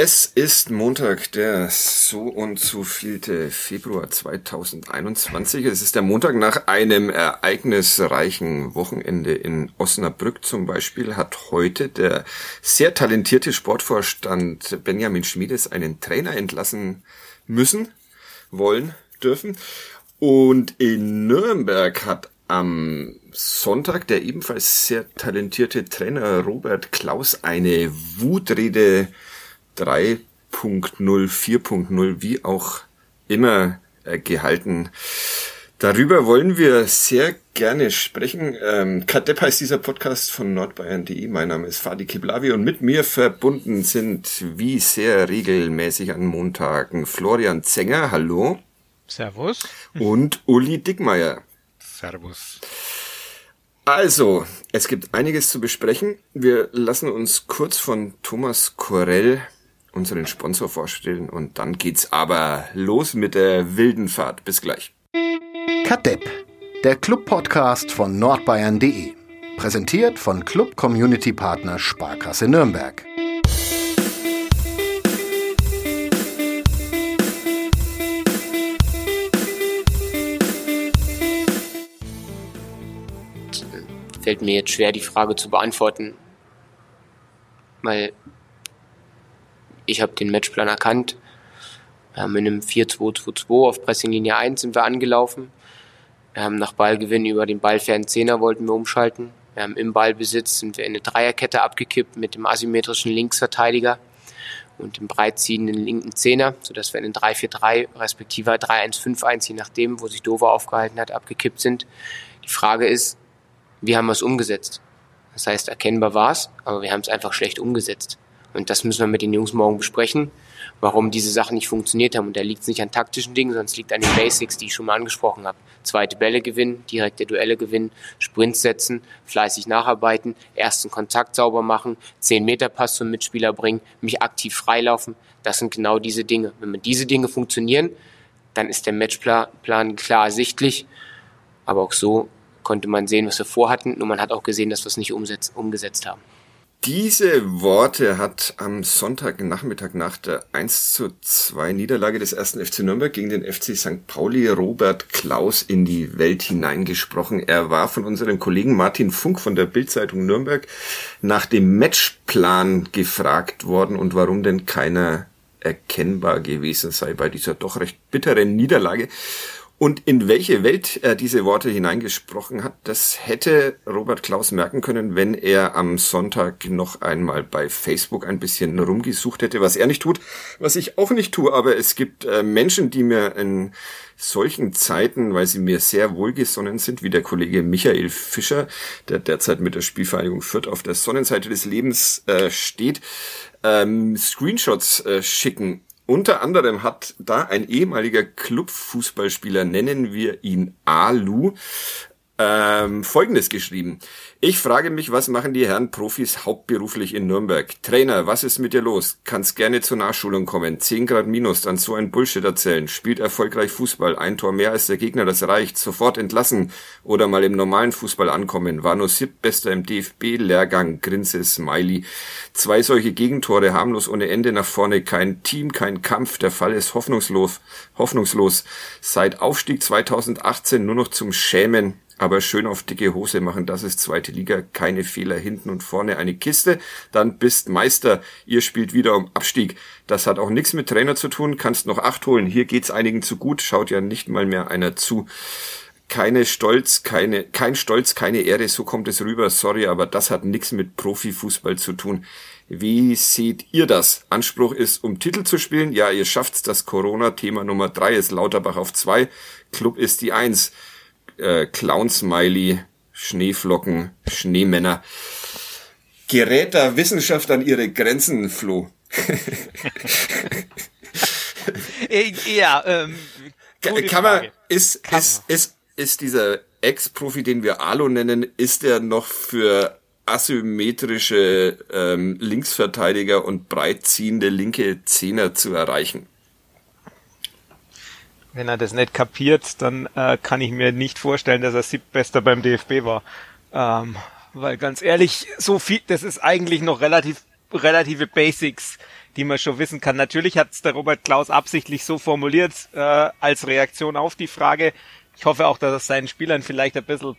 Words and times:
Es 0.00 0.26
ist 0.32 0.70
Montag, 0.70 1.32
der 1.32 1.70
so 1.70 2.20
und 2.20 2.60
so 2.60 2.84
vielte 2.84 3.50
Februar 3.50 4.08
2021. 4.08 5.64
Es 5.64 5.82
ist 5.82 5.96
der 5.96 6.02
Montag 6.02 6.36
nach 6.36 6.68
einem 6.68 7.10
ereignisreichen 7.10 8.76
Wochenende 8.76 9.34
in 9.34 9.72
Osnabrück 9.76 10.44
zum 10.44 10.66
Beispiel 10.66 11.16
hat 11.16 11.50
heute 11.50 11.88
der 11.88 12.24
sehr 12.62 12.94
talentierte 12.94 13.52
Sportvorstand 13.52 14.84
Benjamin 14.84 15.24
Schmiedes 15.24 15.72
einen 15.72 15.98
Trainer 15.98 16.36
entlassen 16.36 17.02
müssen, 17.48 17.88
wollen, 18.52 18.94
dürfen. 19.20 19.56
Und 20.20 20.76
in 20.78 21.26
Nürnberg 21.26 22.06
hat 22.06 22.30
am 22.46 23.16
Sonntag 23.32 24.06
der 24.06 24.22
ebenfalls 24.22 24.86
sehr 24.86 25.12
talentierte 25.16 25.86
Trainer 25.86 26.44
Robert 26.44 26.92
Klaus 26.92 27.42
eine 27.42 27.90
Wutrede 28.18 29.08
3.0, 29.78 30.20
4.0, 31.00 32.22
wie 32.22 32.44
auch 32.44 32.80
immer 33.28 33.80
äh, 34.04 34.18
gehalten. 34.18 34.90
Darüber 35.78 36.26
wollen 36.26 36.56
wir 36.56 36.86
sehr 36.88 37.36
gerne 37.54 37.92
sprechen. 37.92 38.56
Ähm, 38.60 39.06
Kadepp 39.06 39.40
heißt 39.40 39.60
dieser 39.60 39.78
Podcast 39.78 40.32
von 40.32 40.52
nordbayern.de. 40.52 41.28
Mein 41.28 41.48
Name 41.48 41.68
ist 41.68 41.78
Fadi 41.78 42.04
Kiblavi 42.04 42.50
und 42.50 42.64
mit 42.64 42.82
mir 42.82 43.04
verbunden 43.04 43.84
sind 43.84 44.44
wie 44.56 44.80
sehr 44.80 45.28
regelmäßig 45.28 46.12
an 46.12 46.26
Montagen 46.26 47.06
Florian 47.06 47.62
Zenger, 47.62 48.10
hallo. 48.10 48.58
Servus. 49.06 49.68
Und 49.98 50.42
Uli 50.46 50.78
Dickmeier. 50.78 51.42
Servus. 51.78 52.60
Also, 53.84 54.44
es 54.72 54.86
gibt 54.88 55.14
einiges 55.14 55.48
zu 55.48 55.60
besprechen. 55.60 56.18
Wir 56.34 56.68
lassen 56.72 57.08
uns 57.08 57.46
kurz 57.46 57.78
von 57.78 58.14
Thomas 58.22 58.76
Korell 58.76 59.40
unseren 59.98 60.26
Sponsor 60.26 60.68
vorstellen 60.68 61.28
und 61.28 61.58
dann 61.58 61.76
geht's 61.76 62.12
aber 62.12 62.64
los 62.72 63.14
mit 63.14 63.34
der 63.34 63.76
wilden 63.76 64.08
Fahrt. 64.08 64.44
Bis 64.44 64.62
gleich. 64.62 64.94
Kadepp, 65.84 66.24
der 66.84 66.96
Club-Podcast 66.96 67.90
von 67.90 68.18
nordbayern.de. 68.18 69.14
Präsentiert 69.56 70.18
von 70.18 70.44
Club 70.44 70.76
Community 70.76 71.32
Partner 71.32 71.80
Sparkasse 71.80 72.46
Nürnberg. 72.46 73.04
Fällt 84.22 84.42
mir 84.42 84.54
jetzt 84.54 84.70
schwer, 84.70 84.92
die 84.92 85.00
Frage 85.00 85.34
zu 85.34 85.50
beantworten, 85.50 86.14
weil 87.82 88.12
ich 89.88 90.02
habe 90.02 90.12
den 90.12 90.30
Matchplan 90.30 90.68
erkannt. 90.68 91.16
Wir 92.12 92.22
haben 92.22 92.36
in 92.36 92.46
einem 92.46 92.60
4-2-2-2 92.60 93.68
auf 93.68 93.82
Pressinglinie 93.82 94.36
1 94.36 94.60
sind 94.60 94.74
wir 94.74 94.84
angelaufen. 94.84 95.50
Wir 96.34 96.42
haben 96.42 96.56
nach 96.56 96.72
Ballgewinn 96.72 97.24
über 97.24 97.46
den 97.46 97.58
ballfernen 97.58 98.06
Zehner 98.06 98.40
wollten 98.40 98.66
wir 98.66 98.74
umschalten. 98.74 99.30
Wir 99.54 99.62
haben 99.62 99.76
im 99.76 99.94
Ballbesitz 99.94 100.58
sind 100.58 100.76
wir 100.76 100.84
in 100.84 100.92
eine 100.92 101.00
Dreierkette 101.00 101.62
abgekippt 101.62 102.16
mit 102.16 102.34
dem 102.34 102.44
asymmetrischen 102.44 103.10
Linksverteidiger 103.12 103.98
und 104.76 104.98
dem 104.98 105.08
breitziehenden 105.08 105.74
linken 105.74 106.14
Zehner, 106.14 106.54
sodass 106.60 106.92
wir 106.92 106.98
in 106.98 107.10
den 107.10 107.14
3-4-3 107.14 107.88
respektive 107.96 108.52
3-1-5-1, 108.52 109.48
je 109.48 109.54
nachdem, 109.54 110.00
wo 110.00 110.06
sich 110.06 110.22
Dover 110.22 110.52
aufgehalten 110.52 111.00
hat, 111.00 111.10
abgekippt 111.10 111.60
sind. 111.60 111.86
Die 112.44 112.48
Frage 112.48 112.86
ist, 112.86 113.16
wie 113.80 113.96
haben 113.96 114.06
wir 114.06 114.12
es 114.12 114.22
umgesetzt? 114.22 114.82
Das 115.32 115.46
heißt, 115.46 115.68
erkennbar 115.68 116.12
war 116.12 116.32
es, 116.32 116.50
aber 116.64 116.82
wir 116.82 116.92
haben 116.92 117.00
es 117.00 117.08
einfach 117.08 117.32
schlecht 117.32 117.58
umgesetzt. 117.58 118.18
Und 118.54 118.70
das 118.70 118.82
müssen 118.84 119.00
wir 119.00 119.06
mit 119.06 119.22
den 119.22 119.32
Jungs 119.32 119.52
morgen 119.52 119.76
besprechen, 119.76 120.30
warum 120.80 121.10
diese 121.10 121.30
Sachen 121.30 121.54
nicht 121.54 121.68
funktioniert 121.68 122.16
haben. 122.16 122.28
Und 122.28 122.36
da 122.36 122.40
liegt 122.40 122.62
es 122.62 122.68
nicht 122.68 122.80
an 122.80 122.90
taktischen 122.90 123.34
Dingen, 123.34 123.50
sondern 123.50 123.66
es 123.66 123.76
liegt 123.76 123.92
an 123.92 124.00
den 124.00 124.14
Basics, 124.16 124.56
die 124.56 124.66
ich 124.66 124.74
schon 124.74 124.86
mal 124.86 124.94
angesprochen 124.94 125.46
habe. 125.46 125.58
Zweite 125.82 126.16
Bälle 126.16 126.40
gewinnen, 126.40 126.84
direkte 126.90 127.26
Duelle 127.26 127.56
gewinnen, 127.56 127.92
Sprints 128.18 128.62
setzen, 128.62 129.02
fleißig 129.26 129.66
nacharbeiten, 129.66 130.34
ersten 130.54 130.90
Kontakt 130.90 131.34
sauber 131.34 131.62
machen, 131.62 131.96
10 132.20 132.44
Meter 132.44 132.68
Pass 132.68 132.96
zum 132.96 133.10
Mitspieler 133.10 133.52
bringen, 133.52 133.80
mich 134.00 134.22
aktiv 134.22 134.54
freilaufen. 134.54 135.14
Das 135.42 135.58
sind 135.58 135.72
genau 135.72 135.98
diese 135.98 136.24
Dinge. 136.24 136.52
Wenn 136.58 136.70
mir 136.72 136.78
diese 136.78 137.06
Dinge 137.06 137.28
funktionieren, 137.28 137.90
dann 138.54 138.68
ist 138.68 138.86
der 138.86 138.92
Matchplan 138.92 139.96
klar 139.96 140.24
ersichtlich. 140.24 140.86
Aber 141.64 141.82
auch 141.82 141.92
so 141.92 142.28
konnte 142.62 142.88
man 142.88 143.06
sehen, 143.06 143.26
was 143.26 143.38
wir 143.38 143.46
vorhatten. 143.46 143.96
Nur 143.98 144.08
man 144.08 144.20
hat 144.20 144.32
auch 144.32 144.42
gesehen, 144.42 144.70
dass 144.70 144.84
wir 144.84 144.88
es 144.88 144.96
nicht 144.96 145.12
umgesetzt 145.12 146.06
haben. 146.06 146.20
Diese 146.84 147.60
Worte 147.60 148.18
hat 148.18 148.54
am 148.58 148.84
Sonntagnachmittag 148.84 149.94
nach 149.94 150.16
der 150.16 150.44
1 150.52 150.92
zu 150.92 151.08
2 151.20 151.72
Niederlage 151.72 152.20
des 152.20 152.32
ersten 152.32 152.64
FC 152.64 152.80
Nürnberg 152.80 153.12
gegen 153.12 153.30
den 153.30 153.44
FC 153.44 153.76
St. 153.76 154.06
Pauli 154.06 154.46
Robert 154.48 155.08
Klaus 155.08 155.62
in 155.62 155.84
die 155.84 156.18
Welt 156.18 156.42
hineingesprochen. 156.42 157.46
Er 157.46 157.68
war 157.68 157.88
von 157.88 158.04
unserem 158.04 158.38
Kollegen 158.38 158.76
Martin 158.76 159.10
Funk 159.10 159.40
von 159.40 159.56
der 159.56 159.66
Bildzeitung 159.66 160.24
Nürnberg 160.24 160.68
nach 161.20 161.46
dem 161.46 161.78
Matchplan 161.78 162.88
gefragt 162.92 163.66
worden 163.66 163.96
und 163.96 164.14
warum 164.14 164.44
denn 164.44 164.64
keiner 164.64 165.26
erkennbar 165.60 166.38
gewesen 166.38 166.92
sei 166.92 167.12
bei 167.12 167.28
dieser 167.28 167.54
doch 167.54 167.80
recht 167.80 167.98
bitteren 168.12 168.54
Niederlage. 168.54 169.08
Und 169.78 170.02
in 170.06 170.26
welche 170.26 170.64
Welt 170.64 170.98
er 171.02 171.14
diese 171.14 171.44
Worte 171.44 171.70
hineingesprochen 171.70 172.64
hat, 172.64 172.74
das 172.82 173.16
hätte 173.24 173.76
Robert 173.86 174.24
Klaus 174.24 174.50
merken 174.50 174.80
können, 174.80 175.14
wenn 175.14 175.34
er 175.34 175.76
am 175.76 175.98
Sonntag 175.98 176.68
noch 176.68 177.00
einmal 177.00 177.44
bei 177.44 177.68
Facebook 177.68 178.26
ein 178.26 178.40
bisschen 178.40 178.76
rumgesucht 178.80 179.40
hätte, 179.40 179.60
was 179.60 179.76
er 179.76 179.86
nicht 179.86 180.02
tut, 180.02 180.20
was 180.58 180.74
ich 180.74 180.98
auch 180.98 181.12
nicht 181.12 181.32
tue. 181.32 181.52
Aber 181.52 181.76
es 181.76 181.94
gibt 181.94 182.24
äh, 182.24 182.42
Menschen, 182.42 182.90
die 182.90 183.04
mir 183.04 183.36
in 183.36 183.72
solchen 184.16 184.72
Zeiten, 184.72 185.32
weil 185.32 185.46
sie 185.46 185.60
mir 185.60 185.78
sehr 185.78 186.16
wohlgesonnen 186.16 186.78
sind, 186.78 187.04
wie 187.04 187.10
der 187.10 187.22
Kollege 187.22 187.62
Michael 187.62 188.08
Fischer, 188.08 188.66
der 189.08 189.20
derzeit 189.20 189.60
mit 189.60 189.76
der 189.76 189.80
Spielvereinigung 189.82 190.42
Fürth 190.42 190.66
auf 190.66 190.82
der 190.82 190.96
Sonnenseite 190.96 191.48
des 191.48 191.64
Lebens 191.64 192.24
äh, 192.26 192.50
steht, 192.50 193.00
ähm, 193.62 194.16
Screenshots 194.16 195.06
äh, 195.06 195.22
schicken 195.22 195.82
unter 196.08 196.40
anderem 196.40 196.82
hat 196.82 197.14
da 197.18 197.42
ein 197.42 197.68
ehemaliger 197.68 198.24
Clubfußballspieler, 198.24 199.66
nennen 199.66 200.14
wir 200.14 200.42
ihn 200.42 200.74
Alu, 200.86 201.52
ähm, 202.38 203.02
Folgendes 203.02 203.48
geschrieben. 203.48 203.98
Ich 204.40 204.60
frage 204.60 204.90
mich, 204.90 205.10
was 205.10 205.26
machen 205.26 205.52
die 205.52 205.66
Herren 205.66 205.90
Profis 205.90 206.46
hauptberuflich 206.46 207.12
in 207.12 207.26
Nürnberg? 207.26 207.82
Trainer, 207.82 208.28
was 208.28 208.44
ist 208.44 208.60
mit 208.60 208.72
dir 208.72 208.80
los? 208.80 209.18
Kannst 209.24 209.56
gerne 209.56 209.80
zur 209.80 209.96
Nachschulung 209.96 210.46
kommen. 210.46 210.78
10 210.78 211.06
Grad 211.06 211.26
minus, 211.26 211.62
dann 211.62 211.76
so 211.76 211.96
ein 211.96 212.12
Bullshit 212.12 212.44
erzählen. 212.44 212.86
Spielt 212.86 213.18
erfolgreich 213.18 213.72
Fußball, 213.72 214.16
ein 214.16 214.38
Tor 214.38 214.52
mehr 214.52 214.70
als 214.70 214.86
der 214.86 214.96
Gegner, 214.96 215.24
das 215.24 215.42
reicht. 215.42 215.78
Sofort 215.78 216.16
entlassen 216.16 216.70
oder 217.02 217.26
mal 217.26 217.42
im 217.42 217.52
normalen 217.52 217.90
Fußball 217.90 218.30
ankommen. 218.30 218.84
War 218.84 218.94
nur 218.94 219.08
siebtbester 219.08 219.72
im 219.72 219.84
DFB-Lehrgang, 219.84 221.00
Grinse, 221.00 221.42
Smiley. 221.42 222.04
Zwei 222.52 222.82
solche 222.82 223.12
Gegentore, 223.12 223.72
harmlos 223.72 224.08
ohne 224.08 224.28
Ende 224.28 224.52
nach 224.52 224.64
vorne. 224.64 225.02
Kein 225.02 225.42
Team, 225.42 225.72
kein 225.72 226.02
Kampf. 226.02 226.38
Der 226.38 226.52
Fall 226.52 226.72
ist 226.72 226.94
hoffnungslos. 226.94 227.60
Hoffnungslos. 227.96 228.62
Seit 229.00 229.40
Aufstieg 229.40 229.82
2018 229.82 230.86
nur 230.86 230.94
noch 230.94 231.08
zum 231.08 231.32
Schämen 231.32 231.94
aber 232.18 232.40
schön 232.40 232.66
auf 232.66 232.82
dicke 232.82 233.14
Hose 233.14 233.40
machen, 233.40 233.64
das 233.64 233.82
ist 233.82 234.00
zweite 234.00 234.32
Liga, 234.32 234.60
keine 234.60 235.04
Fehler 235.04 235.38
hinten 235.38 235.70
und 235.70 235.82
vorne 235.82 236.16
eine 236.18 236.34
Kiste, 236.34 236.78
dann 237.12 237.38
bist 237.38 237.68
Meister, 237.68 238.20
ihr 238.44 238.60
spielt 238.60 238.92
wieder 238.92 239.16
um 239.16 239.30
Abstieg. 239.34 239.76
Das 240.06 240.26
hat 240.26 240.38
auch 240.38 240.50
nichts 240.50 240.72
mit 240.72 240.88
Trainer 240.88 241.14
zu 241.14 241.28
tun, 241.28 241.56
kannst 241.56 241.86
noch 241.86 241.98
acht 241.98 242.26
holen, 242.26 242.46
hier 242.46 242.64
geht's 242.64 242.90
einigen 242.90 243.22
zu 243.22 243.36
gut, 243.36 243.62
schaut 243.62 243.90
ja 243.90 244.00
nicht 244.00 244.28
mal 244.28 244.46
mehr 244.46 244.70
einer 244.70 244.96
zu. 244.96 245.26
Keine 246.08 246.46
Stolz, 246.46 247.02
keine, 247.02 247.44
kein 247.44 247.74
Stolz, 247.74 248.14
keine 248.14 248.40
Ehre, 248.40 248.66
so 248.68 248.82
kommt 248.82 249.08
es 249.08 249.20
rüber, 249.20 249.50
sorry, 249.50 249.86
aber 249.86 250.06
das 250.06 250.30
hat 250.30 250.44
nichts 250.44 250.72
mit 250.72 250.96
Profifußball 250.96 251.76
zu 251.76 251.92
tun. 251.92 252.24
Wie 252.70 253.14
seht 253.14 253.66
ihr 253.72 253.86
das? 253.86 254.26
Anspruch 254.28 254.72
ist, 254.72 255.02
um 255.02 255.18
Titel 255.18 255.42
zu 255.44 255.56
spielen. 255.56 255.90
Ja, 255.92 256.10
ihr 256.10 256.26
schafft's. 256.26 256.62
Das 256.62 256.84
Corona-Thema 256.84 257.64
Nummer 257.64 257.88
drei 257.88 258.14
ist 258.14 258.30
Lauterbach 258.30 258.76
auf 258.76 258.92
zwei. 258.92 259.28
Club 259.72 259.96
ist 259.96 260.20
die 260.20 260.32
eins 260.32 260.72
äh, 261.38 261.66
Clown-Smiley, 261.66 262.80
Schneeflocken, 263.12 264.10
Schneemänner. 264.26 265.02
Gerät 266.28 266.74
da 266.74 266.96
Wissenschaft 266.96 267.50
an 267.50 267.64
ihre 267.64 267.90
Grenzen, 267.90 268.48
Flo? 268.48 268.90
Äh, 272.08 272.32
ja, 272.56 272.82
ähm, 272.86 273.14
kann 273.82 274.22
man, 274.22 274.48
ist, 274.68 275.02
kann 275.04 275.18
ist, 275.18 275.42
ist, 275.48 275.76
ist 275.96 276.20
dieser 276.22 276.60
Ex-Profi, 276.80 277.42
den 277.42 277.62
wir 277.62 277.82
Alo 277.82 278.08
nennen, 278.08 278.46
ist 278.56 278.82
der 278.82 279.00
noch 279.00 279.26
für 279.26 279.98
asymmetrische 280.26 281.78
ähm, 281.92 282.36
Linksverteidiger 282.40 283.44
und 283.44 283.68
breit 283.68 284.06
ziehende 284.06 284.48
linke 284.48 285.04
Zehner 285.04 285.54
zu 285.54 285.74
erreichen. 285.74 286.26
Wenn 288.58 288.66
er 288.66 288.76
das 288.76 288.92
nicht 288.92 289.14
kapiert, 289.14 289.80
dann 289.82 290.08
äh, 290.16 290.36
kann 290.36 290.60
ich 290.60 290.72
mir 290.72 290.90
nicht 290.90 291.20
vorstellen, 291.20 291.62
dass 291.62 291.74
er 291.74 291.84
siebtbester 291.84 292.40
beim 292.42 292.60
DFB 292.60 293.04
war. 293.04 293.22
Ähm, 293.72 294.16
weil 294.52 294.76
ganz 294.78 295.00
ehrlich, 295.00 295.46
so 295.58 295.78
viel, 295.78 296.00
das 296.08 296.24
ist 296.24 296.40
eigentlich 296.40 296.82
noch 296.82 297.00
relativ 297.00 297.44
relative 297.72 298.26
Basics, 298.26 298.98
die 299.36 299.44
man 299.44 299.58
schon 299.58 299.78
wissen 299.78 300.00
kann. 300.00 300.16
Natürlich 300.16 300.58
hat 300.58 300.72
es 300.72 300.82
der 300.82 300.94
Robert 300.94 301.22
Klaus 301.22 301.50
absichtlich 301.50 302.04
so 302.04 302.18
formuliert 302.18 302.88
äh, 302.94 303.30
als 303.38 303.68
Reaktion 303.68 304.16
auf 304.16 304.34
die 304.34 304.48
Frage. 304.48 304.92
Ich 305.36 305.44
hoffe 305.44 305.68
auch, 305.68 305.78
dass 305.78 305.94
es 305.94 306.08
seinen 306.08 306.26
Spielern 306.26 306.62
vielleicht 306.62 306.96
ein 306.96 307.04
bisschen 307.04 307.36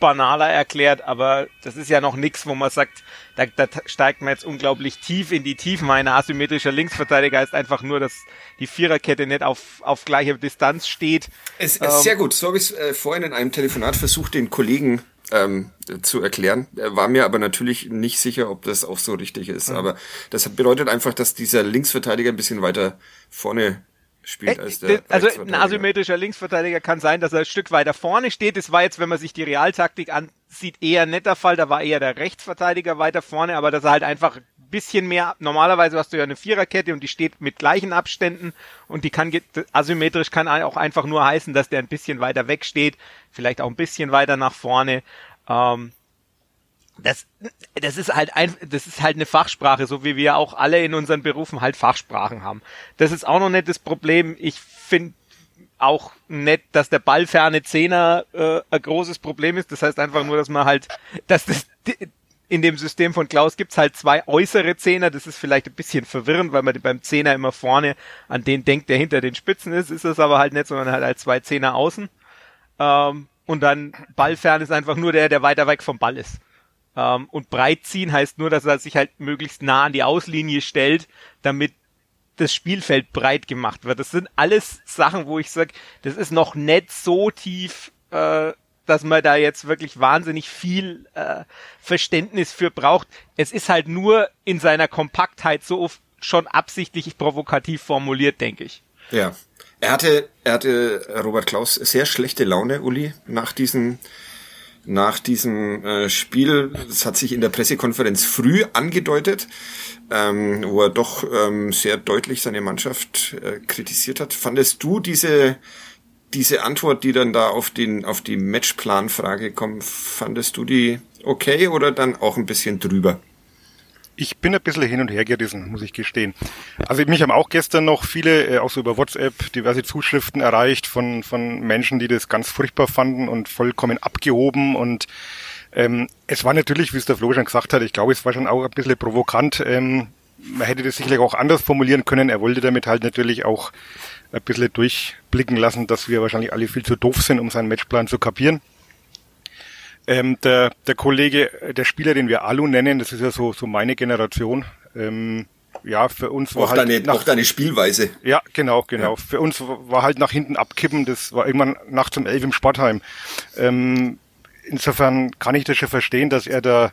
banaler 0.00 0.48
erklärt, 0.48 1.02
aber 1.02 1.48
das 1.62 1.76
ist 1.76 1.88
ja 1.88 2.00
noch 2.00 2.16
nichts, 2.16 2.46
wo 2.46 2.54
man 2.54 2.70
sagt, 2.70 3.02
da, 3.36 3.46
da 3.46 3.66
steigt 3.86 4.20
man 4.20 4.30
jetzt 4.30 4.44
unglaublich 4.44 4.98
tief 4.98 5.32
in 5.32 5.44
die 5.44 5.54
Tiefen. 5.54 5.90
Ein 5.90 6.08
asymmetrischer 6.08 6.72
Linksverteidiger 6.72 7.42
ist 7.42 7.54
einfach 7.54 7.82
nur, 7.82 8.00
dass 8.00 8.14
die 8.58 8.66
Viererkette 8.66 9.26
nicht 9.26 9.42
auf, 9.42 9.82
auf 9.82 10.04
gleicher 10.04 10.34
Distanz 10.34 10.86
steht. 10.88 11.28
Es 11.58 11.76
ist 11.76 11.82
ähm, 11.82 12.02
sehr 12.02 12.16
gut. 12.16 12.32
So 12.32 12.48
habe 12.48 12.56
ich 12.56 12.64
es 12.64 12.72
äh, 12.72 12.94
vorhin 12.94 13.22
in 13.22 13.32
einem 13.32 13.52
Telefonat 13.52 13.96
versucht, 13.96 14.34
den 14.34 14.50
Kollegen 14.50 15.02
ähm, 15.30 15.70
zu 16.02 16.22
erklären. 16.22 16.66
Er 16.76 16.96
war 16.96 17.08
mir 17.08 17.24
aber 17.24 17.38
natürlich 17.38 17.90
nicht 17.90 18.18
sicher, 18.18 18.50
ob 18.50 18.62
das 18.62 18.84
auch 18.84 18.98
so 18.98 19.14
richtig 19.14 19.48
ist. 19.48 19.70
Mhm. 19.70 19.76
Aber 19.76 19.96
das 20.30 20.48
bedeutet 20.48 20.88
einfach, 20.88 21.14
dass 21.14 21.34
dieser 21.34 21.62
Linksverteidiger 21.62 22.30
ein 22.30 22.36
bisschen 22.36 22.62
weiter 22.62 22.98
vorne 23.30 23.82
spielt 24.28 24.58
als 24.58 24.80
der 24.80 25.02
Also 25.08 25.28
ein 25.40 25.54
asymmetrischer 25.54 26.16
Linksverteidiger 26.16 26.80
kann 26.80 27.00
sein, 27.00 27.20
dass 27.20 27.32
er 27.32 27.40
ein 27.40 27.44
Stück 27.44 27.70
weiter 27.70 27.94
vorne 27.94 28.30
steht. 28.30 28.56
Das 28.56 28.70
war 28.70 28.82
jetzt, 28.82 28.98
wenn 28.98 29.08
man 29.08 29.18
sich 29.18 29.32
die 29.32 29.42
Realtaktik 29.42 30.12
ansieht, 30.12 30.76
eher 30.80 31.02
ein 31.02 31.10
netter 31.10 31.34
Fall. 31.34 31.56
Da 31.56 31.68
war 31.68 31.82
eher 31.82 32.00
der 32.00 32.16
Rechtsverteidiger 32.16 32.98
weiter 32.98 33.22
vorne, 33.22 33.56
aber 33.56 33.70
dass 33.70 33.84
er 33.84 33.90
halt 33.92 34.02
einfach 34.02 34.36
ein 34.36 34.44
bisschen 34.70 35.08
mehr, 35.08 35.34
normalerweise 35.38 35.96
hast 35.96 36.12
du 36.12 36.18
ja 36.18 36.24
eine 36.24 36.36
Viererkette 36.36 36.92
und 36.92 37.02
die 37.02 37.08
steht 37.08 37.40
mit 37.40 37.56
gleichen 37.56 37.92
Abständen 37.92 38.52
und 38.86 39.04
die 39.04 39.10
kann, 39.10 39.32
asymmetrisch 39.72 40.30
kann 40.30 40.46
auch 40.46 40.76
einfach 40.76 41.06
nur 41.06 41.24
heißen, 41.24 41.54
dass 41.54 41.70
der 41.70 41.78
ein 41.78 41.88
bisschen 41.88 42.20
weiter 42.20 42.48
weg 42.48 42.66
steht, 42.66 42.98
vielleicht 43.30 43.60
auch 43.62 43.68
ein 43.68 43.76
bisschen 43.76 44.12
weiter 44.12 44.36
nach 44.36 44.52
vorne. 44.52 45.02
Ähm, 45.48 45.92
das, 46.98 47.26
das 47.74 47.96
ist 47.96 48.14
halt 48.14 48.34
ein, 48.34 48.54
das 48.68 48.86
ist 48.86 49.02
halt 49.02 49.16
eine 49.16 49.26
Fachsprache, 49.26 49.86
so 49.86 50.04
wie 50.04 50.16
wir 50.16 50.36
auch 50.36 50.54
alle 50.54 50.84
in 50.84 50.94
unseren 50.94 51.22
Berufen 51.22 51.60
halt 51.60 51.76
Fachsprachen 51.76 52.42
haben. 52.42 52.62
Das 52.96 53.12
ist 53.12 53.26
auch 53.26 53.40
noch 53.40 53.50
nicht 53.50 53.68
das 53.68 53.78
Problem. 53.78 54.36
Ich 54.38 54.58
finde 54.60 55.14
auch 55.78 56.12
nett, 56.26 56.62
dass 56.72 56.88
der 56.88 56.98
ballferne 56.98 57.62
Zehner 57.62 58.24
äh, 58.32 58.60
ein 58.70 58.82
großes 58.82 59.20
Problem 59.20 59.56
ist. 59.56 59.70
Das 59.70 59.82
heißt 59.82 59.98
einfach 59.98 60.24
nur, 60.24 60.36
dass 60.36 60.48
man 60.48 60.64
halt, 60.64 60.88
dass 61.28 61.44
das 61.44 61.66
in 62.48 62.62
dem 62.62 62.76
System 62.76 63.14
von 63.14 63.28
Klaus 63.28 63.56
gibt's 63.56 63.78
halt 63.78 63.96
zwei 63.96 64.26
äußere 64.26 64.76
Zehner. 64.76 65.10
Das 65.10 65.26
ist 65.26 65.38
vielleicht 65.38 65.66
ein 65.66 65.74
bisschen 65.74 66.04
verwirrend, 66.04 66.52
weil 66.52 66.62
man 66.62 66.80
beim 66.80 67.02
Zehner 67.02 67.34
immer 67.34 67.52
vorne 67.52 67.94
an 68.26 68.42
den 68.42 68.64
denkt, 68.64 68.88
der 68.88 68.96
hinter 68.96 69.20
den 69.20 69.34
Spitzen 69.34 69.72
ist. 69.72 69.90
Ist 69.90 70.04
es 70.04 70.18
aber 70.18 70.38
halt 70.38 70.52
nicht, 70.52 70.66
sondern 70.66 70.90
halt 70.90 71.04
als 71.04 71.20
zwei 71.20 71.40
Zehner 71.40 71.74
außen. 71.74 72.08
Ähm, 72.78 73.28
und 73.46 73.60
dann 73.60 73.92
ballfern 74.16 74.62
ist 74.62 74.72
einfach 74.72 74.96
nur 74.96 75.12
der, 75.12 75.28
der 75.28 75.42
weiter 75.42 75.66
weg 75.66 75.82
vom 75.82 75.98
Ball 75.98 76.16
ist. 76.16 76.38
Ähm, 76.96 77.28
und 77.30 77.50
breit 77.50 77.84
ziehen 77.84 78.12
heißt 78.12 78.38
nur, 78.38 78.50
dass 78.50 78.64
er 78.64 78.78
sich 78.78 78.96
halt 78.96 79.18
möglichst 79.18 79.62
nah 79.62 79.84
an 79.84 79.92
die 79.92 80.02
Auslinie 80.02 80.60
stellt, 80.60 81.08
damit 81.42 81.72
das 82.36 82.54
Spielfeld 82.54 83.12
breit 83.12 83.48
gemacht 83.48 83.84
wird. 83.84 83.98
Das 83.98 84.10
sind 84.10 84.28
alles 84.36 84.80
Sachen, 84.84 85.26
wo 85.26 85.38
ich 85.38 85.50
sage, 85.50 85.74
das 86.02 86.16
ist 86.16 86.30
noch 86.30 86.54
nicht 86.54 86.92
so 86.92 87.30
tief, 87.30 87.92
äh, 88.10 88.52
dass 88.86 89.04
man 89.04 89.22
da 89.22 89.36
jetzt 89.36 89.66
wirklich 89.66 90.00
wahnsinnig 90.00 90.48
viel 90.48 91.06
äh, 91.14 91.44
Verständnis 91.80 92.52
für 92.52 92.70
braucht. 92.70 93.06
Es 93.36 93.52
ist 93.52 93.68
halt 93.68 93.86
nur 93.86 94.30
in 94.44 94.60
seiner 94.60 94.88
Kompaktheit 94.88 95.62
so 95.62 95.90
schon 96.20 96.46
absichtlich 96.46 97.18
provokativ 97.18 97.82
formuliert, 97.82 98.40
denke 98.40 98.64
ich. 98.64 98.82
Ja. 99.10 99.34
Er 99.80 99.92
hatte, 99.92 100.28
er 100.42 100.54
hatte 100.54 101.22
Robert 101.22 101.46
Klaus 101.46 101.76
sehr 101.76 102.04
schlechte 102.04 102.42
Laune, 102.42 102.82
Uli, 102.82 103.12
nach 103.26 103.52
diesem 103.52 104.00
nach 104.88 105.18
diesem 105.18 105.84
äh, 105.84 106.08
Spiel. 106.08 106.72
Das 106.88 107.04
hat 107.04 107.16
sich 107.16 107.32
in 107.32 107.40
der 107.40 107.50
Pressekonferenz 107.50 108.24
früh 108.24 108.64
angedeutet, 108.72 109.46
ähm, 110.10 110.64
wo 110.66 110.82
er 110.82 110.88
doch 110.88 111.24
ähm, 111.30 111.72
sehr 111.72 111.98
deutlich 111.98 112.42
seine 112.42 112.62
Mannschaft 112.62 113.36
äh, 113.42 113.60
kritisiert 113.60 114.18
hat. 114.18 114.32
Fandest 114.32 114.82
du 114.82 114.98
diese 114.98 115.56
diese 116.34 116.62
Antwort, 116.62 117.04
die 117.04 117.12
dann 117.12 117.32
da 117.32 117.48
auf 117.48 117.70
den 117.70 118.04
auf 118.04 118.20
die 118.20 118.36
Matchplanfrage 118.36 119.52
kommt, 119.52 119.84
fandest 119.84 120.56
du 120.56 120.64
die 120.64 121.00
okay 121.24 121.68
oder 121.68 121.92
dann 121.92 122.16
auch 122.16 122.36
ein 122.36 122.46
bisschen 122.46 122.80
drüber? 122.80 123.20
Ich 124.20 124.38
bin 124.38 124.52
ein 124.52 124.60
bisschen 124.60 124.82
hin 124.82 125.00
und 125.00 125.12
her 125.12 125.24
gerissen, 125.24 125.70
muss 125.70 125.80
ich 125.80 125.92
gestehen. 125.92 126.34
Also 126.88 127.04
mich 127.06 127.22
haben 127.22 127.30
auch 127.30 127.50
gestern 127.50 127.84
noch 127.84 128.04
viele, 128.04 128.48
äh, 128.48 128.58
auch 128.58 128.68
so 128.68 128.80
über 128.80 128.96
WhatsApp, 128.96 129.52
diverse 129.52 129.84
Zuschriften 129.84 130.40
erreicht 130.40 130.88
von, 130.88 131.22
von 131.22 131.60
Menschen, 131.60 132.00
die 132.00 132.08
das 132.08 132.28
ganz 132.28 132.50
furchtbar 132.50 132.88
fanden 132.88 133.28
und 133.28 133.48
vollkommen 133.48 133.98
abgehoben 133.98 134.74
und 134.74 135.06
ähm, 135.72 136.08
es 136.26 136.42
war 136.42 136.52
natürlich, 136.52 136.92
wie 136.92 136.96
es 136.96 137.04
der 137.04 137.16
Flo 137.16 137.32
schon 137.32 137.44
gesagt 137.44 137.72
hat, 137.72 137.82
ich 137.82 137.92
glaube, 137.92 138.10
es 138.10 138.24
war 138.24 138.32
schon 138.32 138.48
auch 138.48 138.64
ein 138.64 138.70
bisschen 138.70 138.96
provokant. 138.96 139.62
Ähm, 139.64 140.08
man 140.38 140.66
hätte 140.66 140.82
das 140.82 140.96
sicherlich 140.96 141.20
auch 141.20 141.34
anders 141.34 141.62
formulieren 141.62 142.04
können. 142.04 142.28
Er 142.28 142.40
wollte 142.40 142.60
damit 142.60 142.88
halt 142.88 143.04
natürlich 143.04 143.44
auch 143.44 143.70
ein 144.32 144.40
bisschen 144.40 144.72
durchblicken 144.72 145.56
lassen, 145.56 145.86
dass 145.86 146.08
wir 146.08 146.22
wahrscheinlich 146.22 146.52
alle 146.52 146.66
viel 146.66 146.84
zu 146.84 146.96
doof 146.96 147.22
sind, 147.22 147.38
um 147.38 147.50
seinen 147.50 147.68
Matchplan 147.68 148.08
zu 148.08 148.18
kapieren. 148.18 148.60
Ähm, 150.08 150.38
der, 150.42 150.72
der 150.86 150.94
Kollege, 150.94 151.50
der 151.76 151.84
Spieler, 151.84 152.14
den 152.14 152.28
wir 152.28 152.42
Alu 152.42 152.66
nennen, 152.66 152.98
das 152.98 153.12
ist 153.12 153.20
ja 153.20 153.30
so, 153.30 153.52
so 153.52 153.66
meine 153.66 153.94
Generation. 153.94 154.64
Ähm, 154.96 155.44
ja, 155.84 156.08
für 156.08 156.30
uns 156.30 156.54
war 156.54 156.64
auch 156.64 156.70
halt 156.70 156.78
deine, 156.78 157.00
nach, 157.00 157.16
auch 157.16 157.24
deine 157.24 157.44
Spielweise. 157.44 158.08
Ja, 158.22 158.40
genau, 158.54 158.82
genau. 158.86 159.10
Ja. 159.10 159.16
Für 159.16 159.40
uns 159.40 159.60
war 159.60 160.00
halt 160.02 160.18
nach 160.18 160.30
hinten 160.30 160.56
abkippen. 160.56 161.04
Das 161.04 161.32
war 161.32 161.46
irgendwann 161.46 161.76
nachts 161.90 162.16
um 162.16 162.26
elf 162.26 162.42
im 162.42 162.52
Sportheim. 162.52 163.02
Ähm, 163.58 164.18
insofern 164.64 165.30
kann 165.38 165.54
ich 165.54 165.64
das 165.64 165.76
schon 165.76 165.90
verstehen, 165.90 166.30
dass 166.30 166.46
er 166.46 166.62
da 166.62 166.90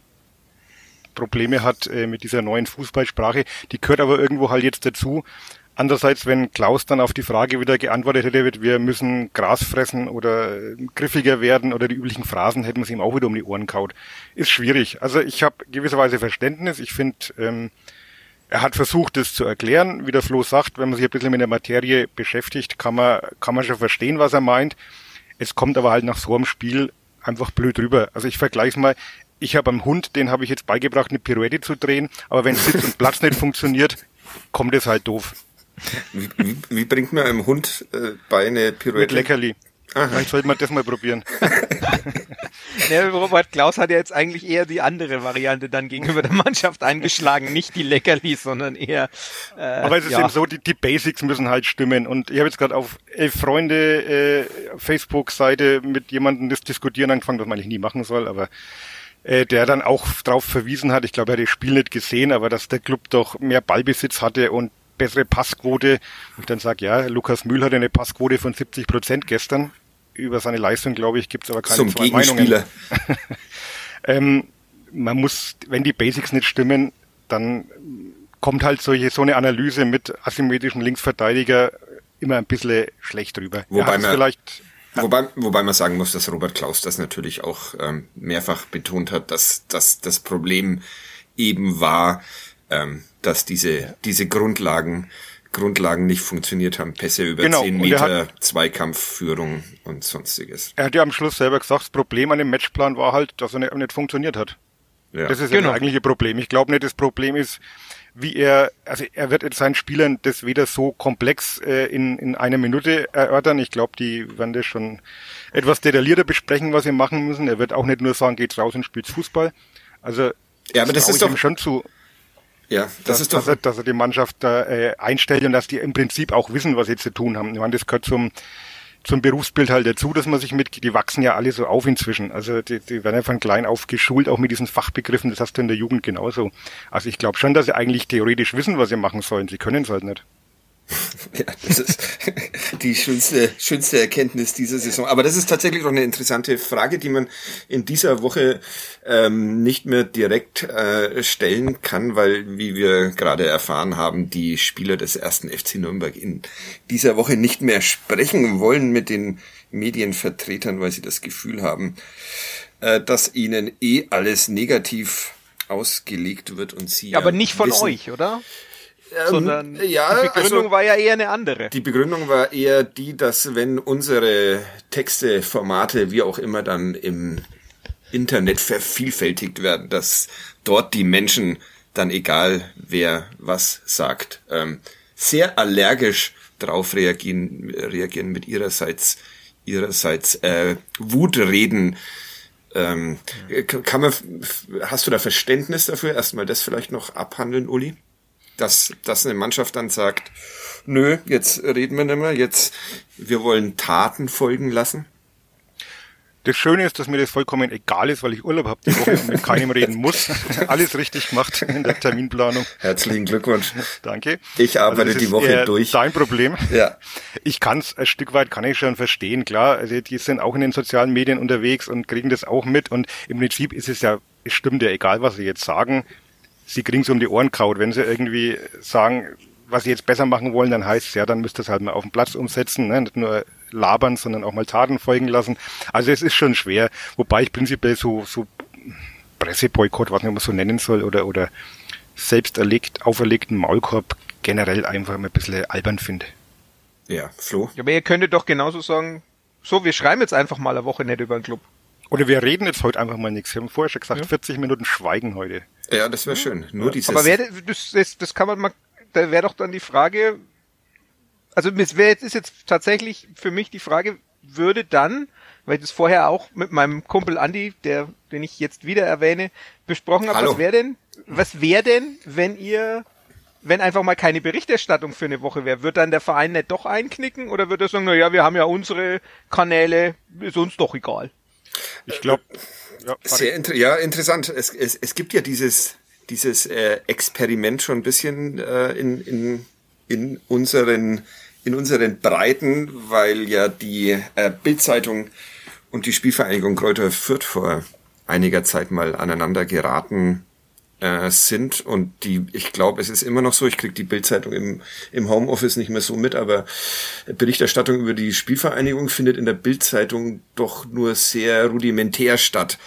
Probleme 1.15 1.63
hat 1.63 1.88
äh, 1.88 2.07
mit 2.07 2.23
dieser 2.23 2.41
neuen 2.41 2.65
Fußballsprache. 2.65 3.45
Die 3.71 3.79
gehört 3.79 4.01
aber 4.01 4.19
irgendwo 4.19 4.50
halt 4.50 4.65
jetzt 4.65 4.85
dazu. 4.85 5.23
Andererseits, 5.77 6.25
wenn 6.25 6.51
Klaus 6.51 6.86
dann 6.86 7.01
auf 7.01 7.13
die 7.13 7.22
Frage 7.22 7.60
wieder 7.60 7.77
geantwortet 7.77 8.25
hätte, 8.25 8.62
wir 8.62 8.80
müssen 8.80 9.31
Gras 9.33 9.63
fressen 9.63 10.07
oder 10.07 10.56
äh, 10.56 10.77
griffiger 10.95 11.42
werden 11.42 11.74
oder 11.74 11.89
die 11.89 11.95
üblichen 11.95 12.24
Phrasen, 12.24 12.63
hätten 12.63 12.77
wir 12.77 12.83
es 12.83 12.89
ihm 12.89 13.01
auch 13.01 13.13
wieder 13.13 13.27
um 13.27 13.36
die 13.36 13.44
Ohren 13.44 13.68
kaut. 13.68 13.94
Ist 14.36 14.50
schwierig. 14.50 15.01
Also 15.01 15.19
ich 15.19 15.44
habe 15.44 15.66
gewisserweise 15.69 16.18
Verständnis. 16.18 16.79
Ich 16.79 16.94
finde, 16.94 17.17
ähm, 17.38 17.72
er 18.50 18.62
hat 18.62 18.75
versucht, 18.75 19.17
das 19.17 19.34
zu 19.34 19.44
erklären. 19.44 20.08
Wie 20.08 20.12
der 20.12 20.22
Flo 20.22 20.44
sagt, 20.44 20.77
wenn 20.77 20.89
man 20.89 20.96
sich 20.98 21.05
ein 21.05 21.10
bisschen 21.10 21.32
mit 21.32 21.41
der 21.41 21.48
Materie 21.48 22.08
beschäftigt, 22.08 22.79
kann 22.79 22.96
man, 22.96 23.20
kann 23.41 23.53
man 23.53 23.65
schon 23.65 23.77
verstehen, 23.77 24.17
was 24.17 24.32
er 24.32 24.41
meint. 24.41 24.77
Es 25.39 25.55
kommt 25.55 25.77
aber 25.77 25.91
halt 25.91 26.05
nach 26.05 26.17
so 26.17 26.36
einem 26.36 26.46
Spiel 26.46 26.94
einfach 27.22 27.51
blöd 27.51 27.77
rüber. 27.79 28.10
Also 28.13 28.29
ich 28.29 28.38
vergleiche 28.38 28.79
mal, 28.79 28.96
ich 29.39 29.58
habe 29.58 29.70
am 29.70 29.84
Hund, 29.84 30.15
den 30.15 30.32
habe 30.32 30.46
ich 30.46 30.50
jetzt 30.50 30.65
beigebracht, 30.65 31.10
eine 31.10 31.20
Pirouette 31.20 31.60
zu 31.60 31.75
drehen, 31.75 32.10
aber 32.29 32.46
wenn 32.46 32.55
Sitz 32.55 32.84
und 32.84 32.98
Platz 32.98 33.22
nicht 33.22 33.36
funktioniert, 33.36 33.98
kommt 34.53 34.74
es 34.74 34.86
halt 34.86 35.08
doof. 35.08 35.34
Wie, 36.13 36.29
wie, 36.38 36.58
wie 36.70 36.86
bringt 36.86 37.13
man 37.13 37.25
einem 37.25 37.46
Hund 37.46 37.86
äh, 37.94 38.12
bei 38.29 38.48
eine 38.48 38.72
Pirouette? 38.72 39.00
Mit 39.00 39.12
Leckerli. 39.12 39.55
Aha. 39.96 40.10
Vielleicht 40.10 40.29
sollte 40.29 40.48
man 40.48 40.58
das 40.58 40.70
mal 40.72 40.84
probieren. 40.84 41.24
ja, 42.89 43.08
Robert 43.08 43.53
Klaus 43.53 43.77
hat 43.77 43.89
ja 43.89 43.96
jetzt 43.96 44.12
eigentlich 44.12 44.46
eher 44.46 44.65
die 44.65 44.82
andere 44.82 45.24
Variante 45.24 45.70
dann 45.70 45.88
gegenüber 45.88 46.22
der 46.22 46.34
Mannschaft 46.34 46.84
eingeschlagen. 46.84 47.53
Nicht 47.53 47.75
die 47.75 47.84
Leckerlis, 47.84 48.44
sondern 48.44 48.75
eher. 48.75 49.10
Äh, 49.58 49.62
Aber 49.62 49.98
es 49.98 50.03
ist 50.03 50.12
ja. 50.12 50.20
eben 50.20 50.29
so, 50.29 50.46
die, 50.46 50.60
die 50.60 50.74
Basics 50.74 51.22
müssen 51.22 51.48
halt 51.48 51.65
stimmen. 51.65 52.08
Und 52.08 52.29
ich 52.29 52.39
habe 52.39 52.48
jetzt 52.48 52.58
gerade 52.58 52.75
auf 52.75 52.98
elf 53.13 53.36
Freunde 53.36 54.03
äh, 54.03 54.46
Facebook-Seite 54.77 55.79
mit 55.82 56.12
jemandem 56.12 56.50
das 56.50 56.60
diskutieren 56.60 57.12
angefangen, 57.12 57.39
was 57.39 57.48
man 57.48 57.58
eigentlich 57.58 57.70
nie 57.70 57.79
machen 57.79 58.03
soll, 58.03 58.27
aber 58.27 58.50
äh, 59.24 59.46
der 59.46 59.65
dann 59.65 59.82
auch 59.82 60.05
darauf 60.25 60.44
verwiesen 60.44 60.91
hat, 60.91 61.05
ich 61.05 61.13
glaube, 61.13 61.32
er 61.32 61.38
hat 61.38 61.44
das 61.44 61.50
Spiel 61.50 61.74
nicht 61.74 61.89
gesehen, 61.89 62.34
aber 62.34 62.50
dass 62.50 62.67
der 62.67 62.79
Club 62.79 63.10
doch 63.10 63.39
mehr 63.39 63.62
Ballbesitz 63.62 64.22
hatte 64.22 64.51
und 64.51 64.72
bessere 64.98 65.25
Passquote. 65.25 66.00
Und 66.38 66.50
dann 66.50 66.60
sage, 66.60 66.86
ja, 66.86 67.08
Lukas 67.08 67.46
Mühl 67.46 67.64
hatte 67.64 67.75
eine 67.75 67.90
Passquote 67.90 68.38
von 68.38 68.54
70 68.54 68.88
Prozent 68.88 69.28
gestern. 69.28 69.72
Über 70.14 70.40
seine 70.40 70.58
Leistung, 70.58 70.96
glaube 70.96 71.20
ich, 71.20 71.28
gibt 71.30 71.46
es 71.46 71.52
aber 71.52 71.62
keine 71.62 71.78
Zum 71.78 71.90
zwei 71.90 72.10
Meinungen. 72.10 72.64
ähm, 74.06 74.46
man 74.92 75.18
muss, 75.18 75.56
wenn 75.68 75.84
die 75.84 75.94
Basics 75.94 76.32
nicht 76.32 76.48
stimmen, 76.48 76.94
dann 77.28 77.66
kommt 78.40 78.64
halt 78.64 78.82
solche, 78.82 79.10
so 79.10 79.22
eine 79.22 79.36
Analyse 79.36 79.86
mit 79.86 80.14
asymmetrischen 80.24 80.82
Linksverteidiger 80.82 81.72
immer 82.20 82.38
ein 82.38 82.46
bisschen 82.46 82.88
schlecht 83.02 83.38
rüber. 83.38 83.66
Wobei 83.70 83.98
man, 83.98 84.12
vielleicht, 84.12 84.62
wobei, 84.94 85.28
wobei 85.36 85.64
man 85.64 85.74
sagen 85.74 85.98
muss, 85.98 86.12
dass 86.12 86.32
Robert 86.32 86.56
Klaus 86.56 86.82
das 86.82 86.98
natürlich 86.98 87.44
auch 87.44 87.75
ähm, 87.80 88.08
mehrfach 88.16 88.66
betont 88.66 89.12
hat, 89.12 89.32
dass, 89.32 89.68
dass 89.68 90.00
das 90.00 90.20
Problem 90.20 90.82
eben 91.36 91.80
war, 91.80 92.22
ähm, 92.69 93.03
dass 93.22 93.45
diese, 93.45 93.95
diese 94.05 94.27
Grundlagen, 94.27 95.10
Grundlagen 95.51 96.05
nicht 96.05 96.22
funktioniert 96.22 96.79
haben. 96.79 96.93
Pässe 96.93 97.24
über 97.24 97.43
genau. 97.43 97.63
10 97.63 97.77
Meter, 97.77 98.00
hat, 98.00 98.43
Zweikampfführung 98.43 99.63
und 99.84 100.03
sonstiges. 100.03 100.74
Er 100.75 100.86
hat 100.86 100.95
ja 100.95 101.01
am 101.01 101.12
Schluss 101.12 101.38
selber 101.38 101.60
gesagt, 101.60 101.84
das 101.84 101.89
Problem 101.89 102.31
an 102.31 102.39
dem 102.39 102.50
Matchplan 102.50 102.98
war 102.98 103.13
halt, 103.13 103.34
dass 103.38 103.53
er 103.53 103.60
nicht, 103.60 103.74
nicht 103.74 103.93
funktioniert 103.93 104.36
hat. 104.36 104.57
Ja. 105.13 105.27
Das 105.27 105.39
ist 105.39 105.51
genau. 105.51 105.69
das 105.69 105.75
eigentliche 105.75 106.01
Problem. 106.01 106.38
Ich 106.39 106.50
glaube 106.50 106.72
nicht, 106.72 106.84
das 106.84 106.93
Problem 106.93 107.38
ist, 107.38 107.62
wie 108.15 108.36
er, 108.36 108.72
also 108.84 109.05
er 109.13 109.29
wird 109.29 109.53
seinen 109.53 109.75
Spielern 109.75 110.19
das 110.24 110.45
weder 110.45 110.65
so 110.65 110.91
komplex 110.91 111.60
äh, 111.60 111.86
in, 111.86 112.17
in 112.17 112.36
einer 112.36 112.57
Minute 112.57 113.13
erörtern. 113.13 113.60
Ich 113.60 113.72
glaube, 113.72 113.93
die 113.98 114.38
werden 114.38 114.53
das 114.53 114.65
schon 114.65 115.01
etwas 115.53 115.79
detaillierter 115.79 116.25
besprechen, 116.25 116.74
was 116.74 116.84
sie 116.84 116.91
machen 116.91 117.27
müssen. 117.27 117.48
Er 117.48 117.60
wird 117.60 117.72
auch 117.72 117.86
nicht 117.86 118.01
nur 118.01 118.13
sagen, 118.13 118.36
geht 118.36 118.57
raus 118.57 118.75
und 118.75 118.84
spielt 118.84 119.07
Fußball. 119.07 119.53
Also 120.01 120.31
ja, 120.74 120.84
aber 120.84 120.93
das 120.93 121.07
ist 121.07 121.22
doch 121.22 121.38
schon 121.38 121.57
zu. 121.57 121.84
Ja, 122.69 122.84
das 122.84 123.03
dass, 123.03 123.22
ist 123.22 123.34
doch. 123.34 123.39
Dass 123.39 123.48
er, 123.48 123.55
dass 123.57 123.77
er 123.77 123.84
die 123.84 123.93
Mannschaft 123.93 124.38
da 124.39 124.63
äh, 124.63 124.95
einstellt 124.98 125.43
und 125.43 125.51
dass 125.51 125.67
die 125.67 125.77
im 125.77 125.93
Prinzip 125.93 126.31
auch 126.31 126.51
wissen, 126.51 126.75
was 126.75 126.88
sie 126.88 126.95
zu 126.95 127.12
tun 127.12 127.38
haben. 127.38 127.53
Ich 127.53 127.60
meine, 127.60 127.72
das 127.72 127.86
gehört 127.86 128.05
zum 128.05 128.31
zum 129.05 129.22
Berufsbild 129.22 129.69
halt 129.69 129.86
dazu, 129.86 130.13
dass 130.13 130.25
man 130.25 130.39
sich 130.39 130.51
mit, 130.51 130.84
die 130.84 130.93
wachsen 130.93 131.22
ja 131.22 131.36
alle 131.36 131.51
so 131.51 131.67
auf 131.67 131.86
inzwischen. 131.86 132.31
Also 132.31 132.63
die, 132.63 132.79
die 132.79 133.03
werden 133.03 133.17
ja 133.17 133.22
von 133.22 133.39
klein 133.39 133.67
auf 133.67 133.86
geschult, 133.86 134.27
auch 134.27 134.39
mit 134.39 134.50
diesen 134.50 134.65
Fachbegriffen, 134.65 135.29
das 135.29 135.39
hast 135.39 135.57
du 135.57 135.62
in 135.62 135.67
der 135.67 135.77
Jugend 135.77 136.01
genauso. 136.01 136.50
Also 136.89 137.07
ich 137.07 137.19
glaube 137.19 137.38
schon, 137.38 137.53
dass 137.53 137.67
sie 137.67 137.75
eigentlich 137.75 138.07
theoretisch 138.07 138.55
wissen, 138.55 138.79
was 138.79 138.89
sie 138.89 138.95
machen 138.95 139.22
sollen. 139.22 139.48
Sie 139.48 139.60
können 139.60 139.84
es 139.84 139.91
halt 139.91 140.03
nicht. 140.03 140.25
Ja, 141.38 141.46
das 141.68 141.80
ist 141.80 142.00
die 142.82 142.96
schönste, 142.96 143.51
schönste 143.58 144.00
Erkenntnis 144.00 144.54
dieser 144.54 144.80
Saison. 144.80 145.06
Aber 145.06 145.24
das 145.24 145.36
ist 145.36 145.50
tatsächlich 145.50 145.84
auch 145.84 145.89
eine 145.89 146.04
interessante 146.04 146.58
Frage, 146.58 146.98
die 146.98 147.10
man 147.10 147.27
in 147.68 147.84
dieser 147.86 148.22
Woche 148.22 148.62
ähm, 149.06 149.63
nicht 149.63 149.86
mehr 149.86 150.04
direkt 150.04 150.63
äh, 150.63 151.24
stellen 151.24 151.82
kann, 151.82 152.15
weil, 152.15 152.58
wie 152.58 152.75
wir 152.75 153.10
gerade 153.10 153.46
erfahren 153.46 153.98
haben, 153.98 154.30
die 154.30 154.58
Spieler 154.58 154.98
des 154.98 155.15
ersten 155.15 155.50
FC 155.50 155.75
Nürnberg 155.75 156.15
in 156.15 156.42
dieser 156.89 157.18
Woche 157.18 157.36
nicht 157.36 157.62
mehr 157.62 157.82
sprechen 157.82 158.60
wollen 158.60 158.92
mit 158.92 159.10
den 159.10 159.39
Medienvertretern, 159.72 160.80
weil 160.80 160.92
sie 160.92 161.01
das 161.01 161.22
Gefühl 161.22 161.62
haben, 161.62 161.96
äh, 162.80 163.01
dass 163.01 163.34
ihnen 163.34 163.72
eh 163.82 164.06
alles 164.10 164.48
negativ 164.48 165.34
ausgelegt 165.68 166.58
wird 166.58 166.74
und 166.74 166.89
sie. 166.89 167.12
Ja, 167.12 167.18
aber 167.18 167.32
nicht 167.32 167.54
von 167.54 167.70
wissen, 167.70 167.84
euch, 167.84 168.12
oder? 168.12 168.42
Ähm, 169.15 169.27
sondern 169.29 169.75
ja, 169.88 170.22
die 170.22 170.27
Begründung 170.27 170.57
also, 170.57 170.72
war 170.72 170.84
ja 170.84 170.95
eher 170.95 171.13
eine 171.13 171.29
andere. 171.29 171.69
Die 171.69 171.81
Begründung 171.81 172.27
war 172.27 172.51
eher 172.51 172.84
die, 172.84 173.15
dass 173.15 173.55
wenn 173.55 173.79
unsere 173.79 174.62
Texte, 174.89 175.41
Formate, 175.41 176.12
wie 176.12 176.22
auch 176.22 176.38
immer 176.38 176.63
dann 176.63 176.95
im 176.95 177.39
Internet 178.12 178.60
vervielfältigt 178.60 179.63
werden, 179.63 179.89
dass 179.89 180.27
dort 180.63 180.93
die 180.93 181.03
Menschen 181.03 181.57
dann 181.93 182.10
egal 182.10 182.69
wer 182.75 183.29
was 183.38 183.81
sagt, 183.86 184.41
ähm, 184.50 184.81
sehr 185.15 185.57
allergisch 185.57 186.34
drauf 186.60 186.93
reagieren, 186.93 187.69
reagieren 187.69 188.29
mit 188.29 188.48
ihrerseits 188.48 189.17
ihrerseits 189.65 190.36
äh, 190.36 190.75
Wutreden. 191.00 191.98
Ähm, 192.74 193.17
kann 193.84 194.01
man, 194.01 194.13
hast 194.81 195.07
du 195.07 195.12
da 195.12 195.19
Verständnis 195.19 195.86
dafür? 195.86 196.13
Erstmal 196.13 196.45
das 196.45 196.62
vielleicht 196.62 196.91
noch 196.91 197.15
abhandeln, 197.15 197.67
Uli? 197.67 197.95
Dass, 198.57 198.93
dass 199.03 199.25
eine 199.25 199.35
Mannschaft 199.35 199.75
dann 199.75 199.89
sagt, 199.89 200.31
nö, 200.85 201.17
jetzt 201.25 201.63
reden 201.63 201.97
wir 201.97 202.05
nicht 202.05 202.17
mehr, 202.17 202.33
jetzt, 202.33 202.74
wir 203.17 203.41
wollen 203.41 203.77
Taten 203.77 204.29
folgen 204.29 204.69
lassen? 204.69 205.05
Das 206.45 206.55
Schöne 206.55 206.85
ist, 206.85 207.00
dass 207.00 207.07
mir 207.07 207.17
das 207.17 207.31
vollkommen 207.31 207.71
egal 207.71 208.12
ist, 208.12 208.21
weil 208.21 208.33
ich 208.33 208.45
Urlaub 208.45 208.67
habe 208.67 208.79
die 208.85 208.95
Woche 208.95 209.13
und 209.13 209.29
mit 209.29 209.41
keinem 209.41 209.71
reden 209.71 209.95
muss. 209.95 210.29
Alles 210.67 210.95
richtig 210.95 211.29
gemacht 211.29 211.63
in 211.63 211.83
der 211.83 212.00
Terminplanung. 212.00 212.67
Herzlichen 212.77 213.25
Glückwunsch. 213.25 213.74
Danke. 214.03 214.39
Ich 214.55 214.79
arbeite 214.79 215.09
also 215.09 215.19
die 215.19 215.31
Woche 215.31 215.65
durch. 215.65 215.89
Dein 215.89 216.12
Problem. 216.12 216.55
Ja. 216.71 216.97
Ich 217.43 217.59
kann 217.59 217.79
es 217.79 217.97
ein 217.97 218.05
Stück 218.05 218.33
weit 218.33 218.51
kann 218.51 218.63
ich 218.63 218.77
schon 218.77 218.95
verstehen, 218.95 219.43
klar. 219.43 219.79
Also 219.79 220.00
die 220.01 220.19
sind 220.19 220.39
auch 220.39 220.53
in 220.53 220.62
den 220.62 220.71
sozialen 220.71 221.12
Medien 221.12 221.39
unterwegs 221.39 221.88
und 221.88 222.07
kriegen 222.07 222.29
das 222.29 222.43
auch 222.43 222.65
mit. 222.65 222.91
Und 222.91 223.07
im 223.27 223.39
Prinzip 223.39 223.74
ist 223.74 223.89
es 223.89 224.01
ja, 224.01 224.19
es 224.43 224.53
stimmt 224.53 224.83
ja 224.83 224.89
egal, 224.89 225.24
was 225.24 225.38
sie 225.38 225.45
jetzt 225.45 225.65
sagen 225.65 226.05
sie 226.65 226.84
kriegen 226.84 227.10
um 227.12 227.19
die 227.19 227.27
Ohren 227.27 227.51
kaut. 227.51 227.79
Wenn 227.79 227.91
sie 227.91 228.01
irgendwie 228.01 228.57
sagen, 228.81 229.27
was 229.67 229.84
sie 229.84 229.89
jetzt 229.89 230.05
besser 230.05 230.25
machen 230.25 230.53
wollen, 230.53 230.72
dann 230.72 230.86
heißt 230.86 231.07
es 231.07 231.13
ja, 231.13 231.25
dann 231.25 231.41
müsst 231.41 231.60
ihr 231.60 231.62
es 231.62 231.69
halt 231.69 231.81
mal 231.81 231.93
auf 231.93 232.03
dem 232.03 232.12
Platz 232.12 232.36
umsetzen, 232.36 232.88
ne? 232.88 233.01
nicht 233.01 233.17
nur 233.17 233.45
labern, 233.72 234.15
sondern 234.15 234.43
auch 234.43 234.53
mal 234.53 234.65
Taten 234.65 235.00
folgen 235.00 235.27
lassen. 235.27 235.57
Also 235.91 236.12
es 236.12 236.22
ist 236.22 236.34
schon 236.34 236.55
schwer, 236.55 236.89
wobei 237.17 237.43
ich 237.43 237.51
prinzipiell 237.51 237.95
so, 237.95 238.24
so 238.25 238.48
Presseboykott, 239.39 240.12
was 240.12 240.24
man 240.24 240.38
so 240.38 240.51
nennen 240.51 240.79
soll, 240.79 241.03
oder, 241.03 241.25
oder 241.25 241.50
selbst 242.15 242.57
erlegt, 242.57 243.05
auferlegten 243.05 243.57
Maulkorb 243.57 244.15
generell 244.43 244.86
einfach 244.86 245.15
ein 245.15 245.29
bisschen 245.31 245.65
albern 245.65 246.00
finde. 246.00 246.25
Ja, 247.07 247.29
Flo. 247.38 247.69
Ja, 247.75 247.84
aber 247.84 247.91
ihr 247.91 248.01
könntet 248.01 248.34
doch 248.34 248.45
genauso 248.45 248.81
sagen, 248.81 249.22
so, 249.63 249.84
wir 249.84 249.93
schreiben 249.93 250.22
jetzt 250.22 250.34
einfach 250.34 250.57
mal 250.57 250.77
eine 250.77 250.86
Woche 250.86 251.03
nicht 251.03 251.19
über 251.19 251.38
den 251.38 251.43
Club. 251.43 251.60
Oder 252.09 252.27
wir 252.27 252.43
reden 252.43 252.65
jetzt 252.65 252.83
heute 252.83 253.00
einfach 253.00 253.17
mal 253.17 253.31
nichts. 253.31 253.53
Wir 253.55 253.62
haben 253.62 253.69
vorher 253.69 253.89
schon 253.89 254.00
gesagt, 254.00 254.21
ja. 254.21 254.27
40 254.27 254.57
Minuten 254.57 254.85
Schweigen 254.85 255.35
heute. 255.35 255.63
Ja, 255.91 256.09
das 256.09 256.25
wäre 256.25 256.35
schön. 256.35 256.65
Nur 256.71 256.91
dieses. 256.91 257.09
Aber 257.09 257.25
wär, 257.25 257.38
das, 257.65 257.91
das, 257.91 258.17
das 258.17 258.33
kann 258.33 258.47
man 258.47 258.59
mal, 258.59 258.71
da 259.13 259.31
wäre 259.31 259.43
doch 259.43 259.53
dann 259.53 259.71
die 259.71 259.79
Frage, 259.79 260.39
also 261.55 261.69
es 261.69 261.95
wäre 261.95 262.09
jetzt, 262.09 262.24
ist 262.24 262.35
jetzt 262.35 262.67
tatsächlich 262.67 263.27
für 263.35 263.51
mich 263.51 263.69
die 263.69 263.79
Frage, 263.79 264.17
würde 264.41 264.83
dann, 264.83 265.27
weil 265.65 265.75
ich 265.75 265.81
das 265.81 265.91
vorher 265.91 266.29
auch 266.29 266.50
mit 266.53 266.71
meinem 266.71 267.03
Kumpel 267.05 267.38
Andy, 267.38 267.74
der, 267.83 268.07
den 268.31 268.43
ich 268.43 268.59
jetzt 268.59 268.85
wieder 268.85 269.05
erwähne, 269.05 269.50
besprochen 269.88 270.29
habe, 270.29 270.47
was 270.47 270.57
wäre 270.57 270.71
denn, 270.71 270.97
was 271.25 271.62
wäre 271.62 271.81
denn, 271.81 272.19
wenn 272.25 272.57
ihr, 272.59 273.03
wenn 273.62 273.81
einfach 273.81 274.03
mal 274.03 274.15
keine 274.15 274.41
Berichterstattung 274.41 275.13
für 275.13 275.25
eine 275.25 275.41
Woche 275.41 275.65
wäre, 275.65 275.81
wird 275.81 275.97
dann 275.97 276.12
der 276.12 276.21
Verein 276.21 276.51
nicht 276.51 276.69
doch 276.69 276.85
einknicken 276.85 277.50
oder 277.50 277.69
wird 277.69 277.81
er 277.81 277.88
sagen, 277.88 278.05
na 278.05 278.13
ja, 278.13 278.31
wir 278.31 278.43
haben 278.43 278.55
ja 278.55 278.65
unsere 278.65 279.21
Kanäle, 279.50 280.15
ist 280.39 280.57
uns 280.57 280.77
doch 280.77 280.93
egal? 280.93 281.31
Ich 282.05 282.22
glaube, 282.22 282.44
ja, 283.05 283.15
Sehr 283.24 283.55
inter 283.55 283.75
ja, 283.75 283.96
interessant. 283.96 284.50
Es, 284.50 284.70
es, 284.70 284.96
es 284.96 285.15
gibt 285.15 285.34
ja 285.34 285.41
dieses, 285.41 285.96
dieses 286.29 286.65
äh, 286.65 287.01
Experiment 287.08 287.82
schon 287.82 288.00
ein 288.00 288.03
bisschen 288.03 288.58
äh, 288.58 288.94
in, 288.94 289.22
in, 289.22 289.65
in, 290.08 290.41
unseren, 290.48 291.22
in 291.63 291.75
unseren 291.75 292.20
Breiten, 292.20 292.89
weil 293.10 293.48
ja 293.48 293.67
die 293.67 294.17
äh, 294.36 294.51
Bildzeitung 294.63 295.29
und 295.91 296.08
die 296.08 296.13
Spielvereinigung 296.13 296.75
Kräuter 296.75 297.12
Fürth 297.12 297.44
vor 297.44 297.84
einiger 298.25 298.63
Zeit 298.63 298.89
mal 298.89 299.15
aneinander 299.15 299.65
geraten 299.65 300.44
äh, 301.05 301.29
sind 301.29 301.81
und 301.81 302.12
die, 302.24 302.45
ich 302.51 302.71
glaube, 302.71 303.00
es 303.00 303.09
ist 303.09 303.21
immer 303.21 303.41
noch 303.41 303.53
so, 303.53 303.67
ich 303.67 303.77
kriege 303.77 303.93
die 303.93 304.03
Bildzeitung 304.03 304.53
im, 304.53 304.81
im 305.12 305.29
Homeoffice 305.29 305.77
nicht 305.77 305.89
mehr 305.89 306.01
so 306.01 306.15
mit, 306.15 306.33
aber 306.33 306.65
Berichterstattung 307.27 308.00
über 308.00 308.15
die 308.15 308.33
Spielvereinigung 308.33 309.09
findet 309.09 309.38
in 309.38 309.45
der 309.45 309.53
Bildzeitung 309.53 310.41
doch 310.55 310.85
nur 310.85 311.13
sehr 311.13 311.67
rudimentär 311.67 312.38
statt. 312.38 312.79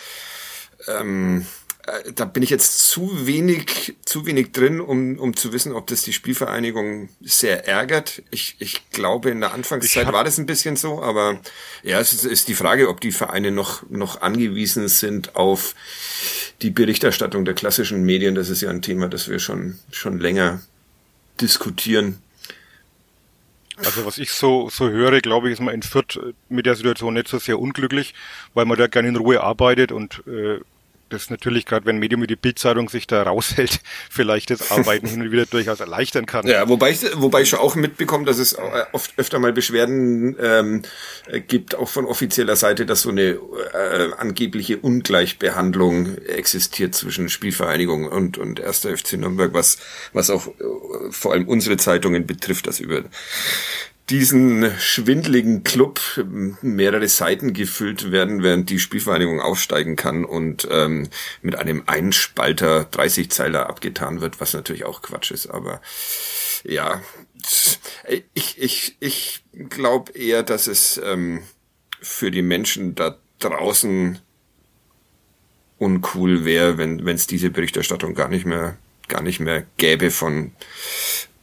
Ähm, 0.89 1.47
äh, 1.89 2.13
da 2.13 2.25
bin 2.25 2.43
ich 2.43 2.51
jetzt 2.51 2.89
zu 2.89 3.27
wenig, 3.27 3.97
zu 4.05 4.27
wenig 4.27 4.53
drin, 4.53 4.81
um, 4.81 5.19
um 5.19 5.37
zu 5.37 5.53
wissen, 5.53 5.73
ob 5.73 5.87
das 5.87 6.03
die 6.03 6.13
Spielvereinigung 6.13 7.09
sehr 7.21 7.67
ärgert. 7.67 8.23
Ich, 8.31 8.57
ich 8.59 8.91
glaube, 8.91 9.31
in 9.31 9.41
der 9.41 9.53
Anfangszeit 9.53 10.13
war 10.13 10.25
das 10.25 10.39
ein 10.39 10.47
bisschen 10.47 10.77
so, 10.77 11.03
aber 11.03 11.41
ja, 11.83 12.01
es 12.01 12.13
ist, 12.13 12.25
ist 12.25 12.49
die 12.49 12.55
Frage, 12.55 12.89
ob 12.89 13.01
die 13.01 13.13
Vereine 13.13 13.51
noch, 13.51 13.89
noch 13.91 14.21
angewiesen 14.21 14.89
sind 14.89 15.37
auf 15.37 15.75
die 16.63 16.71
Berichterstattung 16.71 17.45
der 17.45 17.55
klassischen 17.55 18.05
Medien. 18.05 18.35
Das 18.35 18.49
ist 18.49 18.61
ja 18.61 18.71
ein 18.71 18.83
Thema, 18.83 19.09
das 19.09 19.29
wir 19.29 19.39
schon, 19.39 19.79
schon 19.91 20.19
länger 20.19 20.61
diskutieren. 21.41 22.19
Also 23.77 24.05
was 24.05 24.19
ich 24.19 24.33
so, 24.33 24.69
so 24.71 24.89
höre, 24.89 25.21
glaube 25.21 25.49
ich, 25.49 25.53
ist 25.53 25.61
man 25.61 25.75
in 25.75 25.83
Fürth 25.83 26.19
mit 26.49 26.67
der 26.67 26.75
Situation 26.75 27.15
nicht 27.15 27.29
so 27.29 27.39
sehr 27.39 27.61
unglücklich, 27.61 28.13
weil 28.55 28.65
man 28.65 28.77
da 28.77 28.89
gerne 28.89 29.09
in 29.09 29.17
Ruhe 29.17 29.41
arbeitet 29.41 29.93
und 29.93 30.23
äh, 30.27 30.59
das 31.09 31.31
natürlich 31.31 31.67
gerade, 31.67 31.87
wenn 31.87 31.99
Medium 31.99 32.23
wie 32.23 32.27
die 32.27 32.37
Bildzeitung 32.37 32.89
sich 32.89 33.07
da 33.07 33.23
raushält, 33.23 33.81
vielleicht 34.11 34.51
das 34.51 34.71
Arbeiten 34.71 35.07
hin 35.07 35.23
und 35.23 35.33
wieder 35.33 35.47
durchaus 35.47 35.81
erleichtern 35.81 36.27
kann. 36.27 36.47
Ja, 36.47 36.69
wobei 36.69 36.91
ich, 36.91 37.01
wobei 37.17 37.43
ich 37.43 37.49
schon 37.49 37.59
auch 37.59 37.75
mitbekomme, 37.75 38.25
dass 38.25 38.39
es 38.39 38.57
oft 38.93 39.13
öfter 39.19 39.39
mal 39.39 39.53
Beschwerden 39.53 40.37
ähm, 40.41 40.83
gibt, 41.47 41.75
auch 41.75 41.89
von 41.89 42.05
offizieller 42.07 42.57
Seite, 42.57 42.87
dass 42.87 43.03
so 43.03 43.11
eine 43.11 43.39
äh, 43.73 44.13
angebliche 44.17 44.79
Ungleichbehandlung 44.79 46.19
existiert 46.19 46.95
zwischen 46.95 47.29
Spielvereinigung 47.29 48.07
und 48.07 48.39
und 48.39 48.61
erster 48.61 48.97
FC 48.97 49.15
Nürnberg, 49.15 49.53
was 49.55 49.79
was 50.13 50.31
auch 50.31 50.47
äh, 50.47 50.53
vor 51.11 51.33
allem 51.33 51.49
unsere 51.49 51.77
Zeitungen 51.77 52.27
betrifft, 52.27 52.67
dass 52.67 52.81
über 52.81 53.03
diesen 54.11 54.73
schwindligen 54.79 55.65
Club 55.65 56.01
mehrere 56.63 57.09
Seiten 57.09 57.53
gefüllt 57.53 58.11
werden, 58.11 58.43
während 58.43 58.71
die 58.71 58.79
Spielvereinigung 58.79 59.41
aufsteigen 59.41 59.97
kann 59.97 60.25
und 60.25 60.67
ähm, 60.71 61.09
mit 61.43 61.57
einem 61.57 61.83
Einspalter 61.87 62.85
30 62.91 63.31
Zeiler 63.31 63.69
abgetan 63.69 64.21
wird, 64.21 64.41
was 64.41 64.55
natürlich 64.55 64.85
auch 64.85 65.03
Quatsch 65.03 65.31
ist, 65.31 65.49
aber 65.49 65.81
ja, 66.65 67.03
ich, 68.35 68.59
ich, 68.59 68.97
ich 69.01 69.45
glaube 69.69 70.13
eher, 70.13 70.43
dass 70.43 70.67
es 70.67 71.01
ähm, 71.05 71.43
für 72.01 72.31
die 72.31 72.43
Menschen 72.43 72.95
da 72.95 73.19
draußen 73.39 74.19
uncool 75.79 76.45
wäre, 76.45 76.79
wenn 76.79 77.07
es 77.07 77.27
diese 77.27 77.51
Berichterstattung 77.51 78.15
gar 78.15 78.29
nicht 78.29 78.47
mehr 78.47 78.77
gar 79.09 79.23
nicht 79.23 79.41
mehr 79.41 79.65
gäbe 79.79 80.11
von 80.11 80.53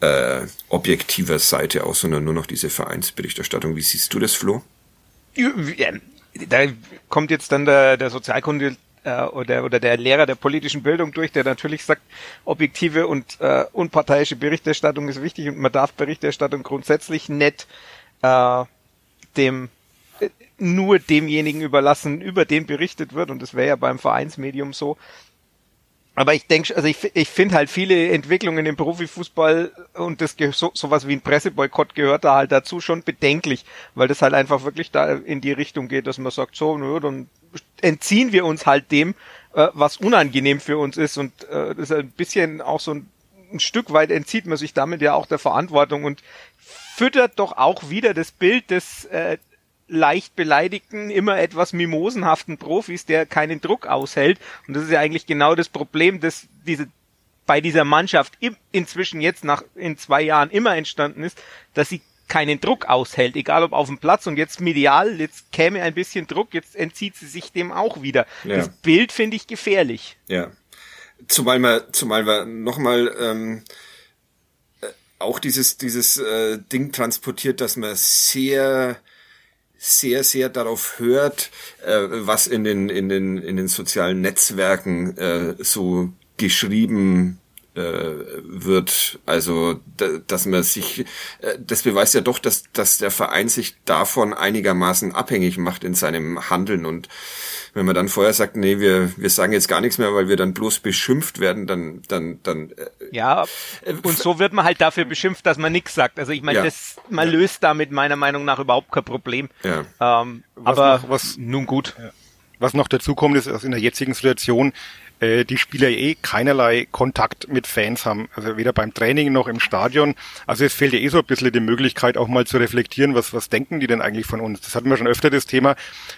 äh, 0.02 0.42
objektiver 0.70 1.40
Seite 1.40 1.84
aus, 1.84 2.02
sondern 2.02 2.24
nur 2.24 2.34
noch 2.34 2.46
diese 2.46 2.70
Vereinsberichterstattung. 2.70 3.76
Wie 3.76 3.82
siehst 3.82 4.14
du 4.14 4.20
das, 4.20 4.34
Flo? 4.34 4.62
Da 6.48 6.66
kommt 7.10 7.32
jetzt 7.32 7.52
dann 7.52 7.66
der, 7.66 7.98
der 7.98 8.10
Sozialkunde 8.10 8.76
äh, 9.06 9.22
oder, 9.22 9.64
oder 9.64 9.80
der 9.80 9.98
Lehrer 9.98 10.26
der 10.26 10.36
politischen 10.36 10.84
Bildung 10.84 11.14
durch, 11.14 11.32
der 11.32 11.44
natürlich 11.44 11.86
sagt, 11.86 12.02
objektive 12.44 13.08
und 13.08 13.40
äh, 13.40 13.66
unparteiische 13.72 14.36
Berichterstattung 14.36 15.08
ist 15.08 15.22
wichtig 15.22 15.48
und 15.48 15.58
man 15.58 15.72
darf 15.72 15.94
Berichterstattung 15.94 16.64
grundsätzlich 16.64 17.30
nicht 17.30 17.68
äh, 18.22 18.64
dem 19.38 19.70
äh, 20.20 20.30
nur 20.58 21.00
demjenigen 21.00 21.62
überlassen, 21.62 22.22
über 22.22 22.46
den 22.46 22.66
berichtet 22.66 23.14
wird 23.14 23.30
und 23.30 23.42
das 23.42 23.54
wäre 23.54 23.68
ja 23.68 23.76
beim 23.76 24.00
Vereinsmedium 24.00 24.74
so. 24.74 24.98
Aber 26.16 26.34
ich 26.34 26.48
denke, 26.48 26.76
also 26.76 26.88
ich, 26.88 27.12
ich 27.14 27.30
finde 27.30 27.56
halt 27.56 27.70
viele 27.70 28.10
Entwicklungen 28.10 28.66
im 28.66 28.78
Profifußball 28.78 29.72
und 29.96 30.22
das 30.22 30.38
so, 30.52 30.72
sowas 30.74 31.08
wie 31.08 31.14
ein 31.14 31.22
Presseboykott 31.22 31.94
gehört 31.94 32.24
da 32.24 32.36
halt 32.36 32.54
dazu 32.54 32.80
schon 32.80 33.04
bedenklich, 33.04 33.66
weil 33.96 34.08
das 34.08 34.22
halt 34.22 34.34
einfach 34.34 34.64
wirklich 34.64 34.92
da 34.92 35.12
in 35.14 35.42
die 35.42 35.52
Richtung 35.52 35.90
geht, 35.90 36.08
dass 36.08 36.18
man 36.18 36.32
sagt, 36.32 36.56
so, 36.56 36.78
nö, 36.78 37.02
dann 37.02 37.28
entziehen 37.82 38.32
wir 38.32 38.46
uns 38.46 38.66
halt 38.66 38.92
dem, 38.92 39.14
äh, 39.54 39.68
was 39.74 39.98
unangenehm 39.98 40.62
für 40.62 40.78
uns 40.78 40.96
ist. 40.96 41.18
Und 41.18 41.32
äh, 41.50 41.76
das 41.76 41.90
ist 41.90 41.92
ein 41.92 42.12
bisschen 42.12 42.62
auch 42.62 42.80
so 42.80 42.94
ein, 42.94 43.10
ein 43.52 43.60
Stück 43.60 43.92
weit 43.92 44.10
entzieht 44.10 44.46
man 44.46 44.58
sich 44.58 44.74
damit 44.74 45.02
ja 45.02 45.14
auch 45.14 45.26
der 45.26 45.40
Verantwortung 45.40 46.06
und 46.06 46.24
füttert 46.58 47.40
doch 47.40 47.58
auch 47.58 47.90
wieder 47.90 48.14
das 48.14 48.32
Bild 48.32 48.72
des 48.72 49.04
äh, 49.06 49.38
leicht 49.88 50.36
beleidigten, 50.36 51.10
immer 51.10 51.38
etwas 51.40 51.74
mimosenhaften 51.74 52.58
Profis, 52.58 53.06
der 53.06 53.26
keinen 53.26 53.62
Druck 53.62 53.88
aushält. 53.88 54.40
Und 54.68 54.76
das 54.76 54.84
ist 54.84 54.92
ja 54.92 55.00
eigentlich 55.00 55.26
genau 55.26 55.56
das 55.56 55.70
Problem, 55.70 56.20
dass 56.20 56.48
diese 56.66 56.88
bei 57.46 57.62
dieser 57.62 57.84
Mannschaft 57.84 58.38
inzwischen 58.72 59.22
jetzt 59.22 59.44
nach 59.44 59.64
in 59.76 59.98
zwei 59.98 60.22
Jahren 60.22 60.50
immer 60.50 60.76
entstanden 60.76 61.24
ist, 61.24 61.42
dass 61.76 61.90
sie 61.90 62.02
keinen 62.28 62.60
Druck 62.60 62.86
aushält, 62.86 63.36
egal 63.36 63.64
ob 63.64 63.74
auf 63.74 63.88
dem 63.88 64.00
Platz 64.00 64.26
und 64.26 64.38
jetzt 64.38 64.60
medial, 64.60 65.20
jetzt 65.20 65.52
käme 65.52 65.84
ein 65.84 65.94
bisschen 65.94 66.26
Druck, 66.26 66.56
jetzt 66.56 66.76
entzieht 66.76 67.16
sie 67.16 67.28
sich 67.28 67.52
dem 67.52 67.72
auch 67.72 68.02
wieder. 68.02 68.26
Ja. 68.44 68.58
Das 68.58 68.70
Bild 68.70 69.12
finde 69.12 69.36
ich 69.36 69.46
gefährlich. 69.46 70.18
Ja. 70.28 70.52
Zumal 71.28 71.60
wir, 71.60 71.94
zumal 71.94 72.26
wir 72.26 72.46
nochmal 72.46 73.16
ähm, 73.20 73.64
äh, 74.82 74.88
auch 75.20 75.38
dieses, 75.38 75.78
dieses 75.78 76.18
äh, 76.18 76.58
Ding 76.58 76.92
transportiert, 76.92 77.62
dass 77.62 77.78
man 77.78 77.96
sehr 77.96 79.00
sehr, 79.78 80.24
sehr 80.24 80.50
darauf 80.50 81.00
hört, 81.00 81.52
äh, 81.86 82.08
was 82.10 82.48
in 82.48 82.64
den, 82.64 82.90
in 82.90 83.10
den, 83.10 83.38
in 83.38 83.58
den 83.58 83.68
sozialen 83.68 84.22
Netzwerken 84.22 85.18
äh, 85.18 85.56
so 85.60 86.10
geschrieben 86.38 87.40
äh, 87.76 87.82
wird. 88.44 89.20
Also, 89.26 89.80
dass 90.28 90.46
man 90.46 90.64
sich, 90.64 91.02
äh, 91.40 91.58
das 91.60 91.84
beweist 91.84 92.14
ja 92.14 92.22
doch, 92.22 92.40
dass, 92.40 92.64
dass 92.74 92.98
der 92.98 93.12
Verein 93.12 93.50
sich 93.50 93.76
davon 93.86 94.34
einigermaßen 94.34 95.14
abhängig 95.14 95.58
macht 95.58 95.84
in 95.84 95.94
seinem 95.94 96.50
Handeln 96.50 96.86
und 96.86 97.10
wenn 97.76 97.86
man 97.86 97.94
dann 97.94 98.08
vorher 98.08 98.32
sagt, 98.32 98.56
nee, 98.56 98.80
wir, 98.80 99.12
wir 99.18 99.30
sagen 99.30 99.52
jetzt 99.52 99.68
gar 99.68 99.82
nichts 99.82 99.98
mehr, 99.98 100.14
weil 100.14 100.30
wir 100.30 100.38
dann 100.38 100.54
bloß 100.54 100.80
beschimpft 100.80 101.42
werden, 101.42 101.68
dann, 101.68 102.02
dann, 102.08 102.40
dann. 102.42 102.72
Äh, 102.72 102.88
ja, 103.12 103.44
äh, 103.84 103.94
und 104.02 104.18
so 104.18 104.40
wird 104.40 104.54
man 104.54 104.64
halt 104.64 104.80
dafür 104.80 105.04
beschimpft, 105.04 105.46
dass 105.46 105.58
man 105.58 105.74
nichts 105.74 105.94
sagt. 105.94 106.18
Also 106.18 106.32
ich 106.32 106.42
meine, 106.42 106.60
ja. 106.60 106.64
das, 106.64 106.96
man 107.10 107.28
ja. 107.28 107.34
löst 107.34 107.64
damit 107.64 107.92
meiner 107.92 108.16
Meinung 108.16 108.46
nach 108.46 108.60
überhaupt 108.60 108.94
kein 108.94 109.04
Problem. 109.04 109.50
Ja. 109.64 110.22
Ähm, 110.22 110.46
aber 110.64 111.00
noch, 111.00 111.10
was, 111.10 111.36
nun 111.38 111.66
gut. 111.66 111.96
Ja. 112.00 112.12
Was 112.60 112.74
noch 112.74 112.88
dazu 112.88 113.14
kommt, 113.14 113.36
ist, 113.36 113.48
dass 113.48 113.66
in 113.66 113.72
der 113.72 113.82
jetzigen 113.82 114.14
Situation 114.14 114.72
äh, 115.20 115.46
die 115.46 115.58
Spieler 115.58 115.90
eh 115.90 116.16
keinerlei 116.22 116.88
Kontakt 116.92 117.48
mit 117.48 117.68
Fans 117.68 118.06
haben. 118.06 118.28
Also 118.36 118.58
weder 118.58 118.74
beim 118.74 118.94
Training 118.94 119.32
noch 119.32 119.48
im 119.48 119.60
Stadion. 119.60 120.16
Also 120.48 120.66
es 120.66 120.74
fehlt 120.74 120.94
ja 120.94 121.00
eh 121.00 121.08
so 121.08 121.20
ein 121.20 121.26
bisschen 121.26 121.52
die 121.52 121.60
Möglichkeit, 121.60 122.18
auch 122.18 122.28
mal 122.28 122.46
zu 122.46 122.58
reflektieren, 122.58 123.16
was, 123.16 123.34
was 123.34 123.50
denken 123.50 123.80
die 123.80 123.88
denn 123.88 124.02
eigentlich 124.02 124.26
von 124.26 124.42
uns. 124.42 124.62
Das 124.62 124.76
hatten 124.76 124.90
wir 124.90 124.98
schon 124.98 125.08
öfter 125.08 125.30
das 125.30 125.46
Thema, 125.46 125.76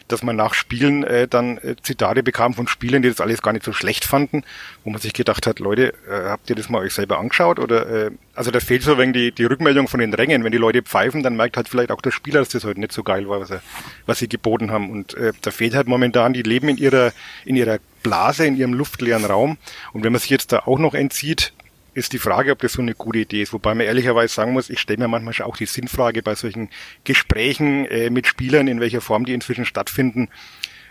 dass 0.08 0.24
man 0.24 0.36
nach 0.36 0.54
Spielen 0.54 1.04
äh, 1.04 1.28
dann 1.28 1.58
äh, 1.60 1.76
Zitate 1.82 2.24
bekam 2.24 2.54
von 2.54 2.68
Spielern, 2.68 3.02
die 3.02 3.10
das 3.10 3.22
alles 3.22 3.42
gar 3.42 3.54
nicht 3.54 3.66
so 3.66 3.74
schlecht 3.74 4.06
fanden, 4.06 4.44
wo 4.84 4.90
man 4.90 5.02
sich 5.02 5.14
gedacht 5.14 5.48
hat, 5.48 5.60
Leute, 5.60 5.94
äh, 6.10 6.30
habt 6.30 6.50
ihr 6.50 6.56
das 6.56 6.70
mal 6.70 6.80
euch 6.80 6.94
selber 6.94 7.20
angeschaut? 7.20 7.60
Oder 7.60 8.08
äh, 8.08 8.12
also 8.36 8.52
da 8.52 8.60
fehlt 8.60 8.84
so 8.84 8.98
wenn 8.98 9.14
die, 9.14 9.32
die 9.32 9.46
Rückmeldung 9.46 9.88
von 9.88 10.00
den 10.00 10.14
Rängen. 10.14 10.44
Wenn 10.44 10.52
die 10.52 10.58
Leute 10.58 10.82
pfeifen, 10.84 11.24
dann 11.24 11.36
merkt 11.36 11.58
halt 11.58 11.70
vielleicht 11.70 11.92
auch 11.92 12.02
der 12.02 12.12
Spieler, 12.12 12.40
dass 12.40 12.50
das 12.50 12.64
heute 12.64 12.80
nicht 12.80 12.92
so 12.92 13.04
geil 13.04 13.28
war, 13.28 13.40
was, 13.40 13.50
er, 13.50 13.62
was 14.06 14.20
sie 14.20 14.30
geboten 14.30 14.72
haben. 14.72 14.90
Und 14.90 15.14
äh, 15.16 15.34
da 15.42 15.52
fehlt 15.52 15.76
halt 15.76 15.88
momentan, 15.88 16.34
die 16.34 16.44
leben 16.44 16.70
in 16.70 16.78
ihrer, 16.78 17.14
in 17.46 17.56
ihrer 17.56 17.80
Blase, 18.08 18.46
in 18.46 18.56
ihrem 18.56 18.74
luftleeren 18.74 19.26
Raum. 19.26 19.58
Und 19.92 20.04
wenn 20.04 20.14
man 20.14 20.22
sich 20.22 20.30
jetzt 20.30 20.52
da 20.54 20.60
auch 20.60 20.80
noch 20.80 20.94
entzieht, 20.94 21.54
ist 21.94 22.14
die 22.14 22.20
Frage, 22.20 22.52
ob 22.52 22.60
das 22.60 22.74
so 22.74 22.82
eine 22.82 22.94
gute 22.94 23.20
Idee 23.20 23.42
ist. 23.42 23.54
Wobei 23.54 23.74
man 23.74 23.86
ehrlicherweise 23.86 24.34
sagen 24.34 24.54
muss, 24.54 24.70
ich 24.70 24.80
stelle 24.80 25.00
mir 25.00 25.08
manchmal 25.08 25.34
schon 25.34 25.48
auch 25.48 25.58
die 25.58 25.66
Sinnfrage 25.66 26.22
bei 26.22 26.36
solchen 26.36 26.70
Gesprächen 27.04 27.86
äh, 27.88 28.10
mit 28.10 28.28
Spielern, 28.28 28.68
in 28.68 28.80
welcher 28.80 29.02
Form 29.02 29.26
die 29.26 29.34
inzwischen 29.34 29.66
stattfinden. 29.66 30.30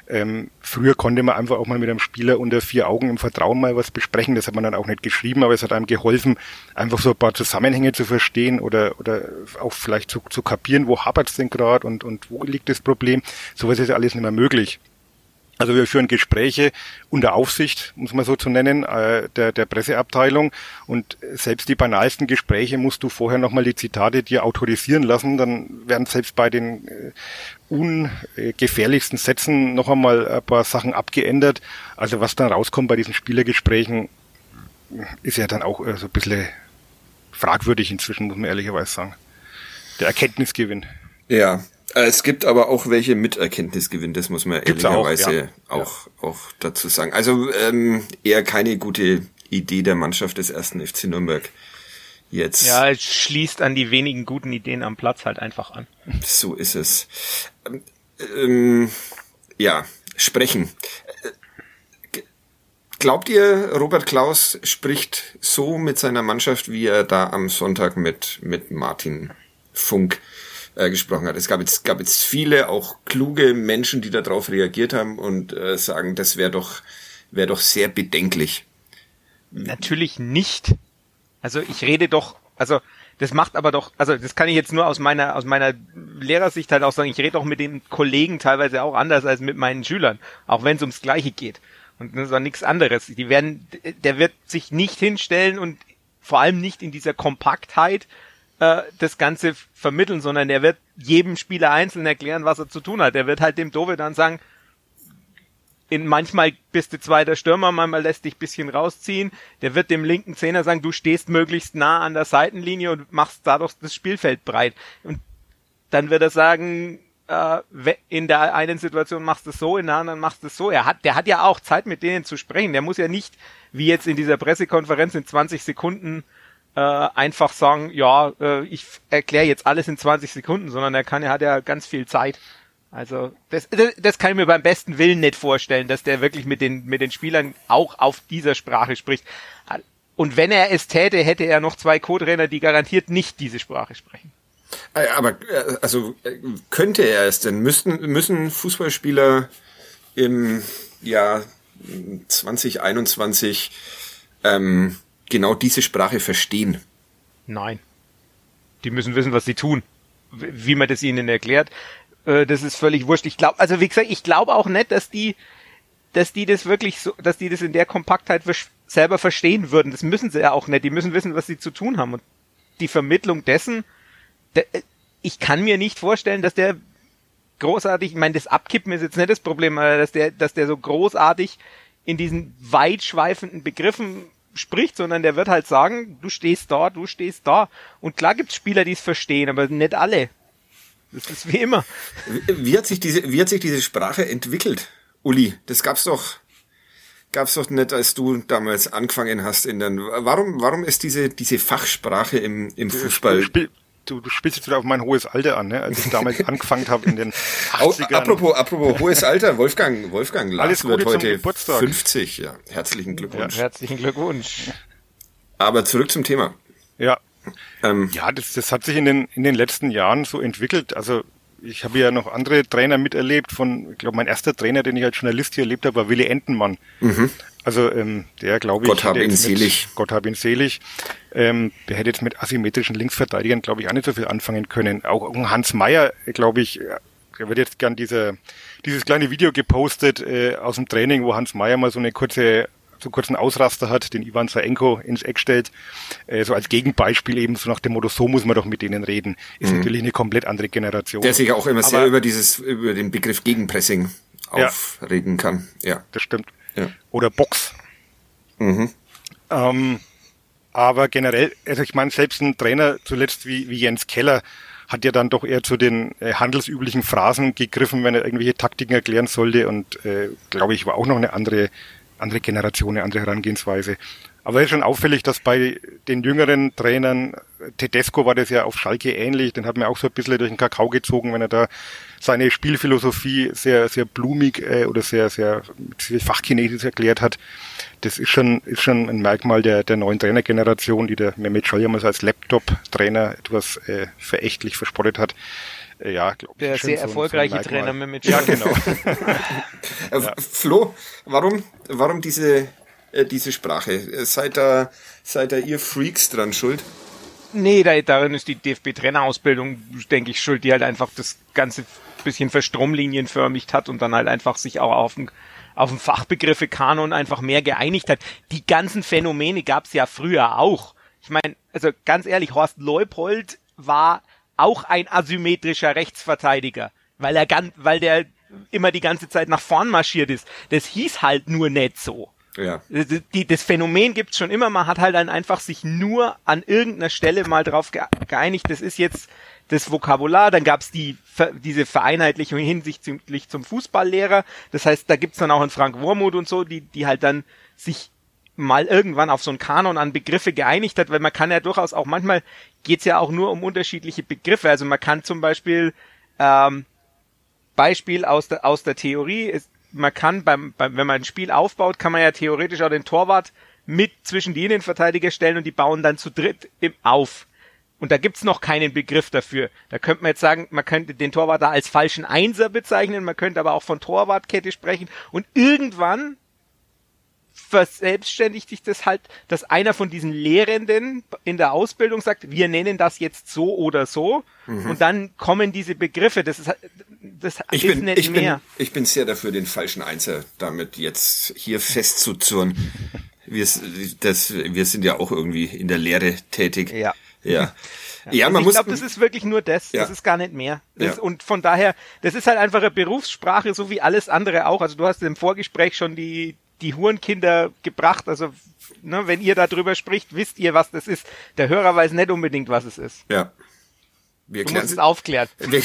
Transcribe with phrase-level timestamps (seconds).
[0.09, 3.61] Ähm, früher konnte man einfach auch mal mit einem Spieler unter vier Augen im Vertrauen
[3.61, 4.35] mal was besprechen.
[4.35, 6.37] Das hat man dann auch nicht geschrieben, aber es hat einem geholfen,
[6.75, 9.23] einfach so ein paar Zusammenhänge zu verstehen oder, oder
[9.61, 12.81] auch vielleicht zu, zu kapieren, wo hapert es denn gerade und, und wo liegt das
[12.81, 13.23] Problem.
[13.55, 14.81] Sowas ist ja alles nicht mehr möglich.
[15.59, 16.71] Also wir führen Gespräche
[17.09, 20.53] unter Aufsicht, muss man so zu nennen, äh, der, der Presseabteilung.
[20.87, 25.39] Und selbst die banalsten Gespräche musst du vorher nochmal die Zitate dir autorisieren lassen.
[25.39, 27.13] Dann werden selbst bei den äh,
[27.71, 31.63] ungefährlichsten Sätzen noch einmal ein paar Sachen abgeändert.
[31.97, 34.11] Also was dann rauskommt bei diesen Spielergesprächen,
[35.23, 36.47] ist ja dann auch äh, so ein bisschen
[37.33, 39.15] fragwürdig inzwischen, muss man ehrlicherweise sagen.
[40.01, 40.85] Der Erkenntnisgewinn.
[41.29, 41.63] Ja,
[41.95, 45.83] es gibt aber auch welche mit Erkenntnisgewinn, das muss man Gibt's ehrlicherweise auch, ja.
[45.83, 46.29] auch, ja.
[46.29, 47.13] auch dazu sagen.
[47.13, 51.49] Also ähm, eher keine gute Idee der Mannschaft des ersten FC Nürnberg
[52.31, 52.67] jetzt.
[52.67, 55.87] Ja, es schließt an die wenigen guten Ideen am Platz halt einfach an.
[56.25, 57.09] So ist es.
[57.67, 57.83] Ähm,
[58.37, 58.91] ähm,
[59.59, 59.85] ja,
[60.17, 60.71] sprechen.
[62.13, 62.21] Äh,
[62.99, 68.41] glaubt ihr, Robert Klaus spricht so mit seiner Mannschaft, wie er da am Sonntag mit,
[68.43, 69.31] mit Martin
[69.73, 70.21] Funk
[70.77, 71.37] äh, gesprochen hat.
[71.37, 75.77] Es gab jetzt, gab jetzt viele auch kluge Menschen, die darauf reagiert haben und äh,
[75.77, 76.83] sagen, das wäre doch,
[77.31, 78.65] wäre doch sehr bedenklich.
[79.51, 80.75] Natürlich nicht.
[81.41, 82.81] Also ich rede doch, also
[83.19, 85.73] das macht aber doch, also das kann ich jetzt nur aus meiner aus meiner
[86.21, 87.09] Lehrersicht halt auch sagen.
[87.09, 90.77] Ich rede auch mit den Kollegen teilweise auch anders als mit meinen Schülern, auch wenn
[90.77, 91.61] es ums Gleiche geht.
[91.99, 93.07] Und das ist auch nichts anderes.
[93.07, 93.67] Die werden,
[94.05, 95.79] der wird sich nicht hinstellen und
[96.21, 98.07] vor allem nicht in dieser Kompaktheit
[98.59, 103.03] äh, das Ganze vermitteln, sondern er wird jedem Spieler einzeln erklären, was er zu tun
[103.03, 103.15] hat.
[103.15, 104.41] Er wird halt dem Dove dann sagen,
[105.89, 109.31] in manchmal bist du zweiter Stürmer, manchmal lässt dich bisschen rausziehen.
[109.63, 113.43] Der wird dem linken Zehner sagen, du stehst möglichst nah an der Seitenlinie und machst
[113.45, 114.75] dadurch das Spielfeld breit.
[115.05, 115.21] Und
[115.91, 117.59] dann wird er sagen, äh,
[118.09, 120.71] in der einen Situation machst du es so, in der anderen machst du es so.
[120.71, 122.73] Er hat, der hat ja auch Zeit, mit denen zu sprechen.
[122.73, 123.35] Der muss ja nicht,
[123.71, 126.25] wie jetzt in dieser Pressekonferenz in 20 Sekunden
[126.77, 131.23] äh, einfach sagen, ja, äh, ich erkläre jetzt alles in 20 Sekunden, sondern er kann,
[131.23, 132.39] er hat ja ganz viel Zeit.
[132.91, 136.45] Also das, das, das kann ich mir beim besten Willen nicht vorstellen, dass der wirklich
[136.45, 139.25] mit den mit den Spielern auch auf dieser Sprache spricht.
[140.15, 143.95] Und wenn er es täte, hätte er noch zwei Co-Trainer, die garantiert nicht diese Sprache
[143.95, 144.33] sprechen.
[144.95, 146.15] Äh, aber äh, also
[146.71, 147.61] könnte er es denn?
[147.61, 149.49] Müssten müssen Fußballspieler
[150.15, 150.63] im
[151.03, 151.43] ja
[152.29, 153.71] 2021
[154.45, 154.97] ähm,
[155.29, 156.81] genau diese Sprache verstehen?
[157.47, 157.79] Nein.
[158.85, 159.83] Die müssen wissen, was sie tun.
[160.31, 161.71] Wie man das ihnen erklärt,
[162.27, 163.27] äh, das ist völlig wurscht.
[163.27, 165.37] Ich glaube, also wie gesagt, ich glaube auch nicht, dass die,
[166.13, 168.43] dass die das wirklich so, dass die das in der Kompaktheit
[168.87, 169.93] selber verstehen würden.
[169.93, 170.85] Das müssen sie ja auch nicht.
[170.85, 172.15] Die müssen wissen, was sie zu tun haben.
[172.15, 172.23] Und
[172.81, 173.85] die Vermittlung dessen,
[174.55, 174.67] der,
[175.23, 176.77] ich kann mir nicht vorstellen, dass der
[177.59, 180.77] großartig, ich meine, das Abkippen ist jetzt nicht das Problem, dass der, dass der so
[180.77, 181.59] großartig
[182.05, 187.47] in diesen weitschweifenden Begriffen spricht, sondern der wird halt sagen, du stehst da, du stehst
[187.47, 187.69] da.
[188.01, 190.31] Und klar gibt's Spieler, die es verstehen, aber nicht alle.
[191.13, 191.85] Das ist wie immer.
[192.47, 194.89] Wie hat sich diese, wie hat sich diese Sprache entwickelt,
[195.23, 195.55] Uli?
[195.67, 196.37] Das gab's doch,
[197.33, 201.59] gab's doch nicht, als du damals angefangen hast in den, warum, warum ist diese, diese
[201.59, 203.43] Fachsprache im, im Fußball?
[203.43, 203.71] Spiel,
[204.07, 205.83] du, du spielst jetzt wieder auf mein hohes Alter an, ne?
[205.83, 208.15] als ich damals angefangen habe in den 80ern.
[208.15, 212.57] apropos, apropos hohes Alter, Wolfgang, Wolfgang Lars Alles wird heute 50, ja.
[212.71, 213.57] Herzlichen Glückwunsch.
[213.57, 214.71] Ja, herzlichen Glückwunsch.
[215.59, 216.55] Aber zurück zum Thema.
[216.99, 217.19] Ja.
[217.83, 220.97] Ähm, ja, das, das hat sich in den, in den letzten Jahren so entwickelt.
[220.97, 221.23] Also
[221.63, 223.53] ich habe ja noch andere Trainer miterlebt.
[223.53, 226.27] Von, ich glaube, mein erster Trainer, den ich als Journalist hier erlebt habe, war Willy
[226.27, 226.79] Entenmann.
[227.01, 227.31] Mhm.
[227.67, 229.89] Also ähm, der, glaube ich, Gott hab ihn selig.
[229.97, 230.79] Gott hab ihn selig.
[231.33, 235.05] Ähm, der hätte jetzt mit asymmetrischen Linksverteidigern, glaube ich, auch nicht so viel anfangen können.
[235.05, 236.79] Auch Hans Meyer, glaube ich,
[237.41, 238.39] der wird jetzt gern diese,
[238.85, 242.69] dieses kleine Video gepostet äh, aus dem Training, wo Hans Meyer mal so eine kurze
[243.01, 245.73] so kurzen Ausraster hat, den Ivan Saenko ins Eck stellt,
[246.29, 249.03] äh, so als Gegenbeispiel eben so nach dem Motto, so muss man doch mit denen
[249.03, 249.79] reden, ist mhm.
[249.79, 251.21] natürlich eine komplett andere Generation.
[251.21, 254.09] Der sich auch immer Aber, sehr über dieses, über den Begriff Gegenpressing
[254.51, 255.69] aufregen ja, kann.
[255.83, 256.47] Ja, das stimmt.
[256.77, 256.91] Ja.
[257.11, 257.75] Oder Box.
[258.59, 258.91] Mhm.
[259.51, 260.01] Ähm,
[260.73, 264.43] aber generell, also ich meine, selbst ein Trainer zuletzt wie, wie Jens Keller
[264.89, 268.93] hat ja dann doch eher zu den äh, handelsüblichen Phrasen gegriffen, wenn er irgendwelche Taktiken
[268.93, 271.71] erklären sollte und äh, glaube ich war auch noch eine andere
[272.19, 273.97] andere Generation, eine andere Herangehensweise.
[274.47, 277.35] Aber es ist schon auffällig, dass bei den jüngeren Trainern,
[277.79, 280.49] Tedesco war das ja auf Schalke ähnlich, den hat man auch so ein bisschen durch
[280.49, 281.67] den Kakao gezogen, wenn er da
[282.21, 285.63] seine Spielphilosophie sehr, sehr blumig äh, oder sehr, sehr,
[285.99, 287.39] sehr fachchinesisch erklärt hat.
[288.03, 291.89] Das ist schon, ist schon ein Merkmal der, der neuen Trainergeneration, die der Mehmet Scholl
[291.89, 295.35] mal als Laptop-Trainer etwas äh, verächtlich verspottet hat.
[295.99, 296.61] Äh, ja, glaube ich.
[296.61, 298.67] Der sehr so erfolgreiche so Trainer mit Ja, genau.
[300.13, 300.35] Äh, ja.
[300.39, 302.69] Flo, warum, warum diese,
[303.17, 304.25] äh, diese Sprache?
[304.25, 304.91] Seid da,
[305.23, 306.83] seid da ihr Freaks dran schuld?
[307.53, 311.85] Nee, da, darin ist die DFB-Trainerausbildung, denke ich, schuld, die halt einfach das ganze
[312.25, 315.31] bisschen verstromlinienförmigt hat und dann halt einfach sich auch auf den
[315.77, 318.19] auf den Fachbegriffe Kanon einfach mehr geeinigt hat.
[318.51, 320.95] Die ganzen Phänomene gab's ja früher auch.
[321.21, 324.23] Ich meine, also ganz ehrlich, Horst Leupold war
[324.57, 328.25] auch ein asymmetrischer Rechtsverteidiger, weil er ganz, weil der
[328.71, 330.49] immer die ganze Zeit nach vorn marschiert ist.
[330.71, 332.31] Das hieß halt nur nicht so.
[332.57, 332.81] Ja.
[332.89, 337.11] Die, das Phänomen gibt's schon immer, man hat halt dann einfach sich nur an irgendeiner
[337.11, 337.91] Stelle mal drauf
[338.29, 339.29] geeinigt, das ist jetzt
[339.69, 341.17] das Vokabular, dann gab's die,
[341.63, 346.49] diese Vereinheitlichung hinsichtlich zum Fußballlehrer, das heißt, da gibt's dann auch einen Frank Wormuth und
[346.49, 347.45] so, die, die halt dann
[347.77, 348.11] sich
[348.57, 351.93] mal irgendwann auf so einen Kanon an Begriffe geeinigt hat, weil man kann ja durchaus
[351.93, 352.43] auch manchmal
[352.83, 354.71] geht's ja auch nur um unterschiedliche Begriffe.
[354.71, 355.93] Also man kann zum Beispiel
[356.39, 356.87] ähm,
[357.77, 361.51] Beispiel aus der aus der Theorie ist, man kann beim, beim wenn man ein Spiel
[361.51, 363.53] aufbaut, kann man ja theoretisch auch den Torwart
[363.87, 367.47] mit zwischen die Innenverteidiger stellen und die bauen dann zu dritt im auf.
[367.99, 369.71] Und da gibt's noch keinen Begriff dafür.
[369.89, 373.37] Da könnte man jetzt sagen, man könnte den Torwart da als falschen Einser bezeichnen, man
[373.37, 375.09] könnte aber auch von Torwartkette sprechen.
[375.31, 376.37] Und irgendwann
[377.57, 382.99] verselbstständigt sich das halt, dass einer von diesen Lehrenden in der Ausbildung sagt, wir nennen
[382.99, 384.45] das jetzt so oder so.
[384.67, 384.91] Mhm.
[384.91, 386.45] Und dann kommen diese Begriffe.
[386.45, 386.71] Das ist,
[387.21, 388.61] das ich ist bin, nicht ich mehr.
[388.77, 392.77] Bin, ich bin sehr dafür, den falschen Einser damit jetzt hier festzuzurren.
[393.47, 393.67] Wir,
[394.21, 396.93] das, wir sind ja auch irgendwie in der Lehre tätig.
[396.93, 397.15] Ja.
[397.43, 397.73] Ja.
[398.33, 398.75] Ja, man ich muss.
[398.75, 399.93] Ich glaube, das ist wirklich nur das.
[399.93, 400.03] Ja.
[400.03, 400.83] Das ist gar nicht mehr.
[400.97, 401.23] Das, ja.
[401.23, 404.81] Und von daher, das ist halt einfach eine Berufssprache, so wie alles andere auch.
[404.81, 408.29] Also du hast im Vorgespräch schon die, die Hurenkinder gebracht.
[408.29, 408.53] Also,
[409.03, 411.27] ne, wenn ihr darüber spricht, wisst ihr, was das ist.
[411.57, 413.25] Der Hörer weiß nicht unbedingt, was es ist.
[413.31, 413.53] Ja.
[414.49, 415.51] Wir klären es aufklärt.
[415.59, 415.83] Wir,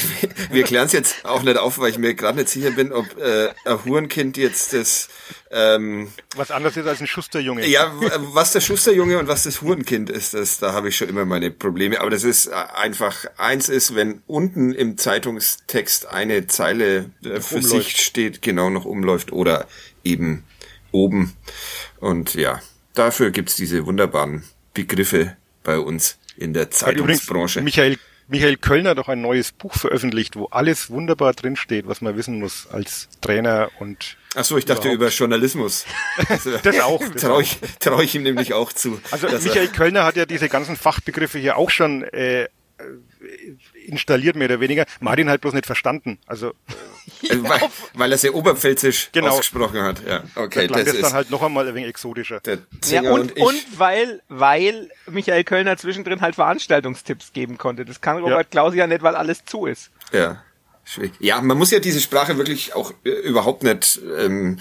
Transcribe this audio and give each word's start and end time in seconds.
wir 0.52 0.62
klären 0.62 0.86
es 0.86 0.92
jetzt 0.92 1.24
auch 1.24 1.42
nicht 1.42 1.56
auf, 1.56 1.80
weil 1.80 1.90
ich 1.90 1.98
mir 1.98 2.14
gerade 2.14 2.38
nicht 2.38 2.48
sicher 2.48 2.70
bin, 2.70 2.92
ob 2.92 3.06
äh, 3.18 3.48
ein 3.64 3.84
Hurenkind 3.84 4.36
jetzt 4.36 4.72
das 4.72 5.08
ähm, 5.50 6.12
was 6.36 6.52
anderes 6.52 6.76
ist 6.76 6.86
als 6.86 7.00
ein 7.00 7.08
Schusterjunge. 7.08 7.66
Ja, 7.66 7.92
was 8.32 8.52
der 8.52 8.60
Schusterjunge 8.60 9.18
und 9.18 9.26
was 9.26 9.42
das 9.42 9.62
Hurenkind 9.62 10.10
ist, 10.10 10.34
das 10.34 10.60
da 10.60 10.72
habe 10.72 10.90
ich 10.90 10.96
schon 10.96 11.08
immer 11.08 11.24
meine 11.24 11.50
Probleme. 11.50 12.00
Aber 12.00 12.10
das 12.10 12.22
ist 12.22 12.46
äh, 12.46 12.52
einfach 12.52 13.26
eins 13.36 13.68
ist, 13.68 13.96
wenn 13.96 14.22
unten 14.28 14.72
im 14.72 14.96
Zeitungstext 14.96 16.06
eine 16.06 16.46
Zeile 16.46 17.10
äh, 17.24 17.40
für 17.40 17.56
umläuft. 17.56 17.68
sich 17.68 17.96
steht, 17.96 18.42
genau 18.42 18.70
noch 18.70 18.84
umläuft 18.84 19.32
oder 19.32 19.66
eben 20.04 20.44
oben. 20.92 21.36
Und 21.98 22.34
ja, 22.34 22.60
dafür 22.94 23.30
gibt's 23.30 23.56
diese 23.56 23.86
wunderbaren 23.86 24.44
Begriffe 24.74 25.36
bei 25.62 25.78
uns 25.78 26.18
in 26.36 26.52
der 26.52 26.70
Zeitungsbranche. 26.70 27.60
Michael, 27.60 27.98
Michael 28.28 28.56
Kölner 28.56 28.90
hat 28.90 28.98
doch 28.98 29.08
ein 29.08 29.20
neues 29.20 29.52
Buch 29.52 29.74
veröffentlicht, 29.74 30.36
wo 30.36 30.46
alles 30.46 30.90
wunderbar 30.90 31.32
drinsteht, 31.34 31.86
was 31.86 32.00
man 32.00 32.16
wissen 32.16 32.38
muss 32.38 32.66
als 32.70 33.08
Trainer 33.20 33.70
und 33.78 34.16
Ach 34.34 34.44
so, 34.44 34.56
ich 34.56 34.64
dachte 34.64 34.90
über 34.90 35.08
Journalismus. 35.08 35.84
Also, 36.28 36.56
das 36.62 36.80
auch. 36.80 37.02
Traue 37.16 37.42
ich, 37.42 37.58
trau 37.80 38.00
ich 38.00 38.14
ihm 38.14 38.22
nämlich 38.22 38.54
auch 38.54 38.72
zu. 38.72 38.98
Also 39.10 39.28
Michael 39.28 39.68
Kölner 39.68 40.04
hat 40.04 40.16
ja 40.16 40.24
diese 40.24 40.48
ganzen 40.48 40.76
Fachbegriffe 40.76 41.38
hier 41.38 41.58
auch 41.58 41.68
schon 41.68 42.02
äh, 42.04 42.48
installiert, 43.86 44.36
mehr 44.36 44.48
oder 44.48 44.60
weniger. 44.60 44.84
Martin 45.00 45.28
halt 45.28 45.40
bloß 45.40 45.54
nicht 45.54 45.66
verstanden. 45.66 46.18
Also 46.26 46.52
ja. 47.22 47.34
Äh, 47.34 47.42
weil, 47.42 47.60
weil 47.94 48.12
er 48.12 48.18
sehr 48.18 48.34
oberpfälzisch 48.34 49.10
genau. 49.12 49.30
ausgesprochen 49.30 49.82
hat. 49.82 50.02
Ja, 50.06 50.22
okay. 50.34 50.66
Das, 50.66 50.84
das 50.84 50.94
ist 50.94 51.02
dann 51.02 51.12
halt 51.12 51.30
noch 51.30 51.42
einmal 51.42 51.68
ein 51.68 51.74
wenig 51.74 51.88
exotischer. 51.88 52.40
Ja, 52.86 53.00
und, 53.02 53.32
und, 53.32 53.40
und, 53.40 53.78
weil, 53.78 54.22
weil 54.28 54.90
Michael 55.06 55.44
Kölner 55.44 55.76
zwischendrin 55.76 56.20
halt 56.20 56.34
Veranstaltungstipps 56.34 57.32
geben 57.32 57.58
konnte. 57.58 57.84
Das 57.84 58.00
kann 58.00 58.18
Robert 58.18 58.32
ja. 58.32 58.44
Klaus 58.44 58.74
ja 58.74 58.86
nicht, 58.86 59.02
weil 59.02 59.16
alles 59.16 59.44
zu 59.44 59.66
ist. 59.66 59.90
Ja. 60.12 60.42
Schwierig. 60.84 61.12
Ja, 61.20 61.40
man 61.40 61.56
muss 61.56 61.70
ja 61.70 61.78
diese 61.78 62.00
Sprache 62.00 62.38
wirklich 62.38 62.74
auch 62.74 62.92
äh, 63.04 63.10
überhaupt 63.10 63.62
nicht 63.62 64.00
ähm, 64.18 64.58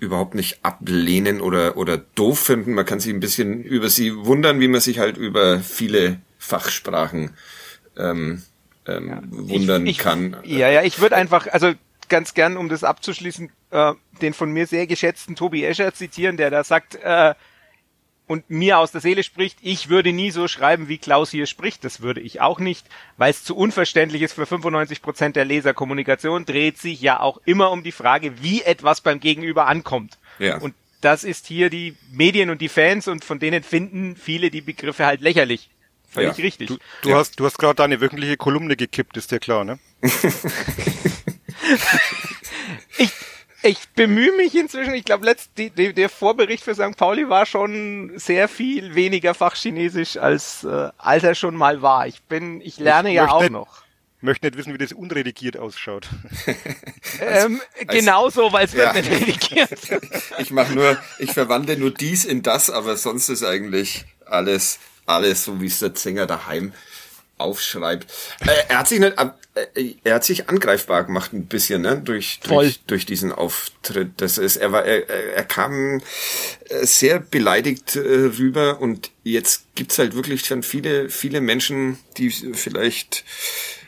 überhaupt 0.00 0.34
nicht 0.34 0.64
ablehnen 0.64 1.40
oder 1.40 1.76
oder 1.76 1.96
doof 1.96 2.40
finden. 2.40 2.74
Man 2.74 2.84
kann 2.84 3.00
sich 3.00 3.12
ein 3.12 3.20
bisschen 3.20 3.62
über 3.62 3.88
sie 3.88 4.14
wundern, 4.16 4.60
wie 4.60 4.68
man 4.68 4.80
sich 4.80 4.98
halt 4.98 5.16
über 5.16 5.60
viele 5.60 6.20
Fachsprachen 6.38 7.30
ähm, 7.96 8.42
ähm, 8.86 9.08
ja. 9.08 9.22
wundern 9.30 9.86
ich, 9.86 9.92
ich, 9.92 9.98
kann. 9.98 10.36
Ja, 10.44 10.68
ja, 10.68 10.82
ich 10.82 10.98
würde 11.00 11.16
einfach, 11.16 11.46
also 11.48 11.72
ganz 12.08 12.34
gern, 12.34 12.56
um 12.56 12.68
das 12.68 12.84
abzuschließen, 12.84 13.50
äh, 13.70 13.92
den 14.20 14.34
von 14.34 14.52
mir 14.52 14.66
sehr 14.66 14.86
geschätzten 14.86 15.36
Tobi 15.36 15.64
Escher 15.64 15.94
zitieren, 15.94 16.36
der 16.36 16.50
da 16.50 16.64
sagt, 16.64 16.96
äh, 16.96 17.34
und 18.26 18.48
mir 18.48 18.78
aus 18.78 18.90
der 18.90 19.00
Seele 19.00 19.22
spricht, 19.22 19.58
ich 19.60 19.90
würde 19.90 20.12
nie 20.12 20.30
so 20.30 20.48
schreiben, 20.48 20.88
wie 20.88 20.96
Klaus 20.96 21.30
hier 21.30 21.46
spricht. 21.46 21.84
Das 21.84 22.00
würde 22.00 22.20
ich 22.22 22.40
auch 22.40 22.58
nicht, 22.58 22.86
weil 23.18 23.30
es 23.30 23.44
zu 23.44 23.54
unverständlich 23.54 24.22
ist 24.22 24.32
für 24.32 24.46
95 24.46 25.02
Prozent 25.02 25.36
der 25.36 25.44
Leserkommunikation, 25.44 26.46
dreht 26.46 26.78
sich 26.78 27.02
ja 27.02 27.20
auch 27.20 27.38
immer 27.44 27.70
um 27.70 27.82
die 27.82 27.92
Frage, 27.92 28.42
wie 28.42 28.62
etwas 28.62 29.02
beim 29.02 29.20
Gegenüber 29.20 29.66
ankommt. 29.66 30.18
Ja. 30.38 30.58
Und 30.58 30.74
das 31.02 31.22
ist 31.22 31.46
hier 31.46 31.68
die 31.68 31.96
Medien 32.10 32.48
und 32.48 32.62
die 32.62 32.70
Fans 32.70 33.08
und 33.08 33.26
von 33.26 33.38
denen 33.38 33.62
finden 33.62 34.16
viele 34.16 34.50
die 34.50 34.62
Begriffe 34.62 35.04
halt 35.04 35.20
lächerlich. 35.20 35.68
Völlig 36.14 36.38
ja. 36.38 36.44
richtig. 36.44 36.68
Du, 36.68 36.78
du 37.02 37.08
ja. 37.10 37.16
hast, 37.16 37.40
du 37.40 37.44
hast 37.44 37.58
gerade 37.58 37.74
deine 37.74 38.00
wöchentliche 38.00 38.36
Kolumne 38.36 38.76
gekippt, 38.76 39.16
ist 39.16 39.32
dir 39.32 39.40
klar, 39.40 39.64
ne? 39.64 39.80
ich, 42.98 43.10
ich 43.64 43.88
bemühe 43.96 44.30
mich 44.36 44.54
inzwischen. 44.54 44.94
Ich 44.94 45.04
glaube, 45.04 45.26
der 45.26 46.08
Vorbericht 46.08 46.62
für 46.62 46.74
St. 46.76 46.96
Pauli 46.96 47.28
war 47.28 47.46
schon 47.46 48.12
sehr 48.14 48.46
viel 48.46 48.94
weniger 48.94 49.34
Fachchinesisch 49.34 50.16
als 50.16 50.62
äh, 50.62 50.90
als 50.98 51.24
er 51.24 51.34
schon 51.34 51.56
mal 51.56 51.82
war. 51.82 52.06
Ich 52.06 52.22
bin, 52.22 52.60
ich 52.60 52.78
lerne 52.78 53.08
ich 53.08 53.16
ja 53.16 53.28
auch 53.28 53.40
nicht, 53.40 53.50
noch. 53.50 53.82
Möchte 54.20 54.46
nicht 54.46 54.56
wissen, 54.56 54.72
wie 54.72 54.78
das 54.78 54.92
unredigiert 54.92 55.56
ausschaut. 55.56 56.08
ähm, 57.20 57.60
genau 57.88 58.30
so, 58.30 58.52
weil 58.52 58.66
es 58.66 58.72
ja. 58.72 58.94
wird 58.94 59.04
nicht 59.04 59.20
redigiert. 59.20 60.02
ich 60.38 60.52
mache 60.52 60.74
nur, 60.74 60.96
ich 61.18 61.32
verwandle 61.32 61.76
nur 61.76 61.90
dies 61.90 62.24
in 62.24 62.42
das, 62.42 62.70
aber 62.70 62.96
sonst 62.96 63.28
ist 63.28 63.42
eigentlich 63.42 64.04
alles 64.26 64.78
alles 65.06 65.44
so, 65.44 65.60
wie 65.60 65.66
es 65.66 65.78
der 65.78 65.92
Sänger 65.94 66.26
daheim 66.26 66.72
aufschreibt. 67.38 68.10
Äh, 68.40 68.50
er 68.68 68.78
hat 68.78 68.88
sich 68.88 69.00
nicht, 69.00 69.14
äh, 69.54 69.94
er 70.04 70.14
hat 70.14 70.24
sich 70.24 70.48
angreifbar 70.48 71.04
gemacht 71.04 71.32
ein 71.32 71.46
bisschen, 71.46 71.82
ne, 71.82 72.00
durch, 72.02 72.40
durch, 72.44 72.80
durch 72.86 73.06
diesen 73.06 73.32
Auftritt. 73.32 74.12
Das 74.18 74.38
ist, 74.38 74.56
er 74.56 74.72
war, 74.72 74.84
er, 74.84 75.08
er 75.08 75.44
kam 75.44 76.00
äh, 76.68 76.86
sehr 76.86 77.18
beleidigt 77.20 77.96
rüber 77.96 78.80
und 78.80 79.10
jetzt 79.22 79.74
gibt's 79.74 79.98
halt 79.98 80.14
wirklich 80.14 80.44
schon 80.46 80.62
viele, 80.62 81.08
viele 81.10 81.40
Menschen, 81.40 81.98
die 82.16 82.30
vielleicht 82.30 83.24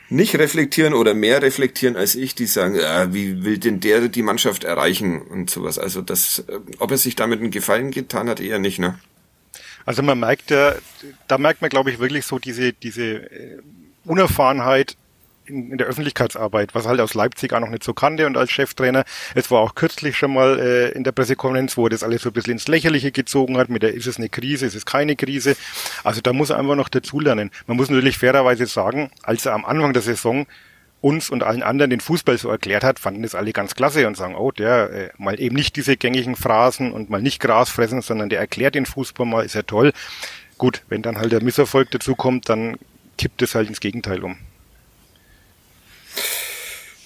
nicht 0.09 0.35
reflektieren 0.35 0.93
oder 0.93 1.13
mehr 1.13 1.41
reflektieren 1.41 1.97
als 1.97 2.15
ich, 2.15 2.33
die 2.33 2.45
sagen, 2.45 2.75
ja, 2.75 3.13
wie 3.13 3.43
will 3.43 3.57
denn 3.57 3.81
der 3.81 4.07
die 4.07 4.21
Mannschaft 4.21 4.63
erreichen 4.63 5.21
und 5.21 5.49
sowas. 5.49 5.77
Also 5.77 6.01
das, 6.01 6.45
ob 6.79 6.91
er 6.91 6.97
sich 6.97 7.17
damit 7.17 7.41
einen 7.41 7.51
Gefallen 7.51 7.91
getan 7.91 8.29
hat, 8.29 8.39
eher 8.39 8.59
nicht, 8.59 8.79
ne? 8.79 8.97
Also 9.87 10.03
man 10.03 10.19
merkt 10.19 10.51
ja, 10.51 10.75
da 11.29 11.37
merkt 11.37 11.61
man, 11.61 11.69
glaube 11.69 11.89
ich, 11.89 11.99
wirklich 11.99 12.25
so 12.25 12.39
diese, 12.39 12.73
diese 12.73 13.03
äh, 13.31 13.57
Unerfahrenheit 14.03 14.97
in, 15.45 15.71
in 15.71 15.77
der 15.77 15.87
Öffentlichkeitsarbeit, 15.87 16.75
was 16.75 16.85
halt 16.85 16.99
aus 16.99 17.13
Leipzig 17.13 17.53
auch 17.53 17.61
noch 17.61 17.69
nicht 17.69 17.85
so 17.85 17.93
kannte 17.93 18.25
und 18.25 18.35
als 18.35 18.51
Cheftrainer. 18.51 19.05
Es 19.33 19.49
war 19.49 19.61
auch 19.61 19.75
kürzlich 19.75 20.17
schon 20.17 20.33
mal 20.33 20.59
äh, 20.59 20.89
in 20.89 21.05
der 21.05 21.13
Pressekonferenz, 21.13 21.77
wo 21.77 21.85
er 21.85 21.91
das 21.91 22.03
alles 22.03 22.23
so 22.23 22.31
ein 22.31 22.33
bisschen 22.33 22.53
ins 22.53 22.67
Lächerliche 22.67 23.13
gezogen 23.13 23.57
hat, 23.57 23.69
mit 23.69 23.81
der 23.81 23.93
ist 23.93 24.07
es 24.07 24.17
eine 24.17 24.27
Krise, 24.27 24.65
ist 24.65 24.75
es 24.75 24.85
keine 24.85 25.15
Krise. 25.15 25.55
Also 26.03 26.19
da 26.19 26.33
muss 26.33 26.49
er 26.49 26.59
einfach 26.59 26.75
noch 26.75 26.89
dazulernen. 26.89 27.49
Man 27.65 27.77
muss 27.77 27.89
natürlich 27.89 28.17
fairerweise 28.17 28.65
sagen, 28.65 29.09
als 29.23 29.45
er 29.45 29.53
am 29.53 29.63
Anfang 29.63 29.93
der 29.93 30.01
Saison 30.01 30.47
uns 31.01 31.29
und 31.29 31.43
allen 31.43 31.63
anderen 31.63 31.91
den 31.91 31.99
Fußball 31.99 32.37
so 32.37 32.49
erklärt 32.49 32.83
hat, 32.83 32.99
fanden 32.99 33.21
das 33.23 33.35
alle 33.35 33.53
ganz 33.53 33.75
klasse 33.75 34.07
und 34.07 34.17
sagen, 34.17 34.35
oh, 34.35 34.51
der 34.51 34.89
äh, 34.89 35.09
mal 35.17 35.39
eben 35.39 35.55
nicht 35.55 35.75
diese 35.75 35.95
gängigen 35.95 36.35
Phrasen 36.35 36.91
und 36.91 37.09
mal 37.09 37.21
nicht 37.21 37.39
Gras 37.39 37.69
fressen, 37.69 38.01
sondern 38.01 38.29
der 38.29 38.39
erklärt 38.39 38.75
den 38.75 38.85
Fußball 38.85 39.25
mal, 39.25 39.45
ist 39.45 39.55
ja 39.55 39.61
toll. 39.61 39.93
Gut, 40.57 40.81
wenn 40.89 41.03
dann 41.03 41.17
halt 41.17 41.31
der 41.31 41.43
Misserfolg 41.43 41.91
dazu 41.91 42.15
kommt, 42.15 42.49
dann 42.49 42.77
kippt 43.17 43.41
es 43.41 43.53
halt 43.53 43.69
ins 43.69 43.79
Gegenteil 43.79 44.23
um. 44.23 44.37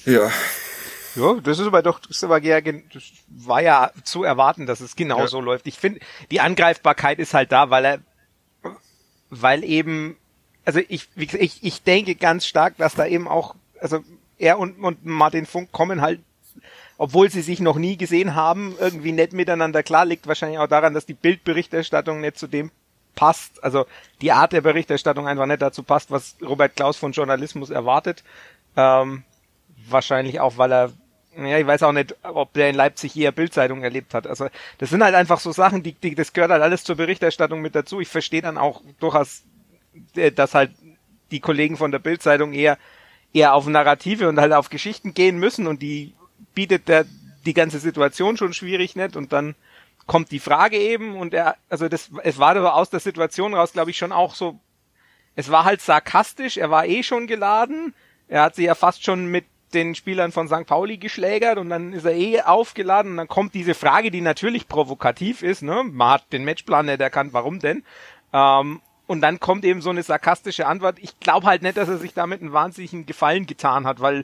Ja. 0.05 0.31
Ja, 1.15 1.33
das 1.43 1.59
ist 1.59 1.67
aber 1.67 1.81
doch, 1.81 1.99
das, 1.99 2.11
ist 2.11 2.23
aber 2.23 2.41
ja, 2.41 2.61
das 2.61 3.03
war 3.27 3.61
ja 3.61 3.91
zu 4.05 4.23
erwarten, 4.23 4.65
dass 4.65 4.79
es 4.79 4.95
genau 4.95 5.19
ja. 5.19 5.27
so 5.27 5.41
läuft. 5.41 5.67
Ich 5.67 5.77
finde, 5.77 5.99
die 6.31 6.39
Angreifbarkeit 6.39 7.19
ist 7.19 7.33
halt 7.33 7.51
da, 7.51 7.69
weil 7.69 7.83
er, 7.83 7.99
weil 9.29 9.65
eben, 9.65 10.15
also 10.63 10.79
ich, 10.87 11.09
ich, 11.17 11.63
ich 11.63 11.83
denke 11.83 12.15
ganz 12.15 12.45
stark, 12.45 12.77
dass 12.77 12.95
da 12.95 13.05
eben 13.05 13.27
auch 13.27 13.55
also 13.81 14.03
er 14.37 14.59
und, 14.59 14.79
und 14.79 15.05
Martin 15.05 15.45
Funk 15.45 15.71
kommen 15.71 16.01
halt, 16.01 16.21
obwohl 16.97 17.29
sie 17.29 17.41
sich 17.41 17.59
noch 17.59 17.77
nie 17.77 17.97
gesehen 17.97 18.35
haben, 18.35 18.75
irgendwie 18.79 19.11
nett 19.11 19.33
miteinander 19.33 19.83
klar. 19.83 20.05
Liegt 20.05 20.27
wahrscheinlich 20.27 20.59
auch 20.59 20.67
daran, 20.67 20.93
dass 20.93 21.05
die 21.05 21.13
Bildberichterstattung 21.13 22.21
nicht 22.21 22.37
zu 22.37 22.47
dem 22.47 22.71
passt, 23.15 23.63
also 23.63 23.85
die 24.21 24.31
Art 24.31 24.53
der 24.53 24.61
Berichterstattung 24.61 25.27
einfach 25.27 25.45
nicht 25.45 25.61
dazu 25.61 25.83
passt, 25.83 26.11
was 26.11 26.35
Robert 26.41 26.75
Klaus 26.75 26.97
von 26.97 27.11
Journalismus 27.11 27.69
erwartet. 27.69 28.23
Ähm, 28.77 29.23
wahrscheinlich 29.89 30.39
auch, 30.39 30.57
weil 30.57 30.71
er, 30.71 30.91
ja, 31.37 31.57
ich 31.57 31.67
weiß 31.67 31.83
auch 31.83 31.91
nicht, 31.91 32.15
ob 32.23 32.53
der 32.53 32.69
in 32.69 32.75
Leipzig 32.75 33.15
eher 33.15 33.31
Bildzeitung 33.31 33.83
erlebt 33.83 34.13
hat. 34.13 34.27
Also 34.27 34.47
das 34.77 34.89
sind 34.89 35.03
halt 35.03 35.15
einfach 35.15 35.39
so 35.39 35.51
Sachen, 35.51 35.83
die, 35.83 35.93
die 35.93 36.15
das 36.15 36.33
gehört 36.33 36.51
halt 36.51 36.61
alles 36.61 36.83
zur 36.83 36.95
Berichterstattung 36.95 37.61
mit 37.61 37.75
dazu. 37.75 37.99
Ich 37.99 38.07
verstehe 38.07 38.41
dann 38.41 38.57
auch 38.57 38.81
durchaus, 38.99 39.43
äh, 40.15 40.31
dass 40.31 40.53
halt 40.53 40.71
die 41.31 41.39
Kollegen 41.39 41.77
von 41.77 41.91
der 41.91 41.99
Bildzeitung 41.99 42.53
eher 42.53 42.77
eher 43.33 43.53
auf 43.53 43.67
Narrative 43.67 44.27
und 44.27 44.39
halt 44.39 44.53
auf 44.53 44.69
Geschichten 44.69 45.13
gehen 45.13 45.37
müssen 45.37 45.67
und 45.67 45.81
die 45.81 46.13
bietet 46.53 46.87
der 46.87 47.05
die 47.45 47.53
ganze 47.53 47.79
Situation 47.79 48.37
schon 48.37 48.53
schwierig 48.53 48.95
nicht 48.95 49.15
und 49.15 49.33
dann 49.33 49.55
kommt 50.05 50.31
die 50.31 50.39
Frage 50.39 50.77
eben 50.77 51.15
und 51.15 51.33
er 51.33 51.55
also 51.69 51.87
das 51.87 52.11
es 52.23 52.37
war 52.37 52.55
aber 52.55 52.75
aus 52.75 52.89
der 52.89 52.99
Situation 52.99 53.53
raus 53.53 53.73
glaube 53.73 53.91
ich 53.91 53.97
schon 53.97 54.11
auch 54.11 54.35
so 54.35 54.59
es 55.35 55.49
war 55.49 55.63
halt 55.63 55.81
sarkastisch 55.81 56.57
er 56.57 56.69
war 56.69 56.85
eh 56.85 57.03
schon 57.03 57.27
geladen 57.27 57.93
er 58.27 58.43
hat 58.43 58.55
sie 58.55 58.65
ja 58.65 58.75
fast 58.75 59.03
schon 59.03 59.25
mit 59.25 59.45
den 59.73 59.95
Spielern 59.95 60.31
von 60.31 60.47
St. 60.47 60.65
Pauli 60.65 60.97
geschlägert 60.97 61.57
und 61.57 61.69
dann 61.69 61.93
ist 61.93 62.05
er 62.05 62.13
eh 62.13 62.41
aufgeladen 62.41 63.11
und 63.11 63.17
dann 63.17 63.27
kommt 63.27 63.53
diese 63.53 63.73
Frage, 63.73 64.11
die 64.11 64.21
natürlich 64.21 64.67
provokativ 64.67 65.43
ist, 65.43 65.61
ne? 65.63 65.83
Man 65.83 66.11
hat 66.11 66.33
den 66.33 66.43
Matchplan 66.43 66.85
nicht 66.85 67.01
erkannt, 67.01 67.33
warum 67.33 67.59
denn? 67.59 67.83
Ähm, 68.33 68.81
und 69.11 69.19
dann 69.19 69.41
kommt 69.41 69.65
eben 69.65 69.81
so 69.81 69.89
eine 69.89 70.03
sarkastische 70.03 70.67
Antwort. 70.67 70.97
Ich 71.01 71.19
glaube 71.19 71.45
halt 71.45 71.63
nicht, 71.63 71.75
dass 71.75 71.89
er 71.89 71.97
sich 71.97 72.13
damit 72.13 72.39
einen 72.39 72.53
wahnsinnigen 72.53 73.05
Gefallen 73.05 73.45
getan 73.45 73.85
hat, 73.85 73.99
weil 73.99 74.23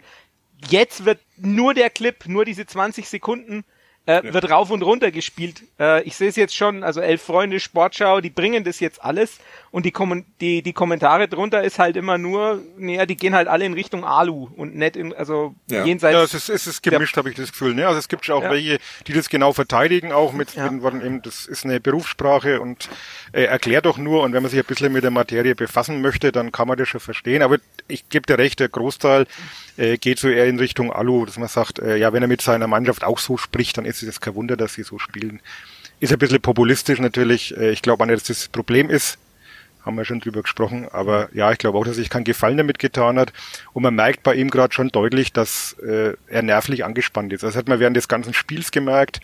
jetzt 0.69 1.03
wird 1.03 1.19
nur 1.35 1.73
der 1.73 1.89
Clip, 1.89 2.25
nur 2.25 2.45
diese 2.45 2.65
20 2.65 3.09
Sekunden 3.09 3.65
äh, 4.07 4.25
ja. 4.25 4.33
wird 4.33 4.49
rauf 4.49 4.71
und 4.71 4.81
runter 4.81 5.11
gespielt. 5.11 5.63
Äh, 5.79 6.01
ich 6.03 6.15
sehe 6.15 6.29
es 6.29 6.35
jetzt 6.37 6.55
schon, 6.55 6.83
also 6.83 7.01
elf 7.01 7.21
Freunde, 7.21 7.59
Sportschau, 7.59 8.21
die 8.21 8.29
bringen 8.29 8.63
das 8.63 8.79
jetzt 8.79 9.03
alles 9.03 9.37
und 9.69 9.85
die, 9.85 9.91
Kom 9.91 10.25
die, 10.39 10.61
die 10.61 10.73
Kommentare 10.73 11.27
drunter 11.27 11.61
ist 11.61 11.77
halt 11.77 11.97
immer 11.97 12.17
nur, 12.17 12.63
naja, 12.77 13.05
die 13.05 13.17
gehen 13.17 13.35
halt 13.35 13.49
alle 13.49 13.65
in 13.65 13.73
Richtung 13.73 14.05
Alu 14.05 14.49
und 14.55 14.75
nicht 14.75 14.95
in, 14.95 15.13
also 15.13 15.55
ja. 15.69 15.83
jenseits. 15.83 16.13
Ja, 16.13 16.23
es 16.23 16.33
ist, 16.33 16.49
es 16.49 16.67
ist 16.67 16.83
gemischt, 16.83 17.17
habe 17.17 17.29
ich 17.29 17.35
das 17.35 17.51
Gefühl. 17.51 17.75
Ne? 17.75 17.85
Also 17.85 17.99
es 17.99 18.07
gibt 18.07 18.25
schon 18.25 18.35
auch 18.35 18.43
ja. 18.43 18.49
welche, 18.49 18.79
die 19.07 19.13
das 19.13 19.29
genau 19.29 19.51
verteidigen, 19.51 20.13
auch 20.13 20.31
mit, 20.31 20.55
ja. 20.55 20.71
mit 20.71 20.81
Worten 20.81 21.01
eben, 21.01 21.21
das 21.21 21.45
ist 21.45 21.65
eine 21.65 21.81
Berufssprache 21.81 22.61
und 22.61 22.89
äh, 23.33 23.43
erklärt 23.43 23.85
doch 23.85 23.97
nur 23.97 24.23
und 24.23 24.31
wenn 24.31 24.41
man 24.41 24.49
sich 24.49 24.59
ein 24.59 24.65
bisschen 24.65 24.93
mit 24.93 25.03
der 25.03 25.11
Materie 25.11 25.53
befassen 25.53 26.01
möchte, 26.01 26.31
dann 26.31 26.53
kann 26.53 26.67
man 26.69 26.77
das 26.77 26.87
schon 26.87 27.01
verstehen. 27.01 27.41
Aber 27.41 27.57
ich 27.89 28.07
gebe 28.07 28.25
dir 28.25 28.37
recht, 28.37 28.61
der 28.61 28.69
Großteil 28.69 29.27
äh, 29.77 29.97
geht 29.97 30.19
so 30.19 30.27
eher 30.27 30.45
in 30.45 30.59
Richtung 30.59 30.91
Alu, 30.91 31.25
dass 31.25 31.37
man 31.37 31.47
sagt, 31.47 31.79
äh, 31.79 31.97
ja, 31.97 32.13
wenn 32.13 32.23
er 32.23 32.27
mit 32.27 32.41
seiner 32.41 32.67
Mannschaft 32.67 33.03
auch 33.03 33.19
so 33.19 33.37
spricht, 33.37 33.77
dann 33.77 33.85
ist 33.85 34.03
es 34.03 34.19
kein 34.19 34.35
Wunder, 34.35 34.57
dass 34.57 34.73
sie 34.73 34.83
so 34.83 34.99
spielen. 34.99 35.39
Ist 35.99 36.11
ein 36.11 36.19
bisschen 36.19 36.41
populistisch 36.41 36.99
natürlich. 36.99 37.55
Äh, 37.57 37.71
ich 37.71 37.81
glaube 37.81 38.03
auch 38.03 38.07
nicht, 38.07 38.29
dass 38.29 38.39
das 38.39 38.47
Problem 38.47 38.89
ist. 38.89 39.17
Haben 39.85 39.95
wir 39.95 40.05
schon 40.05 40.19
drüber 40.19 40.41
gesprochen. 40.41 40.87
Aber 40.91 41.29
ja, 41.33 41.51
ich 41.51 41.59
glaube 41.59 41.77
auch, 41.77 41.85
dass 41.85 41.95
sich 41.95 42.09
kein 42.09 42.23
Gefallen 42.23 42.57
damit 42.57 42.79
getan 42.79 43.17
hat. 43.17 43.31
Und 43.73 43.83
man 43.83 43.95
merkt 43.95 44.23
bei 44.23 44.35
ihm 44.35 44.49
gerade 44.49 44.73
schon 44.73 44.89
deutlich, 44.89 45.31
dass 45.31 45.77
äh, 45.79 46.13
er 46.27 46.41
nervlich 46.41 46.83
angespannt 46.83 47.31
ist. 47.31 47.43
Das 47.43 47.55
hat 47.55 47.67
man 47.67 47.79
während 47.79 47.95
des 47.95 48.07
ganzen 48.07 48.33
Spiels 48.33 48.71
gemerkt. 48.71 49.21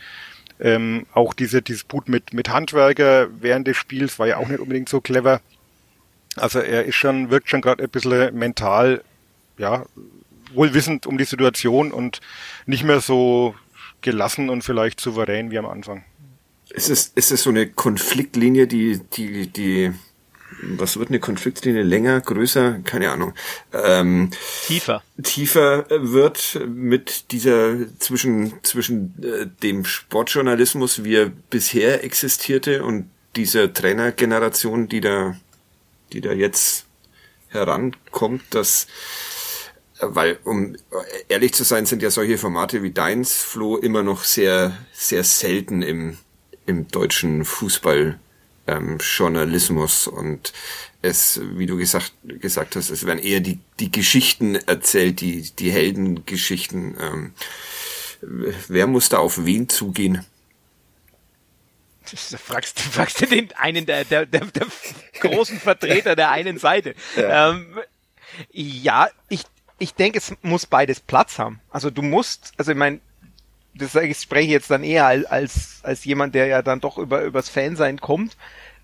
Ähm, 0.60 1.06
auch 1.14 1.34
diese 1.34 1.62
Disput 1.62 2.08
mit, 2.08 2.34
mit 2.34 2.50
Handwerker 2.50 3.28
während 3.42 3.68
des 3.68 3.76
Spiels 3.76 4.20
war 4.20 4.28
ja 4.28 4.38
auch 4.38 4.48
nicht 4.48 4.60
unbedingt 4.60 4.88
so 4.88 5.02
clever. 5.02 5.42
Also 6.36 6.60
er 6.60 6.86
ist 6.86 6.96
schon, 6.96 7.30
wirkt 7.30 7.50
schon 7.50 7.62
gerade 7.62 7.84
ein 7.84 7.90
bisschen 7.90 8.34
mental, 8.36 9.04
ja, 9.58 9.86
wohl 10.54 10.74
wissend 10.74 11.06
um 11.08 11.18
die 11.18 11.26
Situation 11.26 11.92
und 11.92 12.20
nicht 12.66 12.84
mehr 12.84 13.02
so 13.02 13.56
gelassen 14.02 14.50
und 14.50 14.64
vielleicht 14.64 15.00
souverän 15.00 15.52
wie 15.52 15.58
am 15.58 15.66
Anfang. 15.66 16.04
Ist 16.70 16.90
es, 16.90 17.12
ist 17.16 17.32
es 17.32 17.44
so 17.44 17.50
eine 17.50 17.68
Konfliktlinie, 17.68 18.68
die, 18.68 19.00
die, 19.16 19.48
die, 19.48 19.92
was 20.62 20.98
wird 20.98 21.10
eine 21.10 21.20
Konfliktlinie? 21.20 21.84
Länger, 21.84 22.20
größer, 22.22 22.80
keine 22.84 23.12
Ahnung, 23.12 23.34
ähm, 23.74 24.32
tiefer, 24.66 25.04
tiefer 25.22 25.86
wird 25.90 26.60
mit 26.68 27.32
dieser 27.32 27.76
zwischen 28.00 28.54
zwischen 28.64 29.14
äh, 29.24 29.48
dem 29.62 29.86
Sportjournalismus, 29.86 31.04
wie 31.04 31.16
er 31.16 31.32
bisher 31.50 32.04
existierte, 32.04 32.84
und 32.84 33.10
dieser 33.36 33.74
Trainergeneration, 33.74 34.88
die 34.88 35.02
da, 35.02 35.36
die 36.12 36.22
da 36.22 36.32
jetzt 36.32 36.86
herankommt, 37.50 38.44
dass 38.52 38.88
weil 40.10 40.40
um 40.44 40.76
ehrlich 41.30 41.54
zu 41.54 41.64
sein, 41.64 41.86
sind 41.86 42.02
ja 42.02 42.12
solche 42.12 42.38
Formate 42.38 42.84
wie 42.84 42.92
deins, 42.92 43.42
Flo, 43.42 43.78
immer 43.78 44.04
noch 44.04 44.24
sehr, 44.24 44.78
sehr 44.94 45.24
selten 45.24 45.82
im, 45.82 46.18
im 46.66 46.88
deutschen 46.88 47.46
Fußball 47.46 48.20
ähm, 48.68 48.98
Journalismus 49.00 50.08
und 50.08 50.54
es, 51.02 51.42
wie 51.56 51.66
du 51.66 51.78
gesagt, 51.78 52.14
gesagt 52.24 52.76
hast, 52.76 52.90
es 52.90 53.06
werden 53.06 53.20
eher 53.20 53.42
die, 53.42 53.60
die 53.80 53.92
Geschichten 53.92 54.56
erzählt, 54.56 55.20
die, 55.20 55.52
die 55.60 55.72
Heldengeschichten. 55.72 56.96
Ähm, 57.00 57.34
wer 58.22 58.88
muss 58.88 59.10
da 59.10 59.18
auf 59.18 59.46
wen 59.46 59.68
zugehen? 59.68 60.26
Fragst, 62.38 62.80
fragst 62.80 63.22
du 63.22 63.26
den 63.26 63.52
einen 63.54 63.86
der, 63.86 64.06
der, 64.06 64.26
der, 64.26 64.46
der 64.46 64.68
großen 65.20 65.60
Vertreter 65.60 66.16
der 66.16 66.32
einen 66.32 66.58
Seite. 66.58 66.96
Ja, 67.16 67.52
ähm, 67.52 67.80
ja 68.52 69.10
ich, 69.30 69.44
ich 69.80 69.94
denke, 69.94 70.18
es 70.18 70.34
muss 70.42 70.66
beides 70.66 71.00
Platz 71.00 71.40
haben. 71.40 71.60
Also 71.70 71.90
du 71.90 72.02
musst, 72.02 72.54
also 72.58 72.72
ich 72.72 72.78
meine, 72.78 73.00
das 73.76 73.96
ich 73.96 74.18
spreche 74.20 74.52
jetzt 74.52 74.70
dann 74.70 74.84
eher 74.84 75.08
als, 75.08 75.84
als, 75.84 76.06
jemand, 76.06 76.36
der 76.36 76.48
ja 76.48 76.62
dann 76.62 76.80
doch 76.80 76.98
über 76.98 77.24
übers 77.24 77.50
Fansein 77.50 78.00
kommt. 78.00 78.38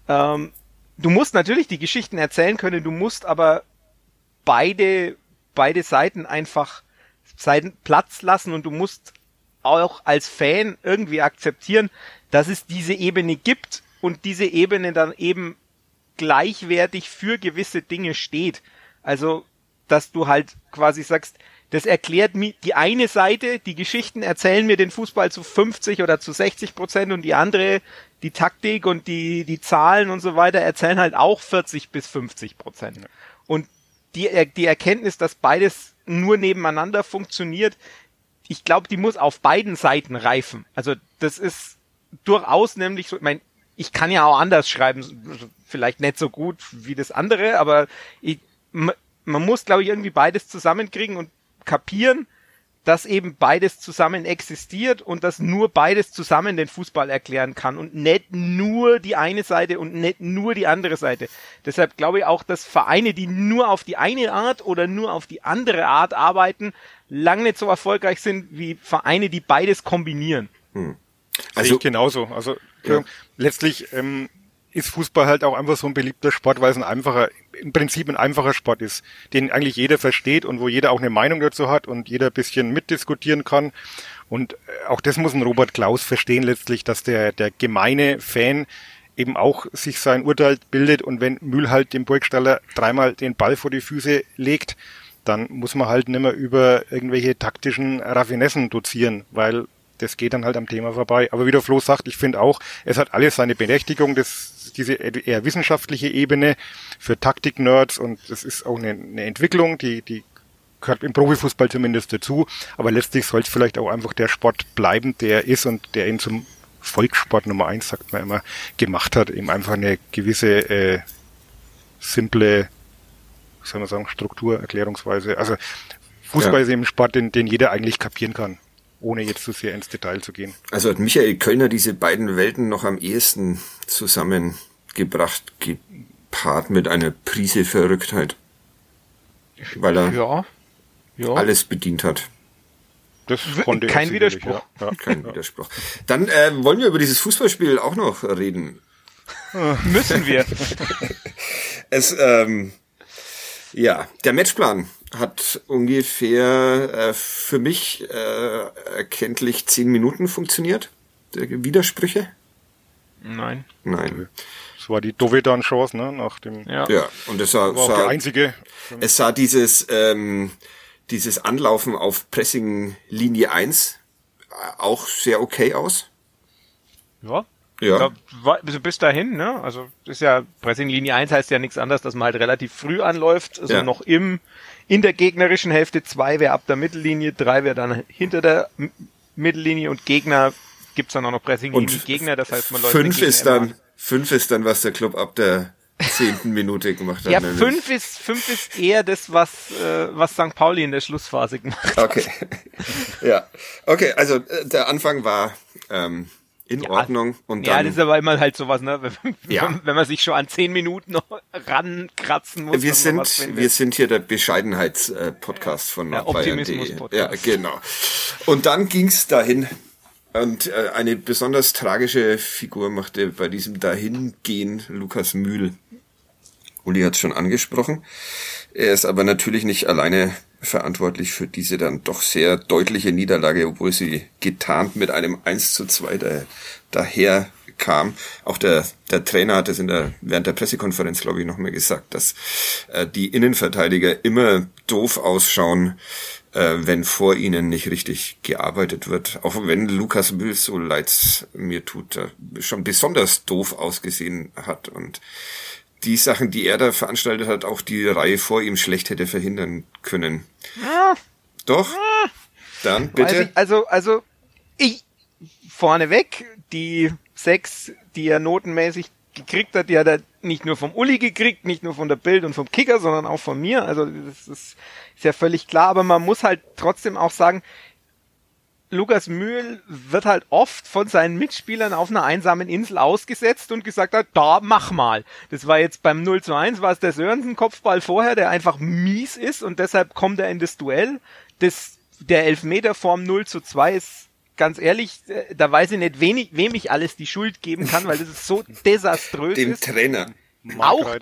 Ähm, 0.07 0.51
du 0.97 1.09
musst 1.09 1.33
natürlich 1.33 1.67
die 1.67 1.79
Geschichten 1.79 2.17
erzählen 2.17 2.57
können, 2.57 2.83
du 2.83 2.91
musst 2.91 3.25
aber 3.25 3.63
beide, 4.45 5.15
beide 5.53 5.83
Seiten 5.83 6.25
einfach 6.25 6.83
Seiten 7.35 7.77
Platz 7.83 8.21
lassen 8.21 8.53
und 8.53 8.65
du 8.65 8.71
musst 8.71 9.13
auch 9.61 10.01
als 10.05 10.27
Fan 10.27 10.77
irgendwie 10.83 11.21
akzeptieren, 11.21 11.89
dass 12.31 12.47
es 12.47 12.65
diese 12.65 12.93
Ebene 12.93 13.35
gibt 13.35 13.83
und 14.01 14.25
diese 14.25 14.45
Ebene 14.45 14.93
dann 14.93 15.13
eben 15.17 15.55
gleichwertig 16.17 17.09
für 17.09 17.37
gewisse 17.37 17.81
Dinge 17.81 18.13
steht. 18.13 18.61
Also, 19.03 19.45
dass 19.91 20.11
du 20.11 20.27
halt 20.27 20.55
quasi 20.71 21.03
sagst, 21.03 21.37
das 21.71 21.85
erklärt 21.85 22.35
mir 22.35 22.53
die 22.63 22.73
eine 22.73 23.07
Seite, 23.07 23.59
die 23.59 23.75
Geschichten 23.75 24.23
erzählen 24.23 24.65
mir 24.65 24.77
den 24.77 24.89
Fußball 24.89 25.31
zu 25.31 25.43
50 25.43 26.01
oder 26.01 26.19
zu 26.19 26.31
60 26.31 26.73
Prozent 26.73 27.11
und 27.11 27.21
die 27.21 27.35
andere, 27.35 27.81
die 28.23 28.31
Taktik 28.31 28.85
und 28.85 29.07
die, 29.07 29.43
die 29.43 29.61
Zahlen 29.61 30.09
und 30.09 30.19
so 30.19 30.35
weiter, 30.35 30.59
erzählen 30.59 30.99
halt 30.99 31.13
auch 31.13 31.41
40 31.41 31.89
bis 31.89 32.07
50 32.07 32.57
Prozent. 32.57 32.99
Und 33.45 33.67
die, 34.15 34.29
die 34.55 34.65
Erkenntnis, 34.65 35.17
dass 35.17 35.35
beides 35.35 35.93
nur 36.05 36.37
nebeneinander 36.37 37.03
funktioniert, 37.03 37.77
ich 38.47 38.63
glaube, 38.63 38.87
die 38.87 38.97
muss 38.97 39.15
auf 39.15 39.39
beiden 39.41 39.75
Seiten 39.75 40.15
reifen. 40.15 40.65
Also 40.73 40.95
das 41.19 41.37
ist 41.37 41.77
durchaus 42.23 42.77
nämlich 42.77 43.07
so, 43.07 43.17
ich 43.17 43.21
meine, 43.21 43.41
ich 43.75 43.93
kann 43.93 44.11
ja 44.11 44.25
auch 44.25 44.39
anders 44.39 44.67
schreiben, 44.67 45.03
vielleicht 45.65 45.99
nicht 45.99 46.17
so 46.17 46.29
gut 46.29 46.57
wie 46.71 46.95
das 46.95 47.11
andere, 47.11 47.59
aber 47.59 47.87
ich, 48.21 48.39
man 49.25 49.45
muss, 49.45 49.65
glaube 49.65 49.83
ich, 49.83 49.89
irgendwie 49.89 50.09
beides 50.09 50.47
zusammenkriegen 50.47 51.17
und 51.17 51.29
kapieren, 51.65 52.27
dass 52.85 53.05
eben 53.05 53.35
beides 53.35 53.79
zusammen 53.79 54.25
existiert 54.25 55.01
und 55.01 55.23
dass 55.23 55.39
nur 55.39 55.69
beides 55.69 56.11
zusammen 56.11 56.57
den 56.57 56.67
Fußball 56.67 57.09
erklären 57.09 57.53
kann 57.53 57.77
und 57.77 57.93
nicht 57.93 58.33
nur 58.33 58.99
die 58.99 59.15
eine 59.15 59.43
Seite 59.43 59.79
und 59.79 59.93
nicht 59.93 60.21
nur 60.21 60.55
die 60.55 60.65
andere 60.65 60.97
Seite. 60.97 61.27
Deshalb 61.65 61.97
glaube 61.97 62.19
ich 62.19 62.25
auch, 62.25 62.41
dass 62.41 62.65
Vereine, 62.65 63.13
die 63.13 63.27
nur 63.27 63.69
auf 63.69 63.83
die 63.83 63.97
eine 63.97 64.31
Art 64.31 64.65
oder 64.65 64.87
nur 64.87 65.11
auf 65.11 65.27
die 65.27 65.43
andere 65.43 65.85
Art 65.85 66.13
arbeiten, 66.13 66.73
lang 67.09 67.43
nicht 67.43 67.57
so 67.57 67.67
erfolgreich 67.67 68.21
sind 68.21 68.47
wie 68.49 68.75
Vereine, 68.81 69.29
die 69.29 69.41
beides 69.41 69.83
kombinieren. 69.83 70.49
Hm. 70.73 70.95
Also 71.55 71.75
ich 71.75 71.79
genauso. 71.81 72.25
Also 72.25 72.57
ja. 72.83 73.03
letztlich 73.37 73.93
ähm, 73.93 74.29
ist 74.71 74.89
Fußball 74.89 75.25
halt 75.25 75.43
auch 75.43 75.55
einfach 75.55 75.77
so 75.77 75.87
ein 75.87 75.93
beliebter 75.93 76.31
Sport, 76.31 76.61
weil 76.61 76.71
es 76.71 76.77
ein 76.77 76.83
einfacher, 76.83 77.29
im 77.59 77.73
Prinzip 77.73 78.07
ein 78.09 78.17
einfacher 78.17 78.53
Sport 78.53 78.81
ist, 78.81 79.03
den 79.33 79.51
eigentlich 79.51 79.75
jeder 79.75 79.97
versteht 79.97 80.45
und 80.45 80.59
wo 80.59 80.67
jeder 80.67 80.91
auch 80.91 80.99
eine 80.99 81.09
Meinung 81.09 81.39
dazu 81.39 81.69
hat 81.69 81.87
und 81.87 82.09
jeder 82.09 82.29
bisschen 82.29 82.71
mitdiskutieren 82.71 83.43
kann. 83.43 83.71
Und 84.29 84.53
äh, 84.53 84.57
auch 84.87 85.01
das 85.01 85.17
muss 85.17 85.33
ein 85.33 85.41
Robert 85.41 85.73
Klaus 85.73 86.03
verstehen 86.03 86.43
letztlich, 86.43 86.83
dass 86.83 87.03
der, 87.03 87.31
der 87.31 87.51
gemeine 87.51 88.19
Fan 88.19 88.67
eben 89.17 89.35
auch 89.35 89.65
sich 89.73 89.99
sein 89.99 90.23
Urteil 90.23 90.57
bildet 90.71 91.01
und 91.01 91.19
wenn 91.19 91.37
Mühl 91.41 91.69
halt 91.69 91.93
dem 91.93 92.05
Burgstaller 92.05 92.61
dreimal 92.73 93.13
den 93.13 93.35
Ball 93.35 93.57
vor 93.57 93.69
die 93.69 93.81
Füße 93.81 94.23
legt, 94.37 94.77
dann 95.25 95.47
muss 95.49 95.75
man 95.75 95.89
halt 95.89 96.07
nicht 96.07 96.21
mehr 96.21 96.33
über 96.33 96.89
irgendwelche 96.89 97.37
taktischen 97.37 97.99
Raffinessen 97.99 98.69
dozieren, 98.69 99.25
weil 99.31 99.65
das 99.99 100.17
geht 100.17 100.33
dann 100.33 100.45
halt 100.45 100.57
am 100.57 100.67
Thema 100.67 100.93
vorbei. 100.93 101.29
Aber 101.31 101.45
wie 101.45 101.51
der 101.51 101.61
Flo 101.61 101.79
sagt, 101.79 102.07
ich 102.07 102.17
finde 102.17 102.41
auch, 102.41 102.59
es 102.85 102.97
hat 102.97 103.13
alles 103.13 103.35
seine 103.35 103.55
Berechtigung, 103.55 104.15
das, 104.15 104.71
diese 104.75 104.93
eher 104.93 105.45
wissenschaftliche 105.45 106.07
Ebene 106.07 106.55
für 106.97 107.19
Taktik-Nerds 107.19 107.97
und 107.97 108.19
das 108.29 108.43
ist 108.43 108.65
auch 108.65 108.77
eine, 108.77 108.89
eine 108.89 109.23
Entwicklung, 109.25 109.77
die, 109.77 110.01
die 110.01 110.23
gehört 110.81 111.03
im 111.03 111.13
Profifußball 111.13 111.69
zumindest 111.69 112.13
dazu. 112.13 112.47
Aber 112.77 112.91
letztlich 112.91 113.25
soll 113.25 113.41
es 113.41 113.49
vielleicht 113.49 113.77
auch 113.77 113.89
einfach 113.89 114.13
der 114.13 114.27
Sport 114.27 114.75
bleiben, 114.75 115.15
der 115.19 115.45
ist 115.45 115.65
und 115.65 115.95
der 115.95 116.07
ihn 116.07 116.19
zum 116.19 116.45
Volkssport 116.79 117.45
Nummer 117.45 117.67
eins, 117.67 117.89
sagt 117.89 118.13
man 118.13 118.21
immer, 118.21 118.41
gemacht 118.77 119.15
hat. 119.17 119.29
Eben 119.29 119.49
einfach 119.49 119.73
eine 119.73 119.99
gewisse 120.11 120.69
äh, 120.69 120.99
simple, 121.99 122.69
soll 123.63 123.81
man 123.81 123.89
sagen, 123.89 124.07
Struktur, 124.07 124.61
Erklärungsweise. 124.61 125.37
Also 125.37 125.57
Fußball 126.23 126.53
ja. 126.53 126.59
ist 126.59 126.69
eben 126.69 126.83
ein 126.83 126.85
Sport, 126.85 127.15
den, 127.15 127.33
den 127.33 127.47
jeder 127.47 127.71
eigentlich 127.71 127.99
kapieren 127.99 128.33
kann 128.33 128.57
ohne 129.01 129.23
jetzt 129.23 129.43
zu 129.43 129.51
sehr 129.51 129.73
ins 129.73 129.87
Detail 129.89 130.21
zu 130.21 130.31
gehen. 130.33 130.53
Also 130.71 130.89
hat 130.89 130.99
Michael 130.99 131.35
Kölner 131.35 131.69
diese 131.69 131.93
beiden 131.93 132.35
Welten 132.35 132.69
noch 132.69 132.83
am 132.83 132.97
ehesten 132.97 133.59
zusammengebracht, 133.87 135.53
gepaart 135.59 136.69
mit 136.69 136.87
einer 136.87 137.11
Prise 137.11 137.65
Verrücktheit. 137.65 138.35
Weil 139.75 139.97
er 139.97 140.13
ja, 140.13 140.45
ja. 141.17 141.33
alles 141.33 141.63
bedient 141.65 142.03
hat. 142.03 142.29
Das 143.27 143.41
konnte 143.63 143.87
Kein 143.87 144.11
Widerspruch. 144.11 144.61
Ja. 144.79 144.87
Ja. 144.87 144.91
Kein 144.95 145.23
Widerspruch. 145.23 145.69
Dann 146.07 146.27
äh, 146.27 146.51
wollen 146.63 146.79
wir 146.79 146.87
über 146.87 146.97
dieses 146.97 147.19
Fußballspiel 147.19 147.77
auch 147.77 147.95
noch 147.95 148.23
reden. 148.23 148.81
Müssen 149.85 150.25
wir. 150.25 150.45
es, 151.89 152.15
ähm, 152.19 152.71
ja, 153.79 154.09
der 154.25 154.33
Matchplan 154.33 154.89
hat 155.17 155.61
ungefähr 155.67 156.93
äh, 156.93 157.13
für 157.13 157.59
mich 157.59 158.05
äh, 158.09 158.95
erkenntlich 158.97 159.67
zehn 159.67 159.87
Minuten 159.87 160.27
funktioniert. 160.27 160.89
Der 161.33 161.63
Widersprüche? 161.63 162.29
Nein. 163.21 163.63
Nein. 163.85 164.27
Das 164.77 164.89
war 164.89 164.99
die 164.99 165.13
Dovedan-Chance, 165.13 165.95
ne? 165.95 166.11
Nach 166.11 166.39
dem. 166.39 166.67
Ja. 166.67 166.89
ja. 166.89 167.07
Und 167.27 167.39
es 167.39 167.51
sah, 167.51 167.73
war 167.73 167.87
sah, 167.87 167.97
der 167.97 168.07
einzige. 168.07 168.53
Es 168.99 169.15
sah 169.15 169.31
dieses 169.31 169.87
ähm, 169.89 170.51
dieses 171.09 171.37
Anlaufen 171.39 171.95
auf 171.95 172.29
Pressing 172.31 172.97
Linie 173.07 173.51
1 173.51 173.97
äh, 174.49 174.53
auch 174.77 175.07
sehr 175.07 175.41
okay 175.41 175.73
aus. 175.73 176.07
Ja. 177.21 177.45
Ja. 177.81 177.97
Glaub, 177.97 178.13
also 178.65 178.79
bis 178.79 178.97
dahin, 178.97 179.37
ne? 179.37 179.61
Also 179.61 179.87
ist 180.05 180.21
ja 180.21 180.43
Pressing 180.61 180.89
Linie 180.89 181.15
1 181.15 181.31
heißt 181.31 181.49
ja 181.51 181.59
nichts 181.59 181.77
anderes, 181.77 182.01
dass 182.01 182.13
man 182.13 182.25
halt 182.25 182.35
relativ 182.35 182.73
früh 182.73 183.01
anläuft, 183.01 183.59
also 183.59 183.73
ja. 183.73 183.83
noch 183.83 184.01
im 184.01 184.39
in 184.87 185.01
der 185.01 185.13
gegnerischen 185.13 185.71
Hälfte, 185.71 186.03
zwei 186.03 186.39
wäre 186.39 186.51
ab 186.51 186.63
der 186.67 186.75
Mittellinie, 186.75 187.31
drei 187.31 187.63
wäre 187.63 187.75
dann 187.75 188.03
hinter 188.07 188.41
der 188.41 188.69
M 188.77 188.91
Mittellinie 189.35 189.89
und 189.89 190.05
Gegner 190.05 190.51
gibt's 190.95 191.13
dann 191.13 191.25
auch 191.25 191.31
noch 191.31 191.41
Pressing 191.41 191.71
Linie 191.71 191.99
Gegner, 191.99 192.35
das 192.35 192.51
heißt 192.51 192.71
man 192.71 192.81
läuft 192.81 192.91
fünf 192.91 193.21
ist 193.21 193.45
dann 193.45 193.75
fünf 193.95 194.31
ist 194.31 194.51
dann 194.51 194.65
was 194.65 194.81
der 194.81 194.91
Club 194.91 195.15
ab 195.15 195.35
der 195.35 195.73
zehnten 196.07 196.51
Minute 196.51 196.95
gemacht 196.95 197.25
hat. 197.25 197.31
Ja, 197.31 197.41
fünf 197.41 197.89
ist, 197.89 198.19
fünf 198.19 198.49
ist 198.49 198.79
eher 198.79 199.03
das, 199.03 199.31
was, 199.31 199.71
äh, 199.71 200.07
was 200.11 200.31
St. 200.31 200.55
Pauli 200.55 200.83
in 200.83 200.91
der 200.91 201.01
Schlussphase 201.01 201.59
gemacht 201.59 201.97
hat. 201.97 201.97
Okay. 201.97 202.25
ja. 203.21 203.47
Okay, 203.85 204.13
also 204.13 204.35
äh, 204.35 204.65
der 204.65 204.87
Anfang 204.87 205.23
war 205.23 205.53
ähm, 205.89 206.29
in 206.69 206.83
ja, 206.83 206.89
Ordnung. 206.91 207.35
Und 207.47 207.65
ja, 207.65 207.81
das 207.81 207.93
ist 207.93 207.99
aber 207.99 208.17
immer 208.17 208.39
halt 208.39 208.55
sowas, 208.55 208.81
ne? 208.81 209.01
Wenn, 209.23 209.35
ja. 209.47 209.79
wenn 209.83 209.95
man 209.95 210.05
sich 210.05 210.21
schon 210.21 210.35
an 210.35 210.47
zehn 210.47 210.71
Minuten 210.71 211.11
noch 211.11 211.25
rankratzen 211.51 212.65
muss. 212.65 212.81
Wir 212.81 212.93
sind, 212.93 213.55
wir 213.55 213.69
sind 213.69 213.95
hier 213.95 214.07
der 214.07 214.19
Bescheidenheits-Podcast 214.19 215.89
von 215.89 216.13
ja, 216.13 216.25
Optimismus-Podcast. 216.27 217.45
Ja, 217.45 217.53
genau. 217.55 217.81
Und 218.45 218.67
dann 218.67 218.87
ging's 218.87 219.27
dahin. 219.27 219.67
Und 220.31 220.67
äh, 220.67 220.91
eine 220.93 221.15
besonders 221.15 221.73
tragische 221.73 222.37
Figur 222.37 222.91
machte 222.91 223.29
bei 223.29 223.47
diesem 223.47 223.79
Dahingehen 223.79 224.83
Lukas 224.87 225.33
Mühl. 225.33 225.73
Uli 226.83 227.01
hat 227.01 227.15
es 227.15 227.19
schon 227.19 227.33
angesprochen. 227.33 228.05
Er 228.73 228.93
ist 228.93 229.05
aber 229.05 229.23
natürlich 229.23 229.63
nicht 229.63 229.87
alleine 229.87 230.35
verantwortlich 230.61 231.31
für 231.31 231.47
diese 231.47 231.77
dann 231.77 232.03
doch 232.03 232.21
sehr 232.21 232.57
deutliche 232.57 233.11
Niederlage, 233.11 233.67
obwohl 233.67 233.91
sie 233.91 234.25
getarnt 234.39 234.95
mit 234.95 235.11
einem 235.11 235.39
1 235.45 235.73
zu 235.73 235.85
2 235.85 236.17
da, 236.17 236.41
daher 236.91 237.49
kam. 237.79 238.13
Auch 238.45 238.57
der, 238.57 238.85
der 239.09 239.25
Trainer 239.25 239.55
hat 239.55 239.69
es 239.69 239.79
in 239.79 239.87
der, 239.87 240.13
während 240.21 240.45
der 240.45 240.53
Pressekonferenz, 240.53 241.21
glaube 241.21 241.39
ich, 241.39 241.47
nochmal 241.47 241.71
gesagt, 241.71 242.13
dass 242.13 242.35
äh, 242.89 243.07
die 243.07 243.29
Innenverteidiger 243.29 244.23
immer 244.23 244.67
doof 244.85 245.17
ausschauen, 245.17 245.97
äh, 246.53 246.75
wenn 246.79 247.03
vor 247.03 247.35
ihnen 247.35 247.69
nicht 247.69 247.89
richtig 247.89 248.37
gearbeitet 248.43 249.07
wird. 249.07 249.39
Auch 249.43 249.55
wenn 249.65 249.87
Lukas 249.87 250.31
Müll 250.31 250.53
so 250.53 250.77
leid 250.77 251.47
mir 251.53 251.85
tut, 251.85 252.17
äh, 252.17 252.27
schon 252.61 252.83
besonders 252.83 253.45
doof 253.45 253.73
ausgesehen 253.73 254.51
hat 254.55 254.89
und 254.89 255.21
die 256.03 256.17
Sachen, 256.17 256.51
die 256.51 256.65
er 256.65 256.77
da 256.77 256.91
veranstaltet 256.91 257.47
hat, 257.47 257.65
auch 257.65 257.81
die 257.81 258.07
Reihe 258.07 258.37
vor 258.37 258.61
ihm 258.61 258.77
schlecht 258.77 259.09
hätte 259.09 259.27
verhindern 259.27 259.83
können. 260.01 260.45
Ja. 260.81 261.15
Doch? 261.65 261.91
Ja. 261.91 262.31
Dann 262.83 263.09
bitte. 263.09 263.51
Also, 263.55 263.85
also, 263.85 263.87
also 263.87 264.23
ich 264.77 265.03
vorneweg, 265.69 266.45
die 266.71 267.11
sechs, 267.35 267.91
die 268.15 268.27
er 268.27 268.39
notenmäßig 268.39 269.11
gekriegt 269.33 269.75
hat, 269.75 269.89
die 269.89 269.97
hat 269.97 270.07
er 270.07 270.21
nicht 270.41 270.65
nur 270.65 270.77
vom 270.77 270.93
Uli 270.93 271.17
gekriegt, 271.17 271.65
nicht 271.65 271.83
nur 271.83 271.93
von 271.93 272.07
der 272.07 272.15
Bild 272.15 272.43
und 272.43 272.53
vom 272.53 272.69
Kicker, 272.71 272.99
sondern 272.99 273.25
auch 273.25 273.39
von 273.39 273.59
mir. 273.59 273.83
Also 273.83 274.05
das 274.05 274.47
ist, 274.47 274.77
ist 275.15 275.23
ja 275.23 275.33
völlig 275.33 275.67
klar, 275.67 275.87
aber 275.89 276.03
man 276.03 276.23
muss 276.23 276.43
halt 276.43 276.61
trotzdem 276.75 277.17
auch 277.17 277.31
sagen, 277.31 277.61
Lukas 278.91 279.27
Mühl 279.27 279.81
wird 279.87 280.25
halt 280.25 280.45
oft 280.49 280.87
von 280.87 281.07
seinen 281.07 281.37
Mitspielern 281.37 281.93
auf 281.93 282.09
einer 282.09 282.23
einsamen 282.23 282.67
Insel 282.69 282.97
ausgesetzt 282.97 283.71
und 283.71 283.83
gesagt 283.83 284.13
hat, 284.13 284.27
da 284.33 284.59
mach 284.63 284.91
mal. 284.91 285.23
Das 285.51 285.67
war 285.67 285.79
jetzt 285.79 286.01
beim 286.01 286.23
0 286.23 286.41
zu 286.41 286.55
1, 286.55 286.81
war 286.81 286.91
es 286.91 286.99
der 286.99 287.13
Sörensen-Kopfball 287.13 288.01
vorher, 288.01 288.35
der 288.35 288.49
einfach 288.49 288.79
mies 288.79 289.37
ist 289.37 289.61
und 289.61 289.79
deshalb 289.79 290.15
kommt 290.15 290.39
er 290.39 290.49
in 290.49 290.59
das 290.59 290.77
Duell. 290.77 291.19
Das, 291.59 291.97
der 292.19 292.45
Elfmeter 292.45 292.95
vorm 292.95 293.23
0 293.23 293.45
zu 293.45 293.61
2 293.61 293.93
ist 293.93 294.29
ganz 294.57 294.79
ehrlich, 294.79 295.21
äh, 295.27 295.53
da 295.55 295.71
weiß 295.71 295.91
ich 295.91 295.99
nicht, 295.99 296.19
wenig, 296.19 296.49
wem 296.51 296.73
ich 296.73 296.91
alles 296.91 297.15
die 297.15 297.27
Schuld 297.27 297.61
geben 297.61 297.87
kann, 297.87 298.05
weil 298.05 298.17
das 298.17 298.27
ist 298.27 298.47
so 298.47 298.63
desaströs 298.85 299.55
Dem 299.55 299.73
ist. 299.73 299.83
Trainer. 299.83 300.31
Auch, 300.79 301.15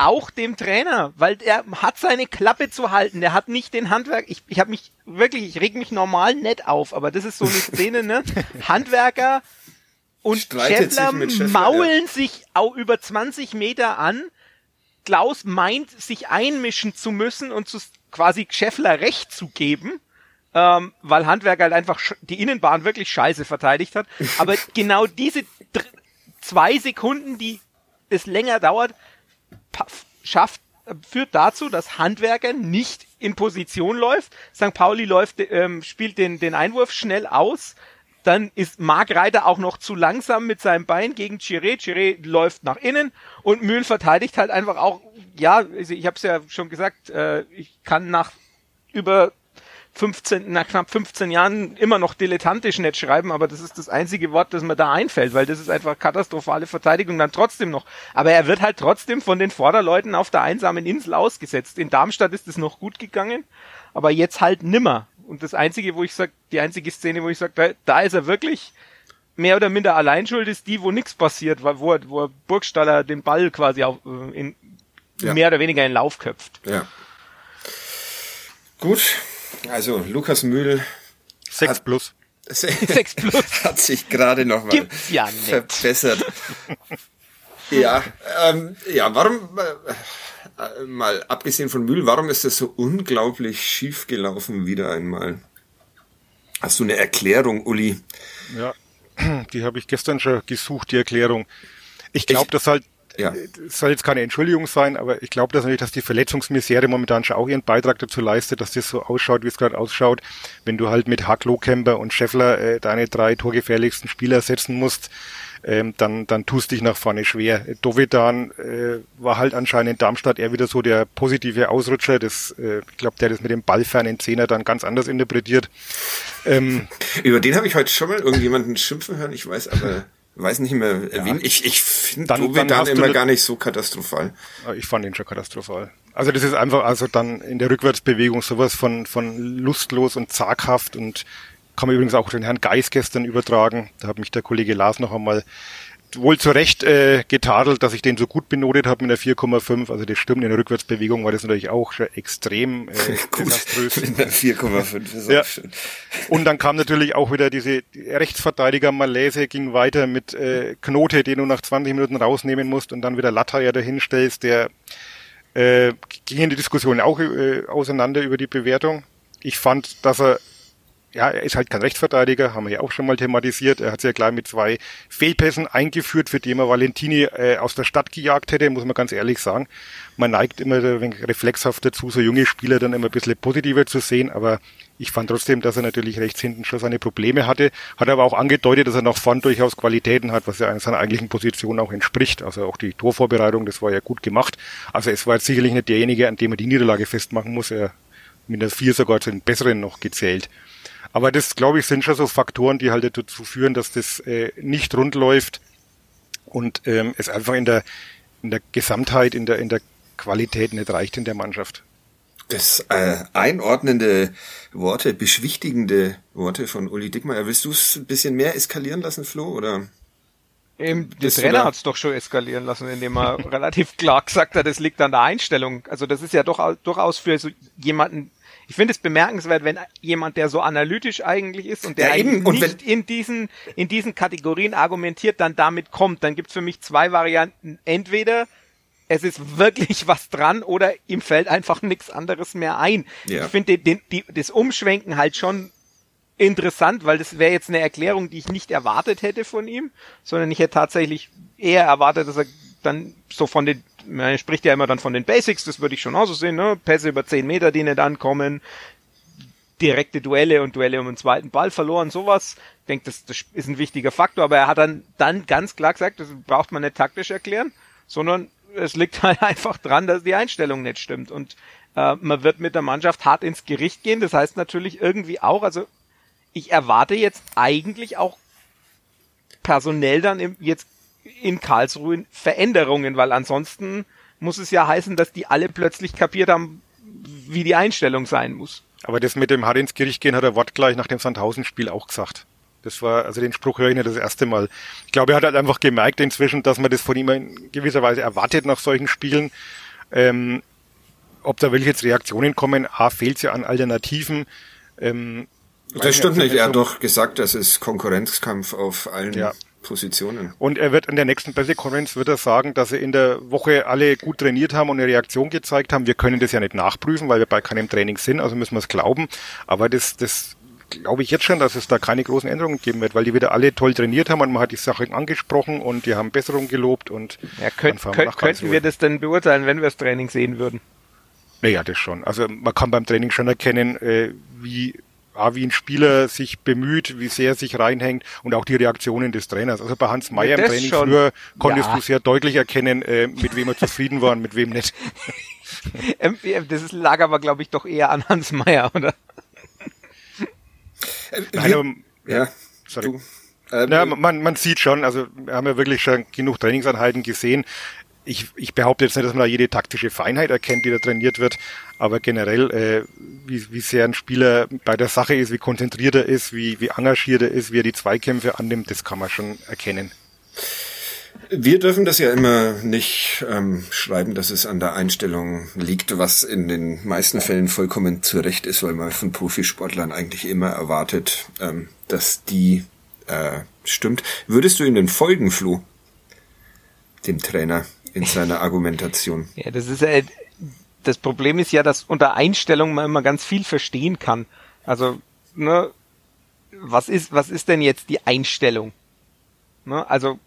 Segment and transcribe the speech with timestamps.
[0.00, 3.20] auch dem Trainer, weil er hat seine Klappe zu halten.
[3.20, 4.24] Der hat nicht den Handwerk.
[4.28, 7.44] Ich, ich habe mich wirklich, ich reg mich normal nett auf, aber das ist so
[7.44, 8.24] eine Szene, ne?
[8.68, 9.42] Handwerker
[10.22, 12.08] und Schäffler, Schäffler maulen ja.
[12.08, 14.22] sich auch über 20 Meter an.
[15.04, 17.78] Klaus meint, sich einmischen zu müssen und zu
[18.10, 20.00] quasi Schäffler recht zu geben.
[20.52, 24.06] Ähm, weil Handwerker halt einfach die Innenbahn wirklich scheiße verteidigt hat.
[24.38, 25.44] Aber genau diese
[26.40, 27.60] zwei Sekunden, die
[28.08, 28.94] es länger dauert,
[30.22, 30.60] schafft,
[31.08, 34.34] führt dazu, dass Handwerker nicht in Position läuft.
[34.54, 34.74] St.
[34.74, 37.76] Pauli läuft, ähm, spielt den, den Einwurf schnell aus.
[38.22, 41.80] Dann ist Marc Reiter auch noch zu langsam mit seinem Bein gegen Chiré.
[41.80, 43.12] Chiré läuft nach innen
[43.42, 45.00] und Mühl verteidigt halt einfach auch,
[45.38, 48.32] ja, also ich habe es ja schon gesagt, äh, ich kann nach
[48.92, 49.32] über
[49.94, 54.32] 15, nach knapp 15 Jahren immer noch dilettantisch nett schreiben, aber das ist das einzige
[54.32, 57.86] Wort, das mir da einfällt, weil das ist einfach katastrophale Verteidigung dann trotzdem noch.
[58.14, 61.78] Aber er wird halt trotzdem von den Vorderleuten auf der einsamen Insel ausgesetzt.
[61.78, 63.44] In Darmstadt ist es noch gut gegangen,
[63.92, 65.06] aber jetzt halt nimmer.
[65.26, 68.14] Und das einzige, wo ich sag, die einzige Szene, wo ich sage, da, da ist
[68.14, 68.72] er wirklich
[69.36, 73.22] mehr oder minder allein schuld, ist die, wo nichts passiert, wo wo er Burgstaller den
[73.22, 74.54] Ball quasi auf, äh, in,
[75.20, 75.34] ja.
[75.34, 76.60] mehr oder weniger in Lauf köpft.
[76.64, 76.86] Ja.
[78.78, 79.16] Gut,
[79.68, 80.84] also Lukas Mühl
[81.50, 82.14] 6 plus.
[82.48, 83.64] 6 plus.
[83.64, 86.24] hat sich gerade noch mal ja verbessert.
[87.70, 88.02] ja,
[88.44, 94.66] ähm, ja, warum, äh, mal abgesehen von Mühl, warum ist das so unglaublich schief gelaufen
[94.66, 95.40] wieder einmal?
[96.60, 98.00] Hast du eine Erklärung, Uli?
[98.56, 98.74] Ja,
[99.52, 101.46] die habe ich gestern schon gesucht, die Erklärung.
[102.12, 102.84] Ich glaube, dass halt
[103.20, 103.34] ja.
[103.66, 107.24] Es soll jetzt keine Entschuldigung sein, aber ich glaube dass natürlich, dass die Verletzungsmisere momentan
[107.24, 110.20] schon auch ihren Beitrag dazu leistet, dass das so ausschaut, wie es gerade ausschaut.
[110.64, 115.10] Wenn du halt mit Hack, Lohkemper und Scheffler äh, deine drei torgefährlichsten Spieler setzen musst,
[115.62, 117.66] ähm, dann, dann tust dich nach vorne schwer.
[117.82, 122.18] Dovedan äh, war halt anscheinend in Darmstadt eher wieder so der positive Ausrutscher.
[122.18, 125.68] Das, äh, ich glaube, der das mit dem ballfernen Zehner dann ganz anders interpretiert.
[126.46, 126.88] Ähm,
[127.22, 130.04] Über den habe ich heute schon mal irgendjemanden schimpfen hören, ich weiß aber
[130.42, 131.24] weiß nicht mehr, ja.
[131.24, 131.40] wen.
[131.42, 134.32] Ich, ich finde Dovedan immer gar nicht so katastrophal.
[134.76, 135.90] Ich fand ihn schon katastrophal.
[136.12, 140.96] Also das ist einfach, also dann in der Rückwärtsbewegung sowas von, von lustlos und zaghaft
[140.96, 141.24] und
[141.76, 143.90] kann man übrigens auch den Herrn Geis gestern übertragen.
[144.00, 145.44] Da hat mich der Kollege Lars noch einmal
[146.16, 149.90] wohl zu Recht äh, getadelt, dass ich den so gut benotet habe mit einer 4,5.
[149.90, 152.92] Also das stimmt, in der Rückwärtsbewegung war das natürlich auch schon extrem äh,
[153.38, 153.96] desaströs.
[153.98, 155.40] In der 4,5 ist ja.
[155.40, 155.70] auch schön.
[156.28, 161.38] Und dann kam natürlich auch wieder diese Rechtsverteidiger Malaise ging weiter mit äh, Knote, den
[161.38, 164.70] du nach 20 Minuten rausnehmen musst und dann wieder Latteier dahinstellst, der
[165.54, 165.92] äh,
[166.26, 169.04] ging in die Diskussion auch äh, auseinander über die Bewertung.
[169.42, 170.38] Ich fand, dass er
[171.12, 173.80] ja, er ist halt kein Rechtsverteidiger, haben wir ja auch schon mal thematisiert.
[173.80, 177.74] Er hat sich ja gleich mit zwei Fehlpässen eingeführt, für die man Valentini äh, aus
[177.74, 179.66] der Stadt gejagt hätte, muss man ganz ehrlich sagen.
[180.16, 183.98] Man neigt immer ein reflexhaft dazu, so junge Spieler dann immer ein bisschen positiver zu
[183.98, 184.60] sehen, aber
[184.98, 188.34] ich fand trotzdem, dass er natürlich rechts hinten schon seine Probleme hatte, hat aber auch
[188.34, 192.42] angedeutet, dass er nach vorn durchaus Qualitäten hat, was ja seiner eigentlichen Position auch entspricht.
[192.42, 194.58] Also auch die Torvorbereitung, das war ja gut gemacht.
[194.92, 197.70] Also es war jetzt sicherlich nicht derjenige, an dem man die Niederlage festmachen muss.
[197.70, 197.92] Er
[198.46, 200.50] mit der Vier sogar zu den Besseren noch gezählt.
[201.12, 204.52] Aber das, glaube ich, sind schon so Faktoren, die halt dazu führen, dass das äh,
[204.60, 205.60] nicht rund läuft
[206.46, 207.82] und ähm, es einfach in der,
[208.42, 209.80] in der Gesamtheit, in der, in der
[210.16, 211.82] Qualität nicht reicht in der Mannschaft.
[212.48, 214.34] Das äh, einordnende
[214.72, 217.46] Worte, beschwichtigende Worte von Uli Dickmeyer.
[217.46, 219.46] Willst du es ein bisschen mehr eskalieren lassen, Flo?
[219.46, 219.86] Oder
[220.80, 224.66] Eben, der Trainer hat es doch schon eskalieren lassen, indem er relativ klar gesagt hat,
[224.66, 225.86] es liegt an der Einstellung.
[225.90, 228.30] Also das ist ja doch durchaus für so jemanden,
[228.70, 232.46] ich finde es bemerkenswert, wenn jemand, der so analytisch eigentlich ist und der Ja, eben.
[232.46, 236.80] Und nicht in diesen, in diesen Kategorien argumentiert, dann damit kommt, dann gibt's für mich
[236.80, 237.80] zwei Varianten.
[237.84, 238.46] Entweder
[239.08, 243.06] es ist wirklich was dran oder ihm fällt einfach nichts anderes mehr ein.
[243.26, 243.46] Ja.
[243.46, 245.72] Ich finde den, den, die, das Umschwenken halt schon
[246.38, 249.90] interessant, weil das wäre jetzt eine Erklärung, die ich nicht erwartet hätte von ihm,
[250.22, 252.46] sondern ich hätte tatsächlich eher erwartet, dass er
[252.84, 256.02] dann so von den, man spricht ja immer dann von den Basics, das würde ich
[256.02, 256.76] schon auch so sehen, ne?
[256.76, 258.60] Pässe über 10 Meter, die nicht ankommen,
[259.80, 262.56] direkte Duelle und Duelle um den zweiten Ball verloren, sowas.
[262.80, 265.92] Ich denke, das, das ist ein wichtiger Faktor, aber er hat dann, dann ganz klar
[265.92, 267.72] gesagt, das braucht man nicht taktisch erklären,
[268.06, 271.56] sondern es liegt halt einfach dran, dass die Einstellung nicht stimmt und
[271.96, 274.20] äh, man wird mit der Mannschaft hart ins Gericht gehen.
[274.20, 275.86] Das heißt natürlich irgendwie auch, also
[276.52, 278.36] ich erwarte jetzt eigentlich auch
[279.62, 280.86] personell dann im, jetzt
[281.42, 284.04] in Karlsruhe Veränderungen, weil ansonsten
[284.38, 286.82] muss es ja heißen, dass die alle plötzlich kapiert haben,
[287.48, 288.82] wie die Einstellung sein muss.
[289.02, 292.06] Aber das mit dem hart ins Gericht gehen hat er wortgleich nach dem Sandhausen-Spiel auch
[292.06, 292.46] gesagt.
[292.82, 294.68] Das war, also den Spruch höre ich nicht das erste Mal.
[295.06, 298.02] Ich glaube, er hat halt einfach gemerkt inzwischen, dass man das von ihm in gewisser
[298.02, 299.50] Weise erwartet nach solchen Spielen.
[300.12, 300.62] Ähm,
[301.42, 304.46] ob da welche jetzt Reaktionen kommen, A, fehlt es ja an Alternativen.
[304.98, 305.46] Ähm,
[305.94, 306.54] Das stimmt also nicht.
[306.54, 309.52] Er hat doch gesagt, das ist Konkurrenzkampf auf allen Ja.
[309.82, 310.52] Positionen.
[310.58, 313.86] Und er wird in der nächsten Pressekonferenz wird er sagen, dass er in der Woche
[313.86, 316.06] alle gut trainiert haben und eine Reaktion gezeigt haben.
[316.06, 318.80] Wir können das ja nicht nachprüfen, weil wir bei keinem Training sind, also müssen wir
[318.80, 319.28] es glauben.
[319.66, 320.56] Aber das, das
[320.90, 323.52] glaube ich jetzt schon, dass es da keine großen Änderungen geben wird, weil die wieder
[323.52, 327.10] alle toll trainiert haben und man hat die Sachen angesprochen und die haben Besserung gelobt
[327.10, 330.58] und Ja, könnt, könnt, nach könnten wir das denn beurteilen, wenn wir das Training sehen
[330.58, 330.80] würden?
[331.62, 332.24] Naja, das schon.
[332.24, 334.94] Also man kann beim Training schon erkennen, äh, wie,
[335.34, 339.32] ah, wie ein Spieler sich bemüht, wie sehr er sich reinhängt und auch die Reaktionen
[339.32, 339.80] des Trainers.
[339.80, 341.08] Also bei Hans Meyer im das Training schon.
[341.08, 341.94] früher konntest Ja.
[341.96, 344.94] du sehr deutlich erkennen, äh, mit wem er zufrieden war und mit wem nicht.
[346.18, 346.36] Ähm,
[346.68, 349.14] Das ist- lag aber, glaube ich, doch eher an Hans Meyer, oder?
[351.30, 351.84] Äh, Nein, aber,
[352.26, 352.48] Ja,
[352.86, 353.06] sorry.
[353.12, 353.20] du.
[353.76, 357.64] Äh, Ja, man, man sieht schon, also wir haben ja wirklich schon genug Trainingseinheiten gesehen.
[358.30, 361.40] Ich, ich behaupte jetzt nicht, dass man da jede taktische Feinheit erkennt, die da trainiert
[361.40, 361.58] wird,
[361.98, 363.04] aber generell, äh,
[363.44, 366.90] wie, wie sehr ein Spieler bei der Sache ist, wie konzentriert er ist, wie, wie
[366.96, 370.12] engagiert er ist, wie er die Zweikämpfe annimmt, das kann man schon erkennen.
[371.48, 376.44] Wir dürfen das ja immer nicht ähm, schreiben, dass es an der Einstellung liegt, was
[376.44, 381.46] in den meisten Fällen vollkommen zu Recht ist, weil man von Profisportlern eigentlich immer erwartet,
[381.60, 382.84] ähm, dass die
[383.26, 384.22] äh, stimmt.
[384.46, 385.82] Würdest du ihnen folgen, Flo?
[387.26, 387.84] Dem Trainer
[388.14, 389.48] in seiner Argumentation.
[389.56, 390.20] Ja, das ist ja,
[391.02, 394.46] das Problem ist ja, dass unter Einstellung man immer ganz viel verstehen kann.
[394.84, 395.20] Also,
[395.54, 395.90] ne,
[396.72, 398.92] was ist, was ist denn jetzt die Einstellung?
[399.84, 400.38] Ne, also,